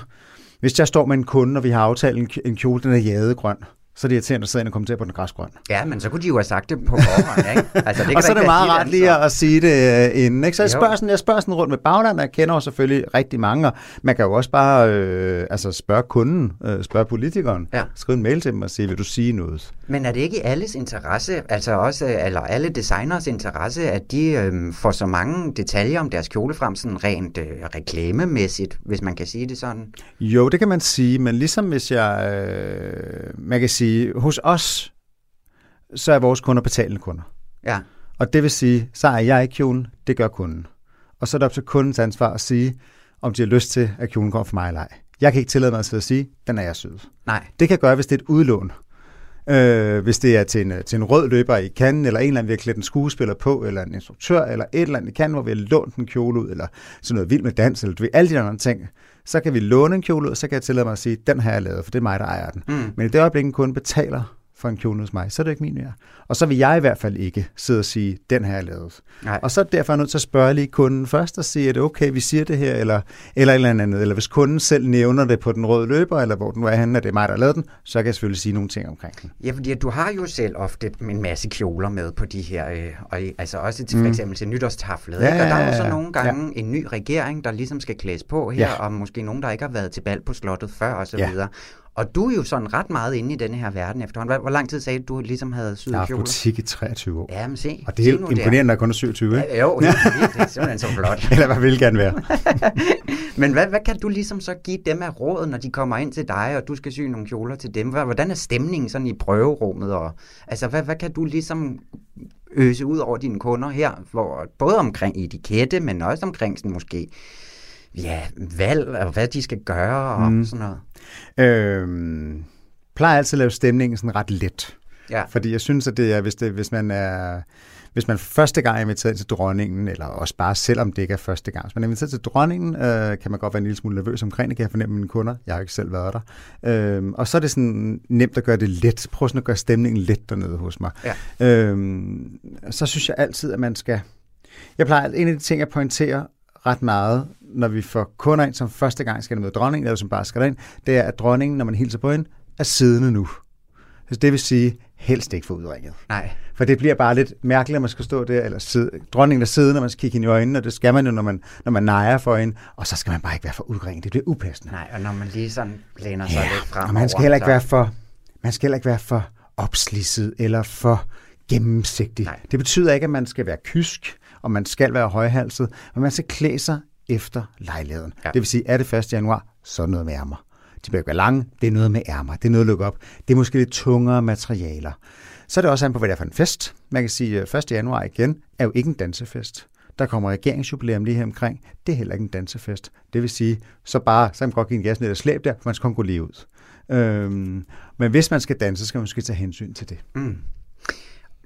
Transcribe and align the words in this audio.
Hvis 0.61 0.79
jeg 0.79 0.89
står 0.89 1.07
med 1.07 1.17
en 1.17 1.25
kunde, 1.25 1.59
og 1.59 1.65
vi 1.65 1.71
har 1.71 1.81
aftalt 1.81 2.19
en, 2.19 2.29
en 2.45 2.57
kjole, 2.57 2.83
den 2.83 2.93
er 2.93 2.97
jadegrøn, 2.97 3.57
så 3.97 4.07
er 4.07 4.09
det 4.09 4.17
irriterende 4.17 4.45
at 4.45 4.49
sidde 4.49 4.67
og 4.67 4.73
kommentere 4.73 4.97
på 4.97 5.05
den 5.05 5.13
græsgrøn. 5.13 5.49
Ja, 5.71 5.85
men 5.85 6.01
så 6.01 6.09
kunne 6.09 6.23
de 6.23 6.27
jo 6.27 6.37
have 6.37 6.45
sagt 6.45 6.71
det 6.71 6.79
på 6.85 6.97
forhånd, 6.97 7.47
ikke? 7.57 7.89
Altså, 7.89 8.05
det 8.05 8.17
og 8.17 8.23
så 8.23 8.31
er 8.31 8.35
det 8.35 8.47
meget 8.47 8.71
rart 8.71 8.89
lige 8.89 9.11
ansvar. 9.11 9.25
at 9.25 9.33
sige 9.33 9.61
det 9.61 10.11
øh, 10.15 10.25
inden. 10.25 10.45
Ikke? 10.45 10.57
Så 10.57 10.63
jeg 10.63 10.71
spørger, 10.71 10.97
sådan, 10.97 11.09
jeg 11.09 11.19
spørger 11.19 11.41
sådan 11.41 11.55
rundt 11.55 11.71
med 11.71 11.79
baglandet. 11.79 12.21
Jeg 12.21 12.33
kender 12.33 12.55
jo 12.55 12.61
selvfølgelig 12.61 13.15
rigtig 13.15 13.41
mange. 13.41 13.67
Og 13.67 13.73
man 14.03 14.17
kan 14.17 14.25
jo 14.25 14.33
også 14.33 14.51
bare 14.51 14.91
øh, 14.91 15.47
altså 15.51 15.73
spørge 15.73 16.03
kunden, 16.03 16.53
øh, 16.65 16.83
spørge 16.85 17.05
politikeren. 17.05 17.69
Ja. 17.73 17.83
Skrive 17.95 18.17
en 18.17 18.23
mail 18.23 18.41
til 18.41 18.53
dem 18.53 18.63
og 18.63 18.71
sige, 18.71 18.89
vil 18.89 18.99
du 18.99 19.05
sige 19.05 19.33
noget? 19.33 19.71
Men 19.87 20.07
er 20.07 20.13
det 20.13 20.21
ikke 20.21 20.37
i 20.37 20.41
alles 20.45 20.75
interesse, 20.75 21.43
altså 21.49 21.73
også, 21.73 22.07
eller 22.25 22.41
alle 22.41 22.69
designers 22.69 23.27
interesse, 23.27 23.91
at 23.91 24.13
de 24.13 24.31
øhm, 24.31 24.73
får 24.73 24.91
så 24.91 25.07
mange 25.07 25.53
detaljer 25.57 26.01
om 26.01 26.11
deres 26.11 26.29
kjole 26.29 26.55
frem, 26.55 26.75
sådan 26.75 27.05
rent 27.05 27.39
øh, 27.39 27.47
reklamemæssigt, 27.75 28.79
hvis 28.85 29.03
man 29.03 29.15
kan 29.15 29.27
sige 29.27 29.47
det 29.47 29.59
sådan? 29.59 29.87
Jo, 30.21 30.49
det 30.49 30.59
kan 30.59 30.69
man 30.69 30.81
sige, 30.81 31.19
men 31.19 31.35
ligesom 31.35 31.65
hvis 31.65 31.91
jeg, 31.91 32.33
øh, 32.33 33.31
man 33.39 33.61
kan 33.61 33.69
sige, 33.69 33.86
hos 34.17 34.41
os, 34.45 34.93
så 35.95 36.13
er 36.13 36.19
vores 36.19 36.41
kunder 36.41 36.63
betalende 36.63 37.01
kunder. 37.01 37.23
Ja, 37.65 37.81
Og 38.19 38.33
det 38.33 38.43
vil 38.43 38.51
sige, 38.51 38.91
så 38.95 39.09
er 39.09 39.19
jeg 39.19 39.43
ikke 39.43 39.55
kjolen, 39.55 39.87
det 40.07 40.17
gør 40.17 40.29
kunden. 40.29 40.67
Og 41.21 41.29
så 41.29 41.37
er 41.37 41.39
det 41.39 41.47
op 41.47 41.53
til 41.53 41.63
kundens 41.63 41.99
ansvar 41.99 42.33
at 42.33 42.41
sige, 42.41 42.75
om 43.23 43.33
de 43.33 43.43
har 43.43 43.47
lyst 43.47 43.71
til, 43.71 43.91
at 43.99 44.11
kjolen 44.11 44.31
kommer 44.31 44.45
fra 44.45 44.55
mig 44.55 44.69
eller 44.69 44.81
ej. 44.81 44.89
Jeg 45.21 45.33
kan 45.33 45.39
ikke 45.39 45.49
tillade 45.51 45.71
mig 45.73 45.79
at 45.79 45.85
sidde 45.87 45.99
og 45.99 46.03
sige, 46.03 46.29
den 46.47 46.59
er 46.59 46.63
jeg 46.63 46.77
sød. 46.77 46.99
nej. 47.27 47.47
Det 47.61 47.69
kan 47.69 47.75
jeg 47.75 47.81
gøre, 47.81 47.95
hvis 47.95 48.07
det 48.07 48.19
er 48.19 48.23
et 48.23 48.29
udlån. 48.29 48.73
Øh, 49.49 50.03
hvis 50.03 50.19
det 50.19 50.37
er 50.37 50.45
til 50.45 50.61
en, 50.61 50.73
til 50.87 50.97
en 50.97 51.05
rød 51.05 51.29
løber 51.29 51.57
i 51.57 51.69
kanden, 51.69 52.07
eller 52.07 52.21
en 52.21 52.27
eller 52.27 52.39
anden, 52.39 52.49
vi 52.49 52.53
har 52.53 52.57
klædt 52.57 52.77
en 52.77 52.83
skuespiller 52.83 53.35
på, 53.35 53.65
eller 53.65 53.83
en 53.83 53.95
instruktør, 53.95 54.43
eller 54.43 54.65
et 54.73 54.83
eller 54.83 54.99
andet 54.99 55.11
i 55.11 55.15
kanden, 55.15 55.33
hvor 55.33 55.43
vi 55.43 55.51
har 55.51 55.67
lånt 55.71 55.95
en 55.95 56.07
kjole 56.07 56.41
ud, 56.41 56.51
eller 56.51 56.67
sådan 57.03 57.15
noget 57.15 57.31
vild 57.31 57.43
med 57.43 57.53
dans, 57.53 57.83
eller 57.83 57.97
ved, 58.01 58.09
alle 58.13 58.31
de 58.31 58.41
andre 58.41 58.57
ting, 58.57 58.81
så 59.25 59.41
kan 59.41 59.55
vi 59.55 59.61
låne 59.61 59.95
en 59.95 60.03
kjole 60.03 60.31
ud, 60.31 60.35
så 60.35 60.49
kan 60.49 60.55
jeg 60.55 60.63
tillade 60.63 60.85
mig 60.85 60.93
at 60.93 60.99
sige, 60.99 61.17
den 61.27 61.41
har 61.41 61.53
jeg 61.53 61.63
lavet, 61.63 61.85
for 61.85 61.91
det 61.91 61.99
er 61.99 62.03
mig, 62.03 62.19
der 62.21 62.27
ejer 62.27 62.51
den. 62.51 62.63
Mm. 62.69 62.93
Men 62.97 63.07
i 63.07 63.09
det 63.09 63.21
øjeblik, 63.21 63.45
en 63.45 63.53
kunde 63.53 63.75
betaler 63.75 64.36
for 64.59 64.69
en 64.69 64.77
kjole 64.77 65.01
hos 65.01 65.13
mig, 65.13 65.33
så 65.33 65.43
er 65.43 65.45
det 65.45 65.51
ikke 65.51 65.63
min 65.63 65.75
mere. 65.75 65.93
Og 66.29 66.37
så 66.37 66.47
vil 66.47 66.57
jeg 66.57 66.77
i 66.77 66.81
hvert 66.81 66.99
fald 66.99 67.17
ikke 67.17 67.49
sidde 67.57 67.79
og 67.79 67.85
sige, 67.85 68.19
den 68.31 68.45
har 68.45 68.55
jeg 68.55 68.65
lavet. 68.65 69.01
Nej. 69.25 69.41
Og 69.43 69.51
så 69.51 69.61
er 69.61 69.65
derfor 69.65 69.93
jeg 69.93 69.99
nødt 69.99 70.11
til 70.11 70.19
at 70.19 70.23
spørge 70.23 70.55
lige 70.55 70.67
kunden 70.67 71.07
først 71.07 71.39
og 71.39 71.45
sige, 71.45 71.69
er 71.69 71.73
det 71.73 71.83
okay, 71.83 72.11
vi 72.13 72.21
siger 72.21 72.45
det 72.45 72.59
her, 72.59 72.75
eller, 72.75 73.01
eller 73.37 73.53
et 73.53 73.55
eller 73.55 73.71
andet. 73.71 74.03
Eller 74.03 74.15
hvis 74.15 74.27
kunden 74.27 74.61
selv 74.61 74.87
nævner 74.89 75.25
det 75.25 75.41
på 75.41 75.53
den 75.53 75.67
røde 75.67 75.87
løber, 75.87 76.21
eller 76.21 76.37
hvor 76.37 76.51
den 76.51 76.63
nu 76.63 76.67
er 76.69 76.75
henne, 76.75 76.97
at 76.97 77.03
det 77.03 77.09
er 77.09 77.13
mig, 77.13 77.29
der 77.29 77.35
har 77.35 77.39
lavet 77.39 77.55
den, 77.55 77.65
så 77.85 77.99
kan 77.99 78.07
jeg 78.07 78.15
selvfølgelig 78.15 78.41
sige 78.41 78.53
nogle 78.53 78.69
ting 78.69 78.89
omkring 78.89 79.23
den. 79.23 79.33
Ja, 79.45 79.53
fordi 79.53 79.75
du 79.75 79.91
har 79.91 80.13
jo 80.13 80.27
selv 80.27 80.57
ofte 80.57 80.91
en 81.01 81.23
masse 81.23 81.49
kjoler 81.49 81.89
med 81.89 82.13
på 82.13 82.25
de 82.25 82.41
her, 82.41 82.71
øh, 82.71 82.93
og 83.13 83.21
altså 83.39 83.59
også 83.59 83.85
til 83.85 83.99
for 83.99 84.05
mm. 84.05 84.11
eksempel 84.11 84.37
til 84.37 84.49
nytårstaflet. 84.49 85.21
Ja, 85.21 85.33
Og 85.33 85.51
der 85.51 85.55
er 85.55 85.67
jo 85.67 85.85
så 85.85 85.89
nogle 85.89 86.13
gange 86.13 86.53
ja. 86.57 86.61
en 86.61 86.73
ny 86.73 86.87
regering, 86.93 87.45
der 87.45 87.51
ligesom 87.51 87.81
skal 87.81 87.97
klædes 87.97 88.25
på 88.25 88.51
her, 88.51 88.69
ja. 88.69 88.73
og 88.75 88.93
måske 88.93 89.23
nogen, 89.23 89.43
der 89.43 89.51
ikke 89.51 89.65
har 89.65 89.73
været 89.73 89.93
til 89.93 90.01
bal 90.01 90.21
på 90.21 90.33
slottet 90.33 90.71
før 90.71 90.95
osv. 90.95 91.19
Ja. 91.19 91.47
Og 91.97 92.15
du 92.15 92.31
er 92.31 92.35
jo 92.35 92.43
sådan 92.43 92.75
ret 92.75 92.91
meget 92.91 93.15
inde 93.15 93.33
i 93.33 93.37
denne 93.37 93.57
her 93.57 93.71
verden 93.71 94.03
efterhånden. 94.03 94.41
Hvor, 94.41 94.51
lang 94.51 94.69
tid 94.69 94.81
sagde 94.81 94.99
du, 94.99 95.15
du 95.15 95.21
ligesom 95.21 95.53
havde 95.53 95.77
syet? 95.77 95.93
Jeg 95.93 96.01
har 96.01 96.17
butik 96.17 96.59
i 96.59 96.63
23 96.63 97.21
år. 97.21 97.29
Ja, 97.33 97.49
men 97.49 97.57
se. 97.57 97.85
Og 97.87 97.97
det 97.97 98.09
er 98.09 98.11
helt 98.11 98.39
imponerende, 98.39 98.73
at 98.73 98.79
kun 98.79 98.91
er 98.91 98.95
27, 98.95 99.37
ikke? 99.37 99.49
Ja, 99.49 99.61
jo, 99.61 99.81
det, 99.81 99.89
det 100.33 100.41
er 100.43 100.47
simpelthen 100.47 100.79
så 100.79 100.87
flot. 100.87 101.27
Eller 101.33 101.47
hvad 101.47 101.61
vil 101.61 101.79
gerne 101.79 101.99
være. 101.99 102.15
men 103.41 103.53
hvad, 103.53 103.67
hvad 103.67 103.81
kan 103.87 103.99
du 103.99 104.09
ligesom 104.09 104.41
så 104.41 104.55
give 104.65 104.79
dem 104.87 105.03
af 105.03 105.21
råd, 105.21 105.47
når 105.47 105.59
de 105.59 105.71
kommer 105.71 105.97
ind 105.97 106.13
til 106.13 106.29
dig, 106.29 106.57
og 106.57 106.69
du 106.69 106.75
skal 106.75 106.93
sy 106.93 107.01
nogle 107.01 107.27
kjoler 107.27 107.55
til 107.55 107.75
dem? 107.75 107.89
Hvordan 107.89 108.31
er 108.31 108.35
stemningen 108.35 108.89
sådan 108.89 109.07
i 109.07 109.13
prøverummet? 109.13 109.93
Og, 109.93 110.11
altså, 110.47 110.69
hvad, 110.69 110.83
hvad 110.83 110.97
kan 110.97 111.13
du 111.13 111.25
ligesom 111.25 111.79
øse 112.53 112.87
ud 112.87 112.99
over 112.99 113.17
dine 113.17 113.39
kunder 113.39 113.69
her? 113.69 113.91
Hvor, 114.11 114.47
både 114.59 114.79
omkring 114.79 115.17
etikette, 115.25 115.81
men 115.81 116.03
også 116.03 116.27
omkring 116.27 116.59
sådan 116.59 116.73
måske 116.73 117.09
ja, 117.97 118.21
valg 118.59 118.89
og 118.89 119.13
hvad 119.13 119.29
de 119.29 119.43
skal 119.43 119.59
gøre 119.59 120.15
og 120.15 120.33
mm. 120.33 120.45
sådan 120.45 120.67
noget? 120.67 120.79
Øhm, 121.51 122.45
plejer 122.95 123.19
altid 123.19 123.37
at 123.37 123.39
lave 123.39 123.51
stemningen 123.51 123.97
sådan 123.97 124.17
ret 124.17 124.31
let. 124.31 124.77
Ja. 125.11 125.25
Fordi 125.29 125.53
jeg 125.53 125.61
synes, 125.61 125.87
at 125.87 125.97
det 125.97 126.13
er, 126.13 126.21
hvis, 126.21 126.35
det, 126.35 126.53
hvis 126.53 126.73
man 126.73 126.91
er 126.91 127.41
hvis 127.97 128.09
man 128.09 128.19
første 128.19 128.63
gang 128.63 128.77
er 128.77 128.81
inviteret 128.81 129.17
til 129.17 129.27
dronningen, 129.27 129.89
eller 129.89 130.05
også 130.05 130.35
bare 130.37 130.55
selvom 130.55 130.93
det 130.93 131.03
ikke 131.03 131.13
er 131.13 131.19
første 131.19 131.51
gang, 131.51 131.65
hvis 131.65 131.75
man 131.75 131.85
er 131.85 131.87
inviteret 131.87 132.11
til 132.11 132.19
dronningen, 132.19 132.77
øh, 132.77 133.19
kan 133.19 133.31
man 133.31 133.41
godt 133.41 133.55
være 133.55 133.59
en 133.59 133.65
lille 133.65 133.77
smule 133.77 133.97
nervøs 133.97 134.23
omkring 134.23 134.51
det, 134.51 134.57
kan 134.57 134.63
jeg 134.63 134.71
fornemme 134.71 134.95
mine 134.95 135.09
kunder. 135.09 135.35
Jeg 135.47 135.55
har 135.55 135.61
ikke 135.61 135.73
selv 135.73 135.93
været 135.93 136.15
der. 136.15 136.21
Øh, 136.99 137.13
og 137.15 137.29
så 137.29 137.37
er 137.37 137.41
det 137.41 137.51
sådan 137.51 138.01
nemt 138.09 138.37
at 138.39 138.45
gøre 138.45 138.57
det 138.57 138.69
let. 138.69 139.07
Prøv 139.13 139.29
sådan 139.29 139.39
at 139.39 139.45
gøre 139.45 139.57
stemningen 139.57 140.03
let 140.03 140.29
dernede 140.29 140.57
hos 140.57 140.81
mig. 140.81 140.91
Ja. 141.41 141.47
Øh, 141.47 142.07
så 142.71 142.87
synes 142.87 143.09
jeg 143.09 143.15
altid, 143.19 143.53
at 143.53 143.61
man 143.61 143.77
skal... 143.77 144.01
Jeg 144.79 144.87
plejer, 144.87 145.09
en 145.09 145.29
af 145.29 145.35
de 145.35 145.41
ting, 145.41 145.61
jeg 145.61 145.69
pointerer 145.69 146.25
ret 146.67 146.83
meget, 146.83 147.27
når 147.57 147.69
vi 147.69 147.83
får 147.83 148.15
kunder 148.17 148.45
ind, 148.45 148.55
som 148.55 148.71
første 148.71 149.05
gang 149.05 149.25
skal 149.25 149.41
møde 149.41 149.51
dronningen, 149.51 149.87
eller 149.87 149.97
som 149.97 150.09
bare 150.09 150.25
skal 150.25 150.43
ind, 150.43 150.57
det 150.87 150.99
er, 150.99 151.03
at 151.03 151.19
dronningen, 151.19 151.59
når 151.59 151.65
man 151.65 151.75
hilser 151.75 151.99
på 151.99 152.13
hende, 152.13 152.29
er 152.59 152.65
siddende 152.65 153.13
nu. 153.13 153.29
Så 154.11 154.17
det 154.17 154.33
vil 154.33 154.41
sige, 154.41 154.77
helst 154.97 155.33
ikke 155.33 155.47
få 155.47 155.55
udringet. 155.55 155.93
Nej. 156.09 156.31
For 156.55 156.65
det 156.65 156.79
bliver 156.79 156.95
bare 156.95 157.15
lidt 157.15 157.35
mærkeligt, 157.43 157.77
at 157.77 157.83
man 157.83 157.89
skal 157.89 158.05
stå 158.05 158.25
der, 158.25 158.43
eller 158.43 158.59
sidde, 158.59 158.91
dronningen 159.13 159.43
er 159.43 159.47
siddende, 159.47 159.75
når 159.75 159.81
man 159.81 159.91
skal 159.91 160.01
kigge 160.01 160.15
hende 160.15 160.27
i 160.27 160.29
øjnene, 160.29 160.59
og 160.59 160.65
det 160.65 160.73
skal 160.73 160.95
man 160.95 161.07
jo, 161.07 161.13
når 161.13 161.23
man, 161.23 161.43
når 161.65 161.73
man 161.73 161.83
nejer 161.83 162.19
for 162.19 162.37
hende, 162.37 162.57
og 162.77 162.87
så 162.87 162.97
skal 162.97 163.11
man 163.11 163.21
bare 163.21 163.35
ikke 163.35 163.45
være 163.45 163.53
for 163.53 163.71
udringet. 163.71 164.05
Det 164.05 164.11
bliver 164.11 164.25
upassende. 164.27 164.73
Nej, 164.73 164.89
og 164.93 165.01
når 165.01 165.13
man 165.13 165.29
lige 165.29 165.51
sådan 165.51 165.81
læner 165.99 166.27
sig 166.27 166.35
ja, 166.35 166.43
lidt 166.43 166.67
frem. 166.67 166.89
og 166.89 166.95
man 166.95 167.09
skal 167.09 167.23
heller 167.23 167.37
ikke 167.37 167.47
være 167.47 167.61
for, 167.61 167.91
man 168.43 168.53
skal 168.53 168.67
heller 168.67 168.77
ikke 168.77 168.87
være 168.87 168.99
for 168.99 169.29
opslisset, 169.57 170.35
eller 170.39 170.63
for 170.63 171.05
gennemsigtig. 171.49 172.25
Nej. 172.25 172.41
Det 172.51 172.59
betyder 172.59 172.93
ikke, 172.93 173.05
at 173.05 173.11
man 173.11 173.27
skal 173.27 173.47
være 173.47 173.57
kysk, 173.65 174.17
og 174.43 174.51
man 174.51 174.67
skal 174.67 174.95
være 174.95 175.09
højhalset, 175.09 175.69
men 175.95 176.03
man 176.03 176.11
skal 176.11 176.25
klæde 176.29 176.59
sig 176.59 176.81
efter 177.09 177.43
lejligheden. 177.59 178.13
Ja. 178.25 178.31
Det 178.31 178.41
vil 178.41 178.47
sige, 178.47 178.63
er 178.67 178.77
det 178.77 178.93
1. 178.93 179.13
januar, 179.13 179.47
så 179.65 179.83
er 179.83 179.87
noget 179.87 180.07
med 180.07 180.15
ærmer. 180.15 180.45
De 180.87 180.91
bliver 180.91 181.01
ikke 181.01 181.13
lange, 181.13 181.45
det 181.61 181.67
er 181.67 181.71
noget 181.71 181.91
med 181.91 182.03
ærmer, 182.09 182.37
det 182.37 182.45
er 182.45 182.51
noget 182.51 182.63
at 182.63 182.67
lukke 182.67 182.85
op. 182.85 182.99
Det 183.29 183.35
er 183.35 183.39
måske 183.39 183.59
lidt 183.59 183.71
tungere 183.71 184.23
materialer. 184.23 184.93
Så 185.49 185.61
er 185.61 185.63
det 185.63 185.71
også 185.71 185.85
an 185.85 185.93
på, 185.93 185.99
hvad 185.99 186.09
det 186.09 186.13
er 186.13 186.17
for 186.17 186.25
en 186.25 186.33
fest. 186.33 186.75
Man 186.91 187.03
kan 187.03 187.11
sige, 187.11 187.41
at 187.41 187.55
1. 187.55 187.71
januar 187.71 188.03
igen 188.03 188.37
er 188.59 188.65
jo 188.65 188.73
ikke 188.75 188.89
en 188.89 188.95
dansefest. 188.95 189.69
Der 189.99 190.07
kommer 190.07 190.31
regeringsjubilæum 190.31 191.05
lige 191.05 191.15
her 191.15 191.23
omkring. 191.23 191.61
Det 191.87 191.93
er 191.93 191.97
heller 191.97 192.15
ikke 192.15 192.23
en 192.23 192.29
dansefest. 192.29 192.93
Det 193.13 193.23
vil 193.23 193.31
sige, 193.31 193.61
så 193.85 193.99
bare, 193.99 194.31
så 194.33 194.39
kan 194.39 194.49
man 194.49 194.53
godt 194.53 194.69
give 194.69 194.77
en 194.77 194.83
gas 194.83 195.01
ned 195.01 195.11
og 195.11 195.17
slæb 195.17 195.45
der, 195.45 195.53
for 195.53 195.63
man 195.65 195.75
skal 195.75 195.83
kun 195.83 195.95
gå 195.95 196.03
lige 196.03 196.23
ud. 196.23 196.45
Øhm, 196.91 197.65
men 197.99 198.11
hvis 198.11 198.31
man 198.31 198.41
skal 198.41 198.57
danse, 198.57 198.81
så 198.83 198.89
skal 198.89 198.99
man 198.99 199.03
måske 199.03 199.21
tage 199.21 199.37
hensyn 199.37 199.75
til 199.75 199.89
det. 199.89 199.99
Mm. 200.15 200.39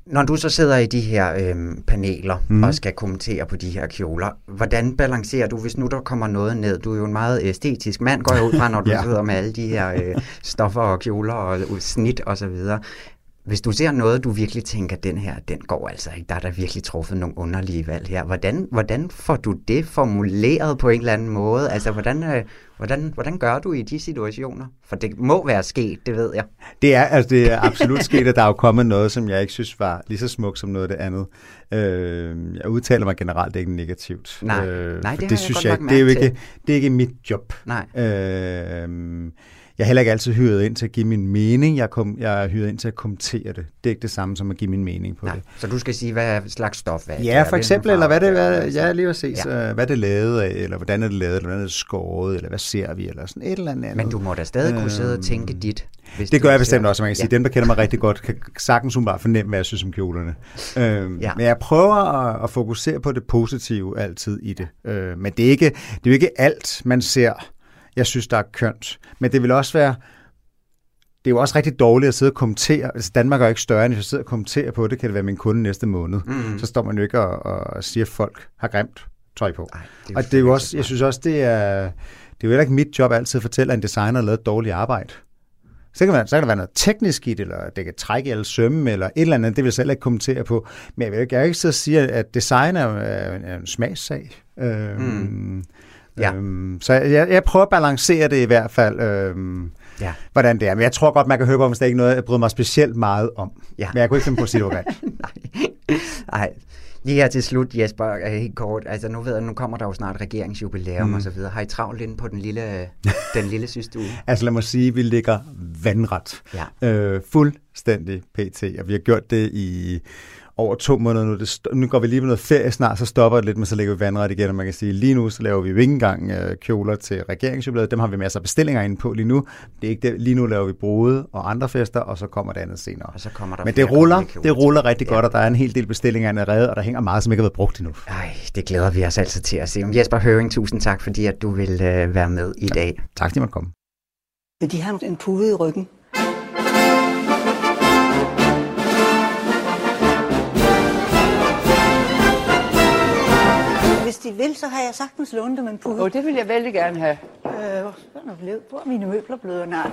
Når 0.07 0.23
du 0.23 0.37
så 0.37 0.49
sidder 0.49 0.77
i 0.77 0.87
de 0.87 1.01
her 1.01 1.35
øhm, 1.39 1.83
paneler 1.87 2.37
mm. 2.49 2.63
og 2.63 2.75
skal 2.75 2.93
kommentere 2.93 3.47
på 3.47 3.57
de 3.57 3.71
her 3.71 3.87
kjoler, 3.87 4.31
hvordan 4.47 4.97
balancerer 4.97 5.49
du, 5.49 5.57
hvis 5.57 5.77
nu 5.77 5.87
der 5.87 6.01
kommer 6.01 6.27
noget 6.27 6.57
ned? 6.57 6.79
Du 6.79 6.93
er 6.93 6.99
jo 6.99 7.05
en 7.05 7.13
meget 7.13 7.41
æstetisk 7.43 8.01
mand, 8.01 8.23
går 8.23 8.35
jeg 8.35 8.45
ud 8.45 8.53
fra, 8.53 8.69
når 8.69 8.81
du 8.87 8.91
ja. 8.91 9.03
sidder 9.03 9.23
med 9.23 9.35
alle 9.35 9.53
de 9.53 9.67
her 9.67 9.93
øh, 9.93 10.23
stoffer 10.43 10.81
og 10.81 11.01
kjoler 11.01 11.35
og 11.35 11.59
snit 11.79 12.21
og 12.21 12.39
så 12.39 12.47
videre. 12.49 12.81
Hvis 13.45 13.61
du 13.61 13.73
ser 13.73 13.93
noget, 13.93 14.25
du 14.25 14.31
virkelig 14.31 14.65
tænker, 14.65 14.97
den 14.97 15.19
her, 15.19 15.35
den 15.49 15.59
går 15.59 15.89
altså 15.89 16.11
ikke, 16.17 16.27
der 16.29 16.35
er 16.35 16.39
der 16.39 16.51
virkelig 16.51 16.83
truffet 16.83 17.19
nogle 17.19 17.39
underlige 17.39 17.87
valg 17.87 18.07
her. 18.09 18.25
Hvordan, 18.25 18.69
hvordan 18.71 19.11
får 19.11 19.37
du 19.37 19.55
det 19.69 19.87
formuleret 19.87 20.79
på 20.79 20.89
en 20.89 21.01
eller 21.01 21.13
anden 21.13 21.29
måde? 21.29 21.71
Altså, 21.71 21.91
hvordan, 21.91 22.23
øh, 22.23 22.45
hvordan, 22.81 23.11
hvordan 23.15 23.39
gør 23.39 23.59
du 23.59 23.73
i 23.73 23.83
de 23.83 24.01
situationer? 24.01 24.67
For 24.85 24.97
det 24.97 25.19
må 25.19 25.47
være 25.47 25.63
sket, 25.63 25.99
det 26.07 26.17
ved 26.17 26.35
jeg. 26.35 26.45
Det 26.83 26.95
er, 26.95 27.03
altså, 27.03 27.29
det 27.29 27.53
er 27.53 27.61
absolut 27.61 28.05
sket, 28.05 28.29
at 28.29 28.37
der 28.37 28.43
er 28.43 28.47
jo 28.47 28.53
kommet 28.53 28.87
noget, 28.87 29.13
som 29.13 29.29
jeg 29.29 29.41
ikke 29.41 29.53
synes 29.53 29.81
var 29.81 30.03
lige 30.07 30.19
så 30.19 30.29
smukt 30.29 30.59
som 30.59 30.71
noget 30.71 30.91
af 30.91 30.97
det 30.97 31.05
andet. 31.05 31.27
Øh, 31.73 32.55
jeg 32.55 32.69
udtaler 32.69 33.05
mig 33.05 33.17
generelt 33.17 33.57
ikke 33.57 33.73
negativt. 33.77 34.39
Nej, 34.43 34.67
øh, 34.67 35.03
nej 35.03 35.17
det, 35.17 35.31
det 35.31 35.39
synes 35.39 35.65
jeg, 35.65 35.79
det 35.79 35.97
er 35.97 36.01
jo 36.01 36.07
ikke, 36.07 36.37
det 36.67 36.73
er 36.73 36.77
ikke 36.77 36.91
mit 36.91 37.11
job. 37.31 37.53
Nej. 37.67 37.87
Øh, 37.97 38.89
jeg 39.81 39.85
er 39.85 39.87
heller 39.87 40.01
ikke 40.01 40.13
altid 40.13 40.33
hyret 40.33 40.63
ind 40.63 40.77
til 40.77 40.85
at 40.85 40.93
give 40.93 41.07
min 41.07 41.29
mening. 41.29 41.77
Jeg, 41.77 41.91
kom, 41.91 42.17
jeg 42.19 42.45
er 42.45 42.49
hyret 42.49 42.69
ind 42.69 42.79
til 42.79 42.89
at 42.89 42.95
kommentere 42.95 43.53
det. 43.53 43.57
Det 43.57 43.65
er 43.85 43.89
ikke 43.91 44.03
det 44.03 44.11
samme 44.11 44.37
som 44.37 44.51
at 44.51 44.57
give 44.57 44.71
min 44.71 44.85
mening 44.85 45.17
på 45.17 45.27
Nej, 45.27 45.35
det. 45.35 45.45
Så 45.59 45.67
du 45.67 45.79
skal 45.79 45.95
sige, 45.95 46.13
hvad 46.13 46.41
slags 46.47 46.79
stof 46.79 47.09
er 47.09 47.17
det? 47.17 47.25
Ja, 47.25 47.43
for 47.43 47.57
eksempel, 47.57 47.91
eller 47.91 48.07
hvad 48.07 48.21
det 48.21 48.39
er, 48.39 48.67
ja, 48.67 48.93
lige 48.93 49.09
at 49.09 49.17
se, 49.17 49.35
ja. 49.47 49.73
hvad 49.73 49.87
det 49.87 49.95
er 49.95 49.99
lavet 49.99 50.41
af, 50.41 50.49
eller 50.49 50.77
hvordan 50.77 51.03
er 51.03 51.09
det 51.09 51.17
lavet, 51.17 51.37
eller 51.37 51.49
hvordan 51.49 51.61
er 51.61 51.65
det 51.65 51.73
skåret, 51.73 52.37
eller 52.37 52.49
hvad 52.49 52.59
ser 52.59 52.95
vi, 52.95 53.09
eller 53.09 53.27
sådan 53.27 53.43
et 53.43 53.59
eller 53.59 53.73
andet. 53.73 53.97
Men 53.97 54.11
du 54.11 54.19
må 54.19 54.35
da 54.35 54.45
stadig 54.45 54.75
kunne 54.75 54.91
sidde 54.91 55.19
og 55.19 55.25
tænke 55.25 55.53
øhm, 55.53 55.61
dit. 55.61 55.89
Hvis 56.17 56.31
det 56.31 56.43
gør 56.43 56.51
jeg 56.51 56.59
bestemt 56.59 56.87
også, 56.87 57.03
man 57.03 57.11
kan 57.11 57.17
sige. 57.17 57.29
Ja. 57.31 57.37
Dem, 57.37 57.43
der 57.43 57.51
kender 57.51 57.67
mig 57.67 57.79
rigtig 57.79 57.99
godt, 58.01 58.23
kan 58.23 58.35
sagtens 58.59 58.99
bare 59.05 59.19
fornemme, 59.19 59.49
hvad 59.49 59.59
jeg 59.59 59.67
synes 59.67 59.85
om 59.85 59.93
kjolerne. 59.93 60.35
Øhm, 60.77 61.19
ja. 61.19 61.33
Men 61.37 61.47
jeg 61.47 61.57
prøver 61.61 61.95
at, 61.95 62.45
at 62.45 62.51
fokusere 62.51 63.01
på 63.01 63.13
det 63.13 63.25
positive 63.25 63.99
altid 63.99 64.39
i 64.43 64.53
det. 64.53 64.69
Øh, 64.85 65.19
men 65.19 65.33
det 65.37 65.47
er, 65.47 65.51
ikke, 65.51 65.67
det 65.71 66.07
er 66.07 66.11
jo 66.11 66.13
ikke 66.13 66.41
alt, 66.41 66.83
man 66.85 67.03
ser 67.03 67.33
jeg 67.97 68.07
synes, 68.07 68.29
der 68.29 68.37
er 68.37 68.43
kønt. 68.53 68.99
Men 69.19 69.33
det 69.33 69.43
vil 69.43 69.51
også 69.51 69.73
være, 69.73 69.95
det 71.25 71.27
er 71.27 71.31
jo 71.31 71.41
også 71.41 71.57
rigtig 71.57 71.79
dårligt 71.79 72.09
at 72.09 72.15
sidde 72.15 72.31
og 72.31 72.35
kommentere. 72.35 72.91
Altså, 72.95 73.11
Danmark 73.15 73.41
er 73.41 73.45
jo 73.45 73.49
ikke 73.49 73.61
større, 73.61 73.87
end 73.87 73.95
hvis 73.95 73.99
jeg 73.99 74.05
sidder 74.05 74.25
og 74.25 74.29
kommenterer 74.29 74.71
på 74.71 74.87
det, 74.87 74.99
kan 74.99 75.09
det 75.09 75.15
være 75.15 75.23
min 75.23 75.37
kunde 75.37 75.63
næste 75.63 75.87
måned. 75.87 76.21
Mm. 76.27 76.59
Så 76.59 76.67
står 76.67 76.83
man 76.83 76.97
jo 76.97 77.03
ikke 77.03 77.21
og, 77.21 77.67
og 77.77 77.85
siger, 77.85 78.05
at 78.05 78.09
folk 78.09 78.49
har 78.57 78.69
grimt 78.69 79.07
tøj 79.37 79.53
på. 79.53 79.69
Ej, 79.73 79.81
det 80.09 80.17
og 80.17 80.25
det 80.25 80.35
er 80.35 80.39
jo 80.39 80.53
også, 80.53 80.77
jeg 80.77 80.85
synes 80.85 81.03
også, 81.03 81.21
det 81.25 81.43
er, 81.43 81.83
det 81.83 82.47
er 82.47 82.49
jo 82.49 82.49
heller 82.49 82.61
ikke 82.61 82.73
mit 82.73 82.99
job 82.99 83.13
altid 83.13 83.39
at 83.39 83.43
fortælle, 83.43 83.73
at 83.73 83.77
en 83.77 83.83
designer 83.83 84.21
har 84.21 84.27
lavet 84.27 84.39
et 84.39 84.47
dårligt 84.47 84.75
arbejde. 84.75 85.15
Så 85.95 86.05
kan, 86.05 86.15
man, 86.15 86.27
så 86.27 86.37
kan 86.37 86.43
der 86.43 86.47
være 86.47 86.57
noget 86.57 86.71
teknisk 86.75 87.29
i 87.29 87.35
det, 87.35 87.41
eller 87.41 87.71
det 87.71 87.85
kan 87.85 87.95
trække 87.97 88.31
eller 88.31 88.45
sømme, 88.45 88.91
eller 88.91 89.07
et 89.07 89.23
eller 89.23 89.35
andet, 89.35 89.57
det 89.57 89.65
vil 89.65 89.69
jeg 89.69 89.73
selv 89.73 89.91
ikke 89.91 90.01
kommentere 90.01 90.45
på. 90.45 90.67
Men 90.97 91.05
jeg 91.05 91.13
vil 91.13 91.21
ikke, 91.21 91.35
jeg 91.35 91.43
vil 91.43 91.47
ikke 91.47 91.59
sidde 91.59 91.71
og 91.71 91.75
sige, 91.75 92.01
at 92.01 92.35
design 92.35 92.77
er, 92.77 92.87
er 92.87 93.57
en 93.57 93.67
smagssag. 93.67 94.43
Øhm, 94.59 95.01
mm. 95.01 95.65
Ja. 96.21 96.35
Øhm, 96.35 96.79
så 96.81 96.93
jeg, 96.93 97.29
jeg 97.31 97.45
prøver 97.45 97.63
at 97.63 97.71
balancere 97.71 98.29
det 98.29 98.43
i 98.43 98.45
hvert 98.45 98.71
fald, 98.71 99.01
øhm, 99.01 99.71
ja. 100.01 100.13
hvordan 100.33 100.61
det 100.61 100.69
er. 100.69 100.75
Men 100.75 100.83
jeg 100.83 100.93
tror 100.93 101.13
godt, 101.13 101.27
man 101.27 101.39
kan 101.39 101.47
høre 101.47 101.59
på, 101.59 101.69
hvis 101.69 101.79
der 101.79 101.87
ikke 101.87 101.97
er 101.97 102.03
noget, 102.03 102.15
jeg 102.15 102.25
bryder 102.25 102.39
mig 102.39 102.51
specielt 102.51 102.97
meget 102.97 103.31
om. 103.37 103.51
Ja. 103.79 103.89
Men 103.93 104.01
jeg 104.01 104.09
kunne 104.09 104.17
ikke 104.17 104.25
finde 104.25 104.39
på 104.39 104.43
at 104.43 104.49
sige 104.49 104.65
det 104.65 104.73
Nej. 105.21 106.01
Nej. 106.33 106.51
Lige 107.03 107.17
her 107.17 107.29
til 107.29 107.43
slut, 107.43 107.75
Jesper, 107.75 108.29
helt 108.29 108.55
kort. 108.55 108.83
Altså 108.87 109.09
nu 109.09 109.23
ved 109.23 109.33
jeg, 109.33 109.43
nu 109.43 109.53
kommer 109.53 109.77
der 109.77 109.87
jo 109.87 109.93
snart 109.93 110.21
regeringsjubilæum 110.21 111.09
mm. 111.09 111.15
og 111.15 111.23
så 111.23 111.31
videre. 111.31 111.51
Har 111.51 111.61
I 111.61 111.67
travlt 111.67 112.01
inde 112.01 112.17
på 112.17 112.29
den 112.29 112.39
lille, 112.39 112.89
den 113.35 113.45
lille 113.45 113.67
sidste 113.67 113.99
uge? 113.99 114.09
altså 114.27 114.45
lad 114.45 114.53
mig 114.53 114.65
sige, 114.65 114.95
vi 114.95 115.03
ligger 115.03 115.39
vandret. 115.83 116.43
Ja. 116.55 116.89
Øh, 116.89 117.21
fuldstændig 117.33 118.23
pt. 118.35 118.63
Og 118.63 118.89
vi 118.89 118.93
har 118.93 118.99
gjort 118.99 119.31
det 119.31 119.51
i 119.53 120.01
over 120.57 120.75
to 120.75 120.99
måneder 120.99 121.25
nu. 121.25 121.37
Det, 121.37 121.59
nu 121.73 121.87
går 121.87 121.99
vi 121.99 122.07
lige 122.07 122.21
på 122.21 122.27
noget 122.27 122.41
ferie 122.41 122.71
snart, 122.71 122.99
så 122.99 123.07
stopper 123.07 123.39
det 123.39 123.45
lidt, 123.45 123.57
men 123.57 123.67
så 123.67 123.77
lægger 123.77 123.95
vi 123.95 124.01
vandret 124.01 124.31
igen, 124.31 124.49
og 124.49 124.55
man 124.55 124.67
kan 124.67 124.73
sige, 124.73 124.93
lige 124.93 125.15
nu 125.15 125.31
så 125.31 125.43
laver 125.43 125.61
vi 125.61 125.71
jo 125.71 125.77
ikke 125.77 125.93
engang 125.93 126.31
øh, 126.31 126.57
kjoler 126.57 126.97
til 126.97 127.23
regeringsjubilæet. 127.29 127.91
Dem 127.91 127.99
har 127.99 128.07
vi 128.07 128.17
masser 128.17 128.39
af 128.39 128.43
bestillinger 128.43 128.83
inde 128.83 128.97
på 128.97 129.13
lige 129.13 129.29
nu. 129.29 129.47
Det 129.81 129.87
er 129.87 129.91
ikke 129.91 130.11
det. 130.13 130.21
Lige 130.21 130.35
nu 130.35 130.47
laver 130.47 130.67
vi 130.67 130.73
brude 130.73 131.27
og 131.33 131.51
andre 131.51 131.69
fester, 131.69 132.01
og 132.01 132.19
så 132.19 132.27
kommer 132.27 132.53
det 132.53 132.61
andet 132.61 132.79
senere. 132.79 133.11
Og 133.15 133.21
så 133.21 133.29
kommer 133.31 133.57
der 133.57 133.65
men 133.65 133.75
det 133.75 133.91
ruller, 133.91 134.23
det 134.43 134.57
ruller 134.57 134.85
rigtig 134.85 135.09
ja. 135.09 135.15
godt, 135.15 135.25
og 135.25 135.33
der 135.33 135.39
er 135.39 135.47
en 135.47 135.57
hel 135.57 135.75
del 135.75 135.87
bestillinger 135.87 136.29
allerede, 136.29 136.71
og 136.71 136.77
der 136.77 136.83
hænger 136.83 137.01
meget, 137.01 137.23
som 137.23 137.33
ikke 137.33 137.41
har 137.41 137.45
været 137.45 137.53
brugt 137.53 137.79
endnu. 137.79 137.95
Ej, 138.09 138.31
det 138.55 138.65
glæder 138.65 138.91
vi 138.91 139.05
os 139.05 139.19
altid 139.19 139.41
til 139.41 139.57
at 139.57 139.69
se. 139.69 139.85
Jesper 139.95 140.19
Høring, 140.19 140.53
tusind 140.53 140.81
tak, 140.81 141.01
fordi 141.01 141.27
at 141.27 141.43
du 141.43 141.51
vil 141.51 141.73
øh, 141.83 142.15
være 142.15 142.31
med 142.31 142.53
i 142.59 142.67
dag. 142.69 143.03
Tak, 143.17 143.31
fordi 143.31 143.41
måtte 143.41 143.53
komme. 143.53 143.71
Vil 144.61 144.73
de 144.73 144.83
have 144.83 145.05
en 145.05 145.17
pude 145.17 145.51
i 145.51 145.55
ryggen? 145.55 145.89
De 154.23 154.33
vil, 154.33 154.57
så 154.57 154.67
har 154.69 154.83
jeg 154.83 154.95
sagtens 154.95 155.33
lånt 155.33 155.59
dem 155.59 155.69
en 155.69 155.79
pude. 155.79 156.03
Og 156.03 156.13
det 156.13 156.27
vil 156.27 156.35
jeg 156.35 156.49
vældig 156.49 156.73
gerne 156.73 156.99
have. 156.99 157.19
Øh, 157.45 157.83
hvor 157.83 158.35
blevet? 158.39 158.61
Hvor 158.71 158.79
er 158.79 158.83
mine 158.87 159.07
møbler 159.07 159.37
blevet? 159.37 159.69
Nej. 159.69 159.91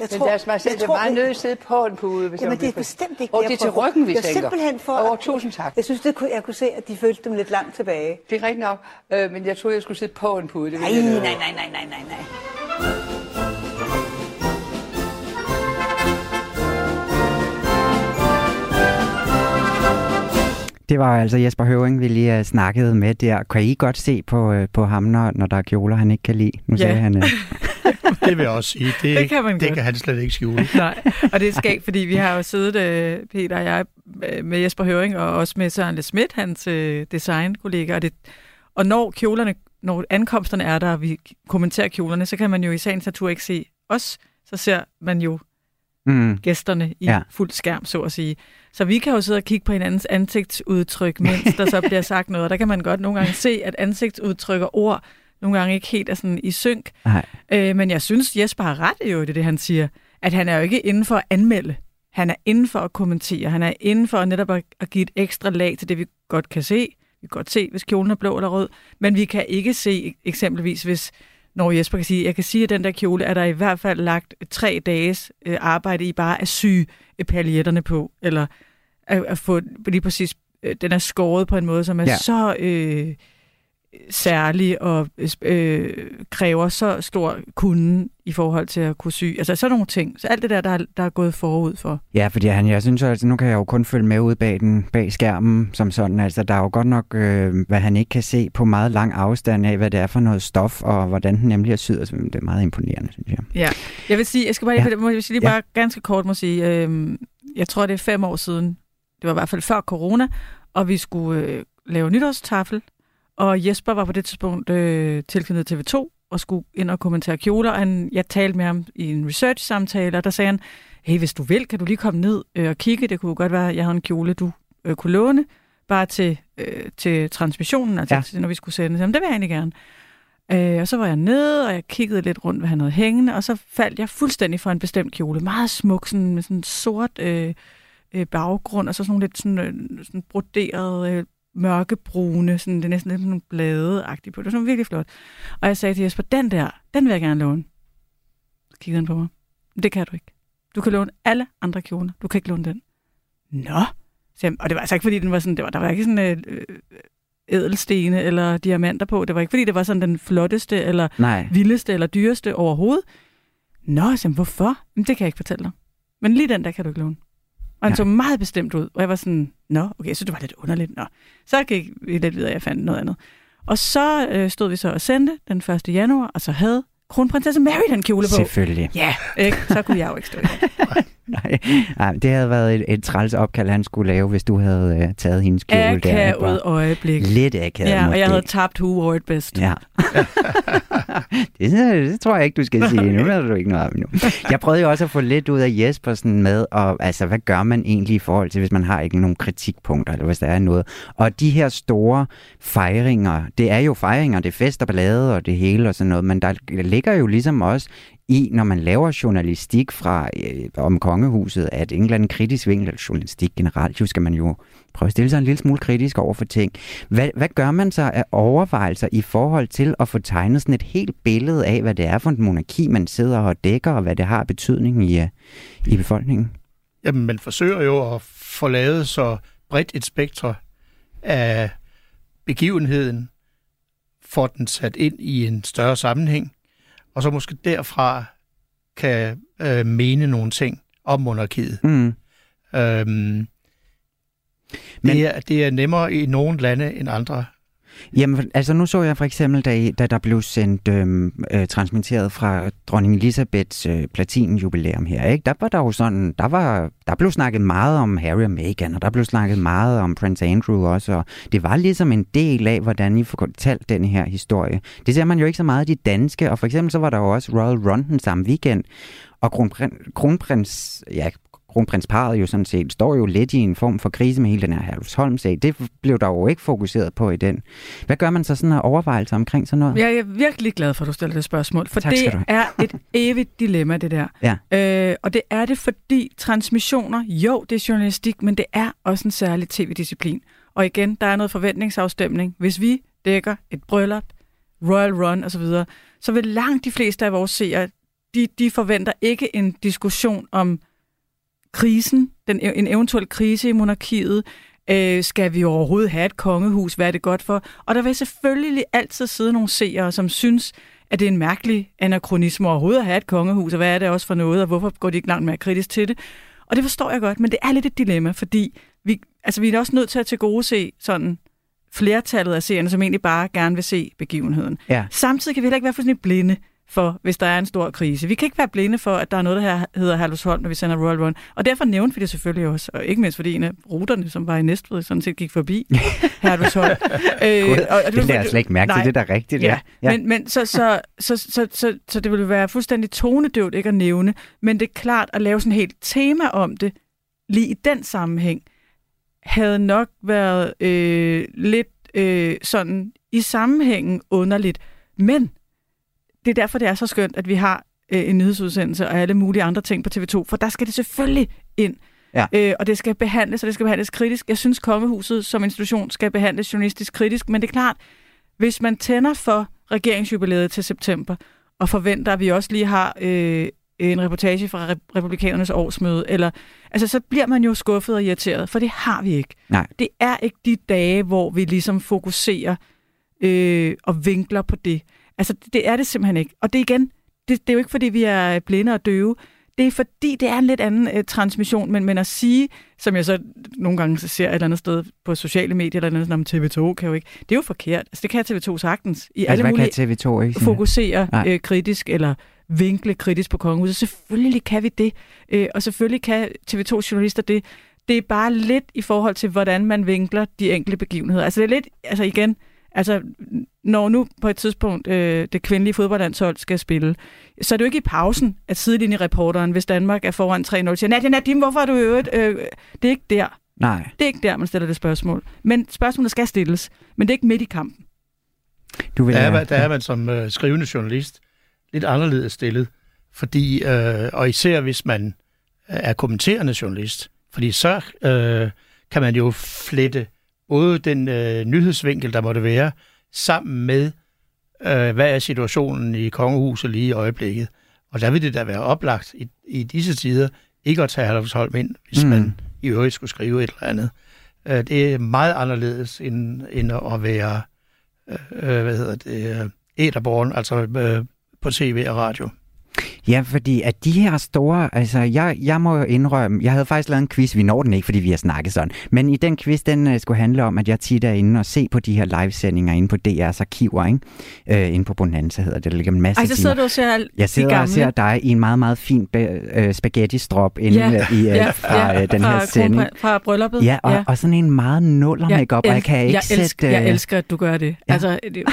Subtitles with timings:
[0.00, 2.28] Jeg men tror, deres majestæt er meget nødt til at sidde på en pude.
[2.28, 4.40] Hvis jamen, det er bestemt ikke Og det er til ryggen, vi jeg tænker.
[4.40, 4.92] simpelthen for...
[4.92, 5.76] Over, tusind tak.
[5.76, 8.20] Jeg synes, det kunne, jeg kunne se, at de følte dem lidt langt tilbage.
[8.30, 8.78] Det er rigtigt nok,
[9.10, 10.70] øh, men jeg troede, jeg skulle sidde på en pude.
[10.70, 12.04] Det nej, nej, nej, nej, nej, nej,
[12.78, 13.07] nej.
[20.88, 23.42] Det var altså Jesper Høving, vi lige snakkede med der.
[23.42, 26.22] Kan I godt se på, øh, på ham, når, når der er kjoler, han ikke
[26.22, 26.50] kan lide?
[26.66, 26.82] Nu Ja.
[26.82, 27.16] sagde han...
[27.16, 27.22] øh,
[28.24, 28.92] Det vil jeg også sige.
[29.02, 29.74] Det, Det kan man det godt.
[29.74, 30.68] kan han slet ikke skjule.
[30.74, 33.84] Nej, og det er skægt, fordi vi har jo siddet, øh, Peter og jeg,
[34.44, 37.94] med Jesper Høring og også med Søren Le Schmidt, hans øh, designkollega.
[37.94, 38.12] Og, det,
[38.76, 41.16] og når kjolerne, når ankomsterne er der, og vi
[41.48, 44.18] kommenterer kjolerne, så kan man jo i sagens natur ikke se os.
[44.46, 45.38] Så ser man jo
[46.08, 47.20] mm, gæsterne i Ja.
[47.30, 48.36] fuld skærm, så at sige.
[48.72, 52.30] Så vi kan jo sidde og kigge på hinandens ansigtsudtryk, mens der så bliver sagt
[52.30, 52.44] noget.
[52.44, 55.04] Og der kan man godt nogle gange se, at ansigtsudtryk og ord
[55.42, 56.90] nogle gange ikke helt er sådan i synk.
[57.04, 57.24] nej.
[57.52, 59.88] Øh, men jeg synes, Jesper har ret jo i det, det, han siger.
[60.22, 61.74] At han er jo ikke inden for at anmelde.
[62.12, 63.50] Han er inden for at kommentere.
[63.50, 66.48] Han er inden for netop at, at give et ekstra lag til det, vi godt
[66.48, 66.74] kan se.
[67.20, 68.68] Vi kan godt se, hvis kjolen er blå eller rød.
[69.00, 71.10] Men vi kan ikke se eksempelvis, hvis
[71.54, 73.80] når Jesper kan sige, jeg kan sige, at den der kjole er der i hvert
[73.80, 76.66] fald lagt tre dages øh, arbejde i bare at sy
[77.18, 78.46] øh, paljetterne på, eller
[79.06, 82.16] at, at få lige præcis, øh, den er skåret på en måde, som er Ja.
[82.16, 83.14] så øh,
[84.10, 85.08] særlig og
[85.42, 85.94] øh,
[86.30, 89.24] kræver så stor kunde i forhold til at kunne sy.
[89.24, 90.20] Altså sådan nogle ting.
[90.20, 92.00] Så alt det der, der, er- der er gået forud for.
[92.14, 94.60] Ja, fordi han, jeg synes altså, nu kan jeg jo kun følge med ud bag,
[94.60, 96.20] den, bag skærmen som sådan.
[96.20, 99.12] Altså, der er jo godt nok, øh, hvad han ikke kan se på meget lang
[99.12, 101.98] afstand af, hvad det er for noget stof, og hvordan den nemlig er syet.
[101.98, 103.38] Altså, det er meget imponerende, synes jeg.
[103.54, 103.68] Ja.
[104.08, 104.88] Jeg vil sige, jeg skal bare, Ja.
[104.90, 104.96] ja.
[104.96, 105.48] må, jeg lige Ja.
[105.50, 107.08] bare ganske kort må sige, øh,
[107.56, 108.66] jeg tror, det er fem år siden,
[109.22, 110.28] det var i hvert fald før corona,
[110.74, 112.82] og vi skulle øh, lave nytårstafel,
[113.38, 117.70] og Jesper var på det tidspunkt øh, tilknyttet TV2 og skulle ind og kommentere kjoler,
[117.70, 120.60] og han, jeg talte med ham i en research-samtale, og der sagde han,
[121.02, 123.52] hey, hvis du vil, kan du lige komme ned øh, og kigge, det kunne godt
[123.52, 124.50] være, at jeg havde en kjole, du
[124.84, 125.44] øh, kunne låne,
[125.88, 128.20] bare til, øh, til transmissionen, altså Ja.
[128.20, 128.98] til, når vi skulle sende.
[128.98, 129.72] Jamen, det vil jeg egentlig gerne.
[130.52, 133.34] Øh, og så var jeg nede, og jeg kiggede lidt rundt, hvad han havde hængende,
[133.34, 135.40] og så faldt jeg fuldstændig for en bestemt kjole.
[135.40, 137.54] Meget smuk, sådan, med sådan sort øh,
[138.14, 141.24] øh, baggrund, og så sådan nogle lidt sådan, øh, sådan broderet øh,
[141.58, 144.40] mørkebrune, sådan, det er næsten lidt nogle blade-agtigt på.
[144.40, 145.06] Det var sådan virkelig flot.
[145.60, 147.64] Og jeg sagde til Jesper, den der, den vil jeg gerne låne.
[148.70, 149.28] Så kiggede han på mig.
[149.82, 150.26] Det kan du ikke.
[150.74, 152.12] Du kan låne alle andre kjoler.
[152.22, 152.82] Du kan ikke låne den.
[153.50, 153.80] Nå.
[154.42, 156.04] Jeg, og det var altså ikke, fordi den var sådan, det var, der var ikke
[156.04, 156.64] sådan øh, øh,
[157.48, 159.24] ædelstene eller diamanter på.
[159.24, 161.48] Det var ikke, fordi det var sådan den flotteste, eller Nej.
[161.52, 163.04] vildeste, eller dyreste overhovedet.
[163.82, 164.78] Nå, så hvorfor?
[164.96, 165.70] Men det kan jeg ikke fortælle dig.
[166.22, 167.16] Men lige den der kan du ikke låne.
[167.80, 167.96] Og han Ja.
[167.96, 170.96] så meget bestemt ud, og jeg var sådan, nå, okay, så det var lidt underligt.
[170.96, 171.04] Nå.
[171.46, 173.16] Så gik vi lidt videre, jeg fandt noget andet.
[173.66, 175.88] Og så øh, stod vi så og sendte den 1.
[175.88, 178.34] januar, og så havde kronprinsesse Mary den kjole på.
[178.34, 178.90] Selvfølgelig.
[178.94, 179.56] Ja, ikke?
[179.68, 180.70] Så kunne jeg jo ikke stå i det.
[181.28, 181.58] Nej,
[181.98, 185.14] nej, det havde været et, et træls opkald, han skulle lave, hvis du havde øh,
[185.14, 185.90] taget hendes kjole der.
[185.92, 186.10] ikke?
[186.12, 187.26] Akavet øjeblik.
[187.26, 188.18] Lidt akavet Ja, og måske.
[188.18, 189.58] jeg havde tabt who wore it best.
[189.58, 189.72] Ja.
[191.60, 191.70] det,
[192.10, 193.12] det tror jeg ikke, du skal sige.
[193.12, 194.06] Nu ved du ikke noget om nu.
[194.50, 197.62] Jeg prøvede jo også at få lidt ud af Jespersen med, og, altså, hvad gør
[197.62, 200.58] man egentlig i forhold til, hvis man har ikke nogen kritikpunkter, eller hvis der er
[200.58, 200.86] noget.
[201.16, 202.26] Og de her store
[202.60, 206.08] fejringer, det er jo fejringer, det er fest og ballade og det hele og sådan
[206.08, 206.54] noget, men der
[206.98, 207.88] ligger jo ligesom også
[208.28, 212.88] i, når man laver journalistik fra øh, om kongehuset, at en eller anden kritisk vinkel,
[212.88, 214.56] eller journalistik generelt, jo skal man jo
[214.92, 216.72] prøve at stille sig en lille smule kritisk over for ting.
[217.08, 220.82] Hvad, hvad gør man så af overvejelser i forhold til at få tegnet sådan et
[220.82, 224.16] helt billede af, hvad det er for en monarki, man sidder og dækker, og hvad
[224.16, 225.28] det har betydning i, øh,
[225.86, 226.50] i befolkningen?
[227.04, 229.36] Jamen, man forsøger jo at få lavet så
[229.70, 230.54] bredt et spektrum
[231.22, 231.70] af
[232.46, 233.28] begivenheden,
[234.22, 236.52] får den sat ind i en større sammenhæng,
[237.14, 238.24] og så måske derfra
[238.96, 241.78] kan øh, mene nogle ting om monarkiet.
[241.84, 242.06] Mm.
[242.74, 243.48] Øhm,
[245.02, 247.44] Men- det, er, det er nemmere i nogle lande end andre.
[248.16, 252.32] Jamen, altså nu så jeg for eksempel, da, da der blev sendt øhm, øh, transmitteret
[252.32, 255.42] fra dronning Elisabeths øh, platinjubilæum her, ikke?
[255.46, 258.94] der var der jo sådan, der, var, der blev snakket meget om Harry og Meghan,
[258.94, 262.66] og der blev snakket meget om Prince Andrew også, og det var ligesom en del
[262.66, 264.80] af, hvordan I fortalte den her historie.
[265.06, 267.10] Det ser man jo ikke så meget i de danske, og for eksempel så var
[267.10, 268.84] der jo også Royal Run den samme weekend,
[269.40, 271.28] og kronprins, kronprins ja,
[271.68, 274.72] kronprinsparet jo sådan set står jo lidt i en form for krise med hele den
[274.72, 275.58] her Herlufsholm-sag.
[275.62, 277.62] Det blev der jo ikke fokuseret på i den.
[278.06, 279.98] Hvad gør man så sådan en overvejelse omkring sådan noget?
[279.98, 282.94] Jeg er virkelig glad for, at du stiller det spørgsmål, for Tak det er et
[283.14, 284.26] evigt dilemma, det der.
[284.42, 285.10] Ja.
[285.10, 289.28] Øh, og det er det, fordi transmissioner, jo, det er journalistik, men det er også
[289.28, 290.40] en særlig tv-disciplin.
[290.74, 292.54] Og igen, der er noget forventningsafstemning.
[292.58, 294.24] Hvis vi dækker et bryllup,
[294.82, 295.84] Royal Run osv., så,
[296.20, 297.88] så vil langt de fleste af vores seere,
[298.34, 300.80] de, de forventer ikke en diskussion om
[301.78, 304.44] krisen, den, en eventuel krise i monarkiet,
[304.90, 306.94] Øh, skal vi overhovedet have et kongehus?
[306.94, 307.62] Hvad er det godt for?
[307.86, 310.72] Og der vil selvfølgelig altid sidde nogle seere, som synes,
[311.10, 314.08] at det er en mærkelig anachronisme overhovedet at have et kongehus, og hvad er det
[314.08, 316.18] også for noget, og hvorfor går de ikke langt mere kritisk til det?
[316.66, 319.68] Og det forstår jeg godt, men det er lidt et dilemma, fordi vi, altså, vi
[319.68, 321.38] er også nødt til at til gode se sådan
[321.92, 324.78] flertallet af seerne, som egentlig bare gerne vil se begivenheden.
[324.88, 325.06] Ja.
[325.10, 326.56] Samtidig kan vi heller ikke være fuldstændig blinde
[326.90, 328.28] for, hvis der er en stor krise.
[328.28, 330.68] Vi kan ikke være blinde for, at der er noget, der her hedder Herlufsholm, når
[330.68, 331.34] vi sender Royal Run.
[331.54, 332.90] Og derfor nævnte vi det selvfølgelig også.
[332.94, 335.86] Og ikke mindst fordi en af ruterne, som var i Næstved, sådan set gik forbi
[336.42, 336.96] Herlufsholm.
[337.44, 339.62] øh, og, og det, lader jeg slet ikke mærke til, det der er rigtigt.
[339.62, 340.10] Ja, ja.
[340.10, 343.88] Men, men så, så, så, så, så, så, så det ville være fuldstændig tonedøvt ikke
[343.88, 344.34] at nævne.
[344.62, 346.92] Men det er klart at lave sådan et helt tema om det,
[347.48, 348.62] lige i den sammenhæng,
[349.42, 354.78] havde nok været øh, lidt øh, sådan i sammenhængen underligt.
[355.18, 355.50] Men
[356.44, 359.34] det er derfor, det er så skønt, at vi har øh, en nyhedsudsendelse og alle
[359.34, 361.96] mulige andre ting på TV2, for der skal det selvfølgelig ind.
[362.34, 362.46] Ja.
[362.52, 364.48] Øh, og det skal behandles, og det skal behandles kritisk.
[364.48, 367.96] Jeg synes, kongehuset som institution skal behandles journalistisk kritisk, men det er klart,
[368.56, 371.36] hvis man tænder for regeringsjubilæet til september,
[371.80, 373.68] og forventer, at vi også lige har øh,
[373.98, 376.50] en reportage fra republikanernes årsmøde, eller,
[376.90, 379.54] altså, så bliver man jo skuffet og irriteret, for det har vi ikke.
[379.68, 379.86] Nej.
[379.98, 382.76] Det er ikke de dage, hvor vi ligesom fokuserer
[383.40, 385.02] øh, og vinkler på det.
[385.38, 386.54] Altså, det er det simpelthen ikke.
[386.62, 387.10] Og det igen,
[387.48, 389.34] det, det er jo ikke, fordi vi er blinde og døve.
[389.78, 392.68] Det er fordi, det er en lidt anden øh, transmission, men, men at sige,
[392.98, 393.38] som jeg så
[393.76, 397.08] nogle gange ser et eller andet sted på sociale medier, eller andet andet, TV2 kan
[397.08, 398.00] jo ikke, det er jo forkert.
[398.00, 399.30] Altså, det kan TV2 sagtens.
[399.34, 400.60] I altså, alle hvad kan TV2 ikke?
[400.60, 402.34] Fokusere øh, kritisk, eller
[402.68, 403.96] vinkle kritisk på kongehuset.
[403.96, 405.12] Selvfølgelig kan vi det,
[405.52, 407.64] øh, og selvfølgelig kan TV2-journalister det.
[408.08, 411.44] Det er bare lidt i forhold til, hvordan man vinkler de enkelte begivenheder.
[411.44, 412.56] Altså det er lidt, altså igen,
[412.98, 413.20] Altså,
[413.84, 417.14] når nu på et tidspunkt øh, det kvindelige fodboldlandshold skal spille,
[417.62, 421.08] så er det jo ikke i pausen, at sidelinjereporteren, hvis Danmark er foran 3-0, siger,
[421.08, 422.28] Nadia Nadim, hvorfor er du øvrigt?
[422.32, 422.56] Øh,
[423.02, 423.58] det er ikke der.
[423.76, 424.10] Nej.
[424.18, 425.42] Det er ikke der, man stiller det spørgsmål.
[425.62, 428.04] Men spørgsmålet skal stilles, men det er ikke midt i kampen.
[429.16, 431.40] Du vil der, er, der er man som øh, skrivende journalist
[431.92, 432.88] lidt anderledes stillet,
[433.32, 435.34] fordi, øh, og især hvis man
[435.88, 438.70] er kommenterende journalist, fordi så øh,
[439.10, 440.26] kan man jo flette
[440.68, 442.90] både den øh, nyhedsvinkel, der måtte være,
[443.32, 444.12] sammen med,
[444.82, 447.68] øh, hvad er situationen i kongehuset lige i øjeblikket.
[448.12, 450.48] Og der vil det da være oplagt i, i disse tider,
[450.84, 452.30] ikke at tage Herlufsholm ind, hvis mm.
[452.30, 454.10] man i øvrigt skulle skrive et eller andet.
[454.66, 457.62] Øh, det er meget anderledes end, end at være,
[458.30, 461.24] øh, øh hvad hedder det, øh, æderborn, altså øh,
[461.62, 462.48] på tv og radio.
[463.28, 467.08] Ja, fordi at de her store, altså jeg, jeg må jo indrømme, jeg havde faktisk
[467.08, 469.56] lavet en quiz, vi når den ikke, fordi vi har snakket sådan, men i den
[469.56, 472.14] quiz, den uh, skulle handle om, at jeg tit er inde og se på de
[472.14, 474.88] her livesendinger inde på DR's arkiver, ikke?
[474.88, 476.90] Uh, inde på Bonanza hedder det, der ligger en masse Ej, så sidder du og
[476.90, 481.26] ser Jeg sidder og ser dig i en meget, meget fin uh, spaghetti-strop inde ja,
[481.32, 483.02] i, uh, ja, fra ja, uh, den fra, her sending.
[483.16, 483.84] Fra brylluppet.
[483.84, 484.24] Ja, og, ja.
[484.26, 486.62] og sådan en meget nuller ja, make-up, og jeg kan ikke jeg sætte...
[486.62, 487.96] Elsker, jeg elsker, at du gør det.
[488.08, 488.12] Ja.
[488.12, 488.56] Altså, det,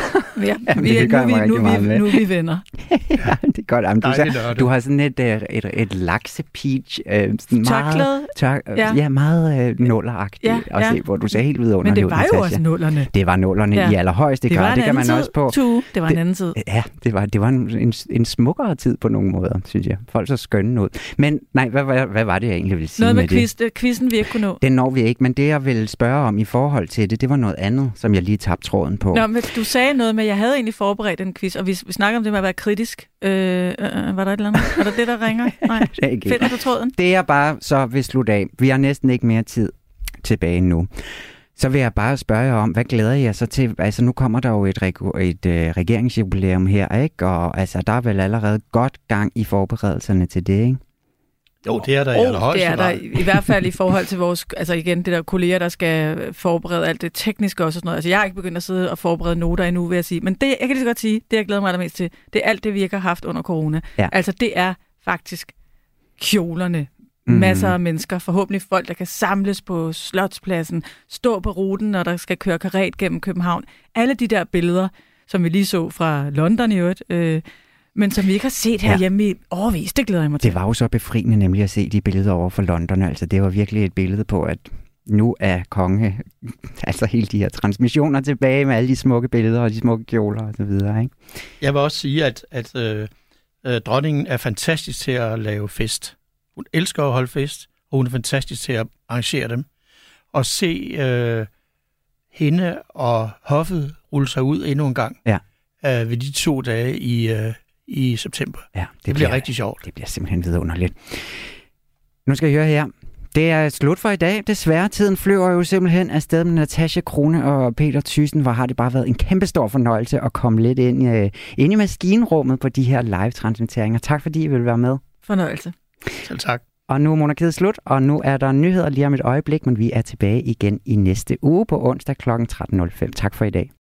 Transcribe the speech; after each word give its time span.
ja, 0.42 0.56
Jamen, 0.70 0.84
vi, 0.84 1.00
det 1.00 1.12
nu, 1.12 1.26
vi, 1.26 1.34
nu, 1.48 1.80
vi, 1.80 1.98
nu 1.98 2.06
er 2.06 2.20
vi 2.20 2.30
venner. 2.30 2.58
ja, 2.92 3.36
det 3.42 3.58
er 3.58 3.62
godt. 3.68 3.86
Jamen, 3.86 4.02
du, 4.02 4.10
så, 4.50 4.54
du 4.54 4.68
har 4.68 4.80
sådan 4.80 5.00
et, 5.00 5.20
et, 5.20 5.44
et, 5.50 5.66
et 5.74 5.94
laksepeach. 5.94 7.00
Øh, 7.12 7.34
meget, 7.52 8.20
tør, 8.36 8.60
ja. 8.78 8.94
ja, 8.96 9.10
meget 9.10 9.70
øh, 9.70 9.80
nulleragtigt 9.80 10.44
ja, 10.44 10.60
ja. 10.72 10.80
at 10.80 10.96
se, 10.96 11.02
hvor 11.02 11.18
du 11.18 11.28
ser 11.28 11.42
helt 11.42 11.62
videre 11.62 11.78
under 11.78 11.92
Men 11.92 11.96
det 11.96 12.12
var 12.12 12.26
jo 12.34 12.42
også 12.42 12.60
nullerne. 12.60 13.08
Det 13.14 13.26
var 13.26 13.36
nullerne 13.36 13.76
ja. 13.76 13.92
i 13.92 13.94
allerhøjeste 13.94 14.50
grad. 14.50 14.76
Det 14.76 14.84
kan 14.84 14.96
man 14.96 15.04
tid. 15.04 15.14
også 15.14 15.32
på. 15.34 15.52
Tue. 15.54 15.84
Det 15.94 16.02
var 16.02 16.10
en 16.10 16.18
anden 16.18 16.36
tid. 16.36 16.54
Ja, 16.68 16.84
det 17.04 17.14
var, 17.14 17.26
det 17.26 17.42
var 17.42 17.48
en, 17.48 17.78
en, 17.78 17.94
en 18.10 18.26
smukkere 18.26 18.76
tid 18.76 18.98
på 18.98 19.08
nogle 19.08 19.30
måder, 19.30 19.60
synes 19.66 19.88
jeg. 19.88 19.98
Folk 20.10 20.28
så 20.28 20.38
skønne 20.38 20.82
ud. 20.82 20.90
Men 21.18 21.40
nej, 21.54 21.70
hvad, 21.70 21.84
hvad, 21.84 22.06
hvad 22.06 22.24
var 22.24 22.40
det, 22.40 22.48
jeg 22.48 22.56
egentlig 22.56 22.78
ville 22.78 22.88
sige 22.88 23.04
Noget 23.04 23.16
med, 23.16 23.24
med 23.24 23.30
quiz, 23.30 23.56
det? 23.56 23.74
quizzen, 23.74 24.12
vi 24.12 24.18
ikke 24.18 24.32
kunne 24.32 24.42
nå. 24.42 24.58
Den 24.62 24.72
når 24.72 24.90
vi 24.90 25.02
ikke, 25.02 25.24
men 25.24 25.34
det, 25.34 25.48
jeg 25.48 25.66
ville 25.66 25.88
spørge 25.88 26.28
om 26.28 26.38
i 26.38 26.46
forhold 26.46 26.88
til 26.88 27.10
det, 27.10 27.22
det 27.22 27.30
var 27.30 27.36
noget 27.36 27.56
andet, 27.58 27.92
som 27.96 28.14
jeg 28.14 28.24
lige 28.24 28.38
tabte 28.38 28.68
tråden 28.68 28.98
på. 28.98 29.14
Nå, 29.14 29.28
men 29.28 29.42
du 29.56 29.64
sagde 29.64 29.94
noget 29.94 30.16
med, 30.16 30.24
at 30.24 30.28
jeg 30.28 30.38
havde 30.38 30.54
egentlig 30.54 30.74
forberedt 30.74 31.22
en 31.22 31.34
quiz, 31.34 31.56
og 31.56 31.68
vi, 31.68 31.78
vi 31.86 31.94
snakker 31.94 32.18
om 32.18 32.24
det 32.24 32.34
med 32.34 32.40
at 32.40 32.44
være 32.44 32.54
kritisk. 32.54 33.08
Øh, 33.22 33.74
øh, 33.80 34.16
var 34.26 34.36
der 34.36 34.44
et 34.44 34.48
eller 34.48 34.60
andet? 34.60 34.78
Var 34.78 34.84
der 34.84 34.92
det, 34.98 35.08
der 35.08 35.28
ringer? 35.28 35.50
Nej. 35.68 35.80
det 35.80 36.00
er 36.04 36.08
ikke 36.08 36.30
Finder 36.30 36.48
du 36.48 36.58
tråden? 36.58 36.92
Det 36.98 37.16
er 37.16 37.22
bare 37.22 37.58
så 37.62 37.86
vil 37.86 38.04
slutte 38.04 38.34
af. 38.34 38.46
Vi 38.60 38.70
har 38.70 38.78
næsten 38.78 39.10
ikke 39.10 39.26
mere 39.26 39.44
tid 39.44 39.72
tilbage 40.24 40.62
nu. 40.62 40.88
Så 41.58 41.70
vil 41.70 41.82
jeg 41.82 41.94
bare 41.94 42.18
spørge 42.18 42.42
jer 42.42 42.54
om, 42.54 42.70
hvad 42.70 42.84
glæder 42.84 43.14
jeg 43.14 43.36
så 43.36 43.46
til? 43.46 43.76
Altså 43.78 44.04
nu 44.04 44.12
kommer 44.12 44.40
der 44.40 44.50
jo 44.50 44.66
et, 44.66 44.78
reg- 44.84 45.22
et 45.22 45.46
uh, 45.46 45.52
regeringsjubilæum 45.78 46.66
her, 46.68 47.02
ikke? 47.02 47.26
Og 47.28 47.58
altså, 47.60 47.82
der 47.88 47.94
er 47.94 48.02
vel 48.02 48.20
allerede 48.20 48.60
godt 48.72 48.98
gang 49.08 49.32
i 49.36 49.44
forberedelserne 49.44 50.26
til 50.26 50.48
det, 50.48 50.54
ikke? 50.66 50.78
Jo, 51.68 51.82
det 51.86 51.96
er 51.96 52.04
der 52.04 52.12
oh, 52.12 52.24
i 52.24 52.26
allerhøjeste 52.26 52.66
det 52.66 52.72
er 52.72 52.76
der 52.76 53.20
i 53.20 53.24
hvert 53.24 53.44
fald 53.44 53.66
i 53.66 53.72
forhold 53.72 54.06
til 54.06 54.18
vores, 54.18 54.46
altså 54.58 54.74
igen, 54.74 54.98
det 54.98 55.14
der 55.14 55.22
kolleger, 55.22 55.60
der 55.60 55.70
skal 55.70 56.34
forberede 56.34 56.88
alt 56.88 57.02
det 57.02 57.12
tekniske 57.14 57.66
også 57.66 57.78
og 57.78 57.82
sådan 57.82 57.88
noget. 57.88 57.98
Altså 57.98 58.10
jeg 58.10 58.18
har 58.18 58.26
ikke 58.26 58.36
begyndt 58.36 58.58
at 58.58 58.64
sidde 58.64 58.92
og 58.92 58.98
forberede 58.98 59.36
noter 59.36 59.64
endnu, 59.64 59.88
vil 59.88 59.96
jeg 59.96 60.06
sige. 60.06 60.22
Men 60.22 60.34
det, 60.34 60.48
jeg 60.48 60.58
kan 60.60 60.70
lige 60.70 60.80
så 60.80 60.86
godt 60.86 61.00
sige, 61.00 61.22
det 61.32 61.38
jeg 61.38 61.46
glæder 61.46 61.62
mig 61.62 61.68
allermest 61.68 61.96
til, 61.96 62.12
det 62.34 62.42
er 62.46 62.50
alt 62.50 62.64
det, 62.64 62.74
vi 62.74 62.82
ikke 62.82 62.96
har 62.96 63.10
haft 63.10 63.26
under 63.26 63.42
corona. 63.42 63.82
Ja. 63.98 64.10
Altså 64.12 64.32
det 64.32 64.52
er 64.56 64.74
faktisk 65.06 65.52
kjolerne. 66.22 66.88
Mm. 67.28 67.34
Masser 67.34 67.70
af 67.70 67.80
mennesker, 67.80 68.20
forhåbentlig 68.20 68.62
folk, 68.62 68.88
der 68.88 68.94
kan 68.94 69.06
samles 69.06 69.62
på 69.62 69.94
Slotspladsen, 69.94 70.84
stå 71.10 71.40
på 71.40 71.52
ruten, 71.52 71.92
når 71.92 72.04
der 72.04 72.18
skal 72.18 72.38
køre 72.38 72.60
karet 72.60 72.98
gennem 72.98 73.22
København. 73.22 73.64
Alle 73.96 74.14
de 74.14 74.28
der 74.28 74.44
billeder, 74.44 74.88
som 75.28 75.44
vi 75.44 75.50
lige 75.50 75.66
så 75.66 75.90
fra 75.90 76.30
London 76.30 76.72
i 76.72 76.78
øvrigt, 76.78 77.04
øh, 77.10 77.42
men 77.96 78.12
som 78.12 78.28
vi 78.28 78.34
ikke 78.34 78.46
har 78.46 78.50
set 78.50 78.82
herhjemme 78.82 79.24
ja. 79.24 79.30
i 79.30 79.36
overvis. 79.50 79.94
Det 79.94 80.08
glæder 80.08 80.24
jeg 80.24 80.32
mig 80.32 80.40
til. 80.40 80.48
Det 80.48 80.56
var 80.56 80.66
jo 80.68 80.74
så 80.74 80.88
befriende 80.88 81.36
nemlig 81.38 81.64
at 81.64 81.70
se 81.70 81.90
de 81.90 82.02
billeder 82.02 82.32
over 82.32 82.50
for 82.50 82.62
London. 82.62 83.02
Altså, 83.02 83.26
det 83.26 83.42
var 83.42 83.50
virkelig 83.50 83.86
et 83.86 83.94
billede 83.94 84.24
på, 84.26 84.44
at 84.44 84.58
nu 85.06 85.36
er 85.40 85.64
konge, 85.70 86.20
altså 86.84 87.06
hele 87.06 87.28
de 87.28 87.38
her 87.40 87.50
transmissioner 87.50 88.22
tilbage 88.22 88.66
med 88.66 88.76
alle 88.76 88.88
de 88.88 88.96
smukke 88.96 89.28
billeder 89.30 89.62
og 89.62 89.70
de 89.70 89.78
smukke 89.78 90.06
kjoler 90.06 90.44
og 90.44 90.54
så 90.58 90.64
videre. 90.64 91.02
Ikke? 91.04 91.16
Jeg 91.62 91.74
vil 91.74 91.82
også 91.82 91.98
sige, 91.98 92.26
at, 92.26 92.46
at 92.52 92.76
øh, 92.76 93.08
øh, 93.66 93.82
dronningen 93.82 94.28
er 94.28 94.38
fantastisk 94.38 95.00
til 95.00 95.12
at 95.12 95.40
lave 95.40 95.70
fest. 95.70 96.18
Hun 96.56 96.66
elsker 96.74 97.04
at 97.04 97.12
holde 97.12 97.28
fest, 97.28 97.68
og 97.92 97.98
hun 97.98 98.06
er 98.06 98.10
fantastisk 98.12 98.62
til 98.62 98.74
at 98.74 98.88
arrangere 99.10 99.48
dem. 99.48 99.66
Og 100.34 100.46
se 100.46 100.96
øh, 101.00 101.46
hende 102.32 102.82
og 102.90 103.30
hoffet 103.44 103.96
rulle 104.14 104.28
sig 104.28 104.44
ud 104.44 104.66
endnu 104.66 104.88
en 104.88 104.94
gang 104.94 105.18
Ja. 105.26 105.38
øh, 105.86 106.10
ved 106.10 106.18
de 106.18 106.32
to 106.32 106.62
dage 106.62 107.00
i, 107.00 107.32
øh, 107.32 107.54
i 107.88 108.16
september. 108.16 108.60
Ja, 108.76 108.86
det, 108.98 109.06
Det 109.06 109.16
bliver 109.16 109.32
rigtig 109.32 109.56
sjovt. 109.56 109.86
Det 109.86 109.94
bliver 109.94 110.08
simpelthen 110.08 110.46
vidunderligt. 110.46 110.94
Nu 112.28 112.36
skal 112.36 112.50
I 112.50 112.54
høre 112.54 112.66
her. 112.66 112.86
Det 113.36 113.52
er 113.52 113.70
slut 113.70 114.00
for 114.00 114.10
i 114.10 114.16
dag. 114.16 114.44
Desværre, 114.48 114.90
tiden 114.90 115.18
flyver 115.18 115.50
jo 115.52 115.64
simpelthen 115.64 116.10
afsted 116.10 116.44
med 116.44 116.54
Natasha 116.54 117.02
Krone 117.02 117.46
og 117.46 117.76
Peter 117.76 118.02
Thyssen, 118.06 118.42
hvor 118.42 118.52
har 118.52 118.66
det 118.66 118.76
bare 118.76 118.94
været 118.94 119.08
en 119.08 119.14
kæmpe 119.14 119.46
stor 119.48 119.68
fornøjelse 119.68 120.20
at 120.20 120.34
komme 120.34 120.62
lidt 120.62 120.80
ind, 120.80 121.08
øh, 121.08 121.30
ind 121.58 121.74
i 121.74 121.76
maskinrummet 121.76 122.60
på 122.60 122.70
de 122.70 122.84
her 122.84 123.02
live-transmitteringer. 123.02 124.00
Tak 124.00 124.22
fordi 124.22 124.44
I 124.44 124.48
vil 124.48 124.66
være 124.66 124.78
med. 124.78 124.98
Fornøjelse. 125.24 125.74
Selv 126.24 126.40
tak. 126.40 126.62
Og 126.90 127.02
nu 127.02 127.12
er 127.12 127.16
monarkiet 127.16 127.54
slut, 127.54 127.80
og 127.86 128.04
nu 128.04 128.22
er 128.24 128.38
der 128.38 128.52
nyheder 128.52 128.90
lige 128.90 129.08
om 129.08 129.14
et 129.14 129.22
øjeblik, 129.22 129.66
men 129.66 129.78
vi 129.78 129.92
er 129.94 130.02
tilbage 130.02 130.42
igen 130.42 130.80
i 130.86 130.96
næste 130.96 131.38
uge 131.42 131.66
på 131.66 131.90
onsdag 131.90 132.18
kl. 132.18 132.30
13.05. 132.30 133.12
Tak 133.12 133.36
for 133.36 133.46
i 133.46 133.50
dag. 133.50 133.72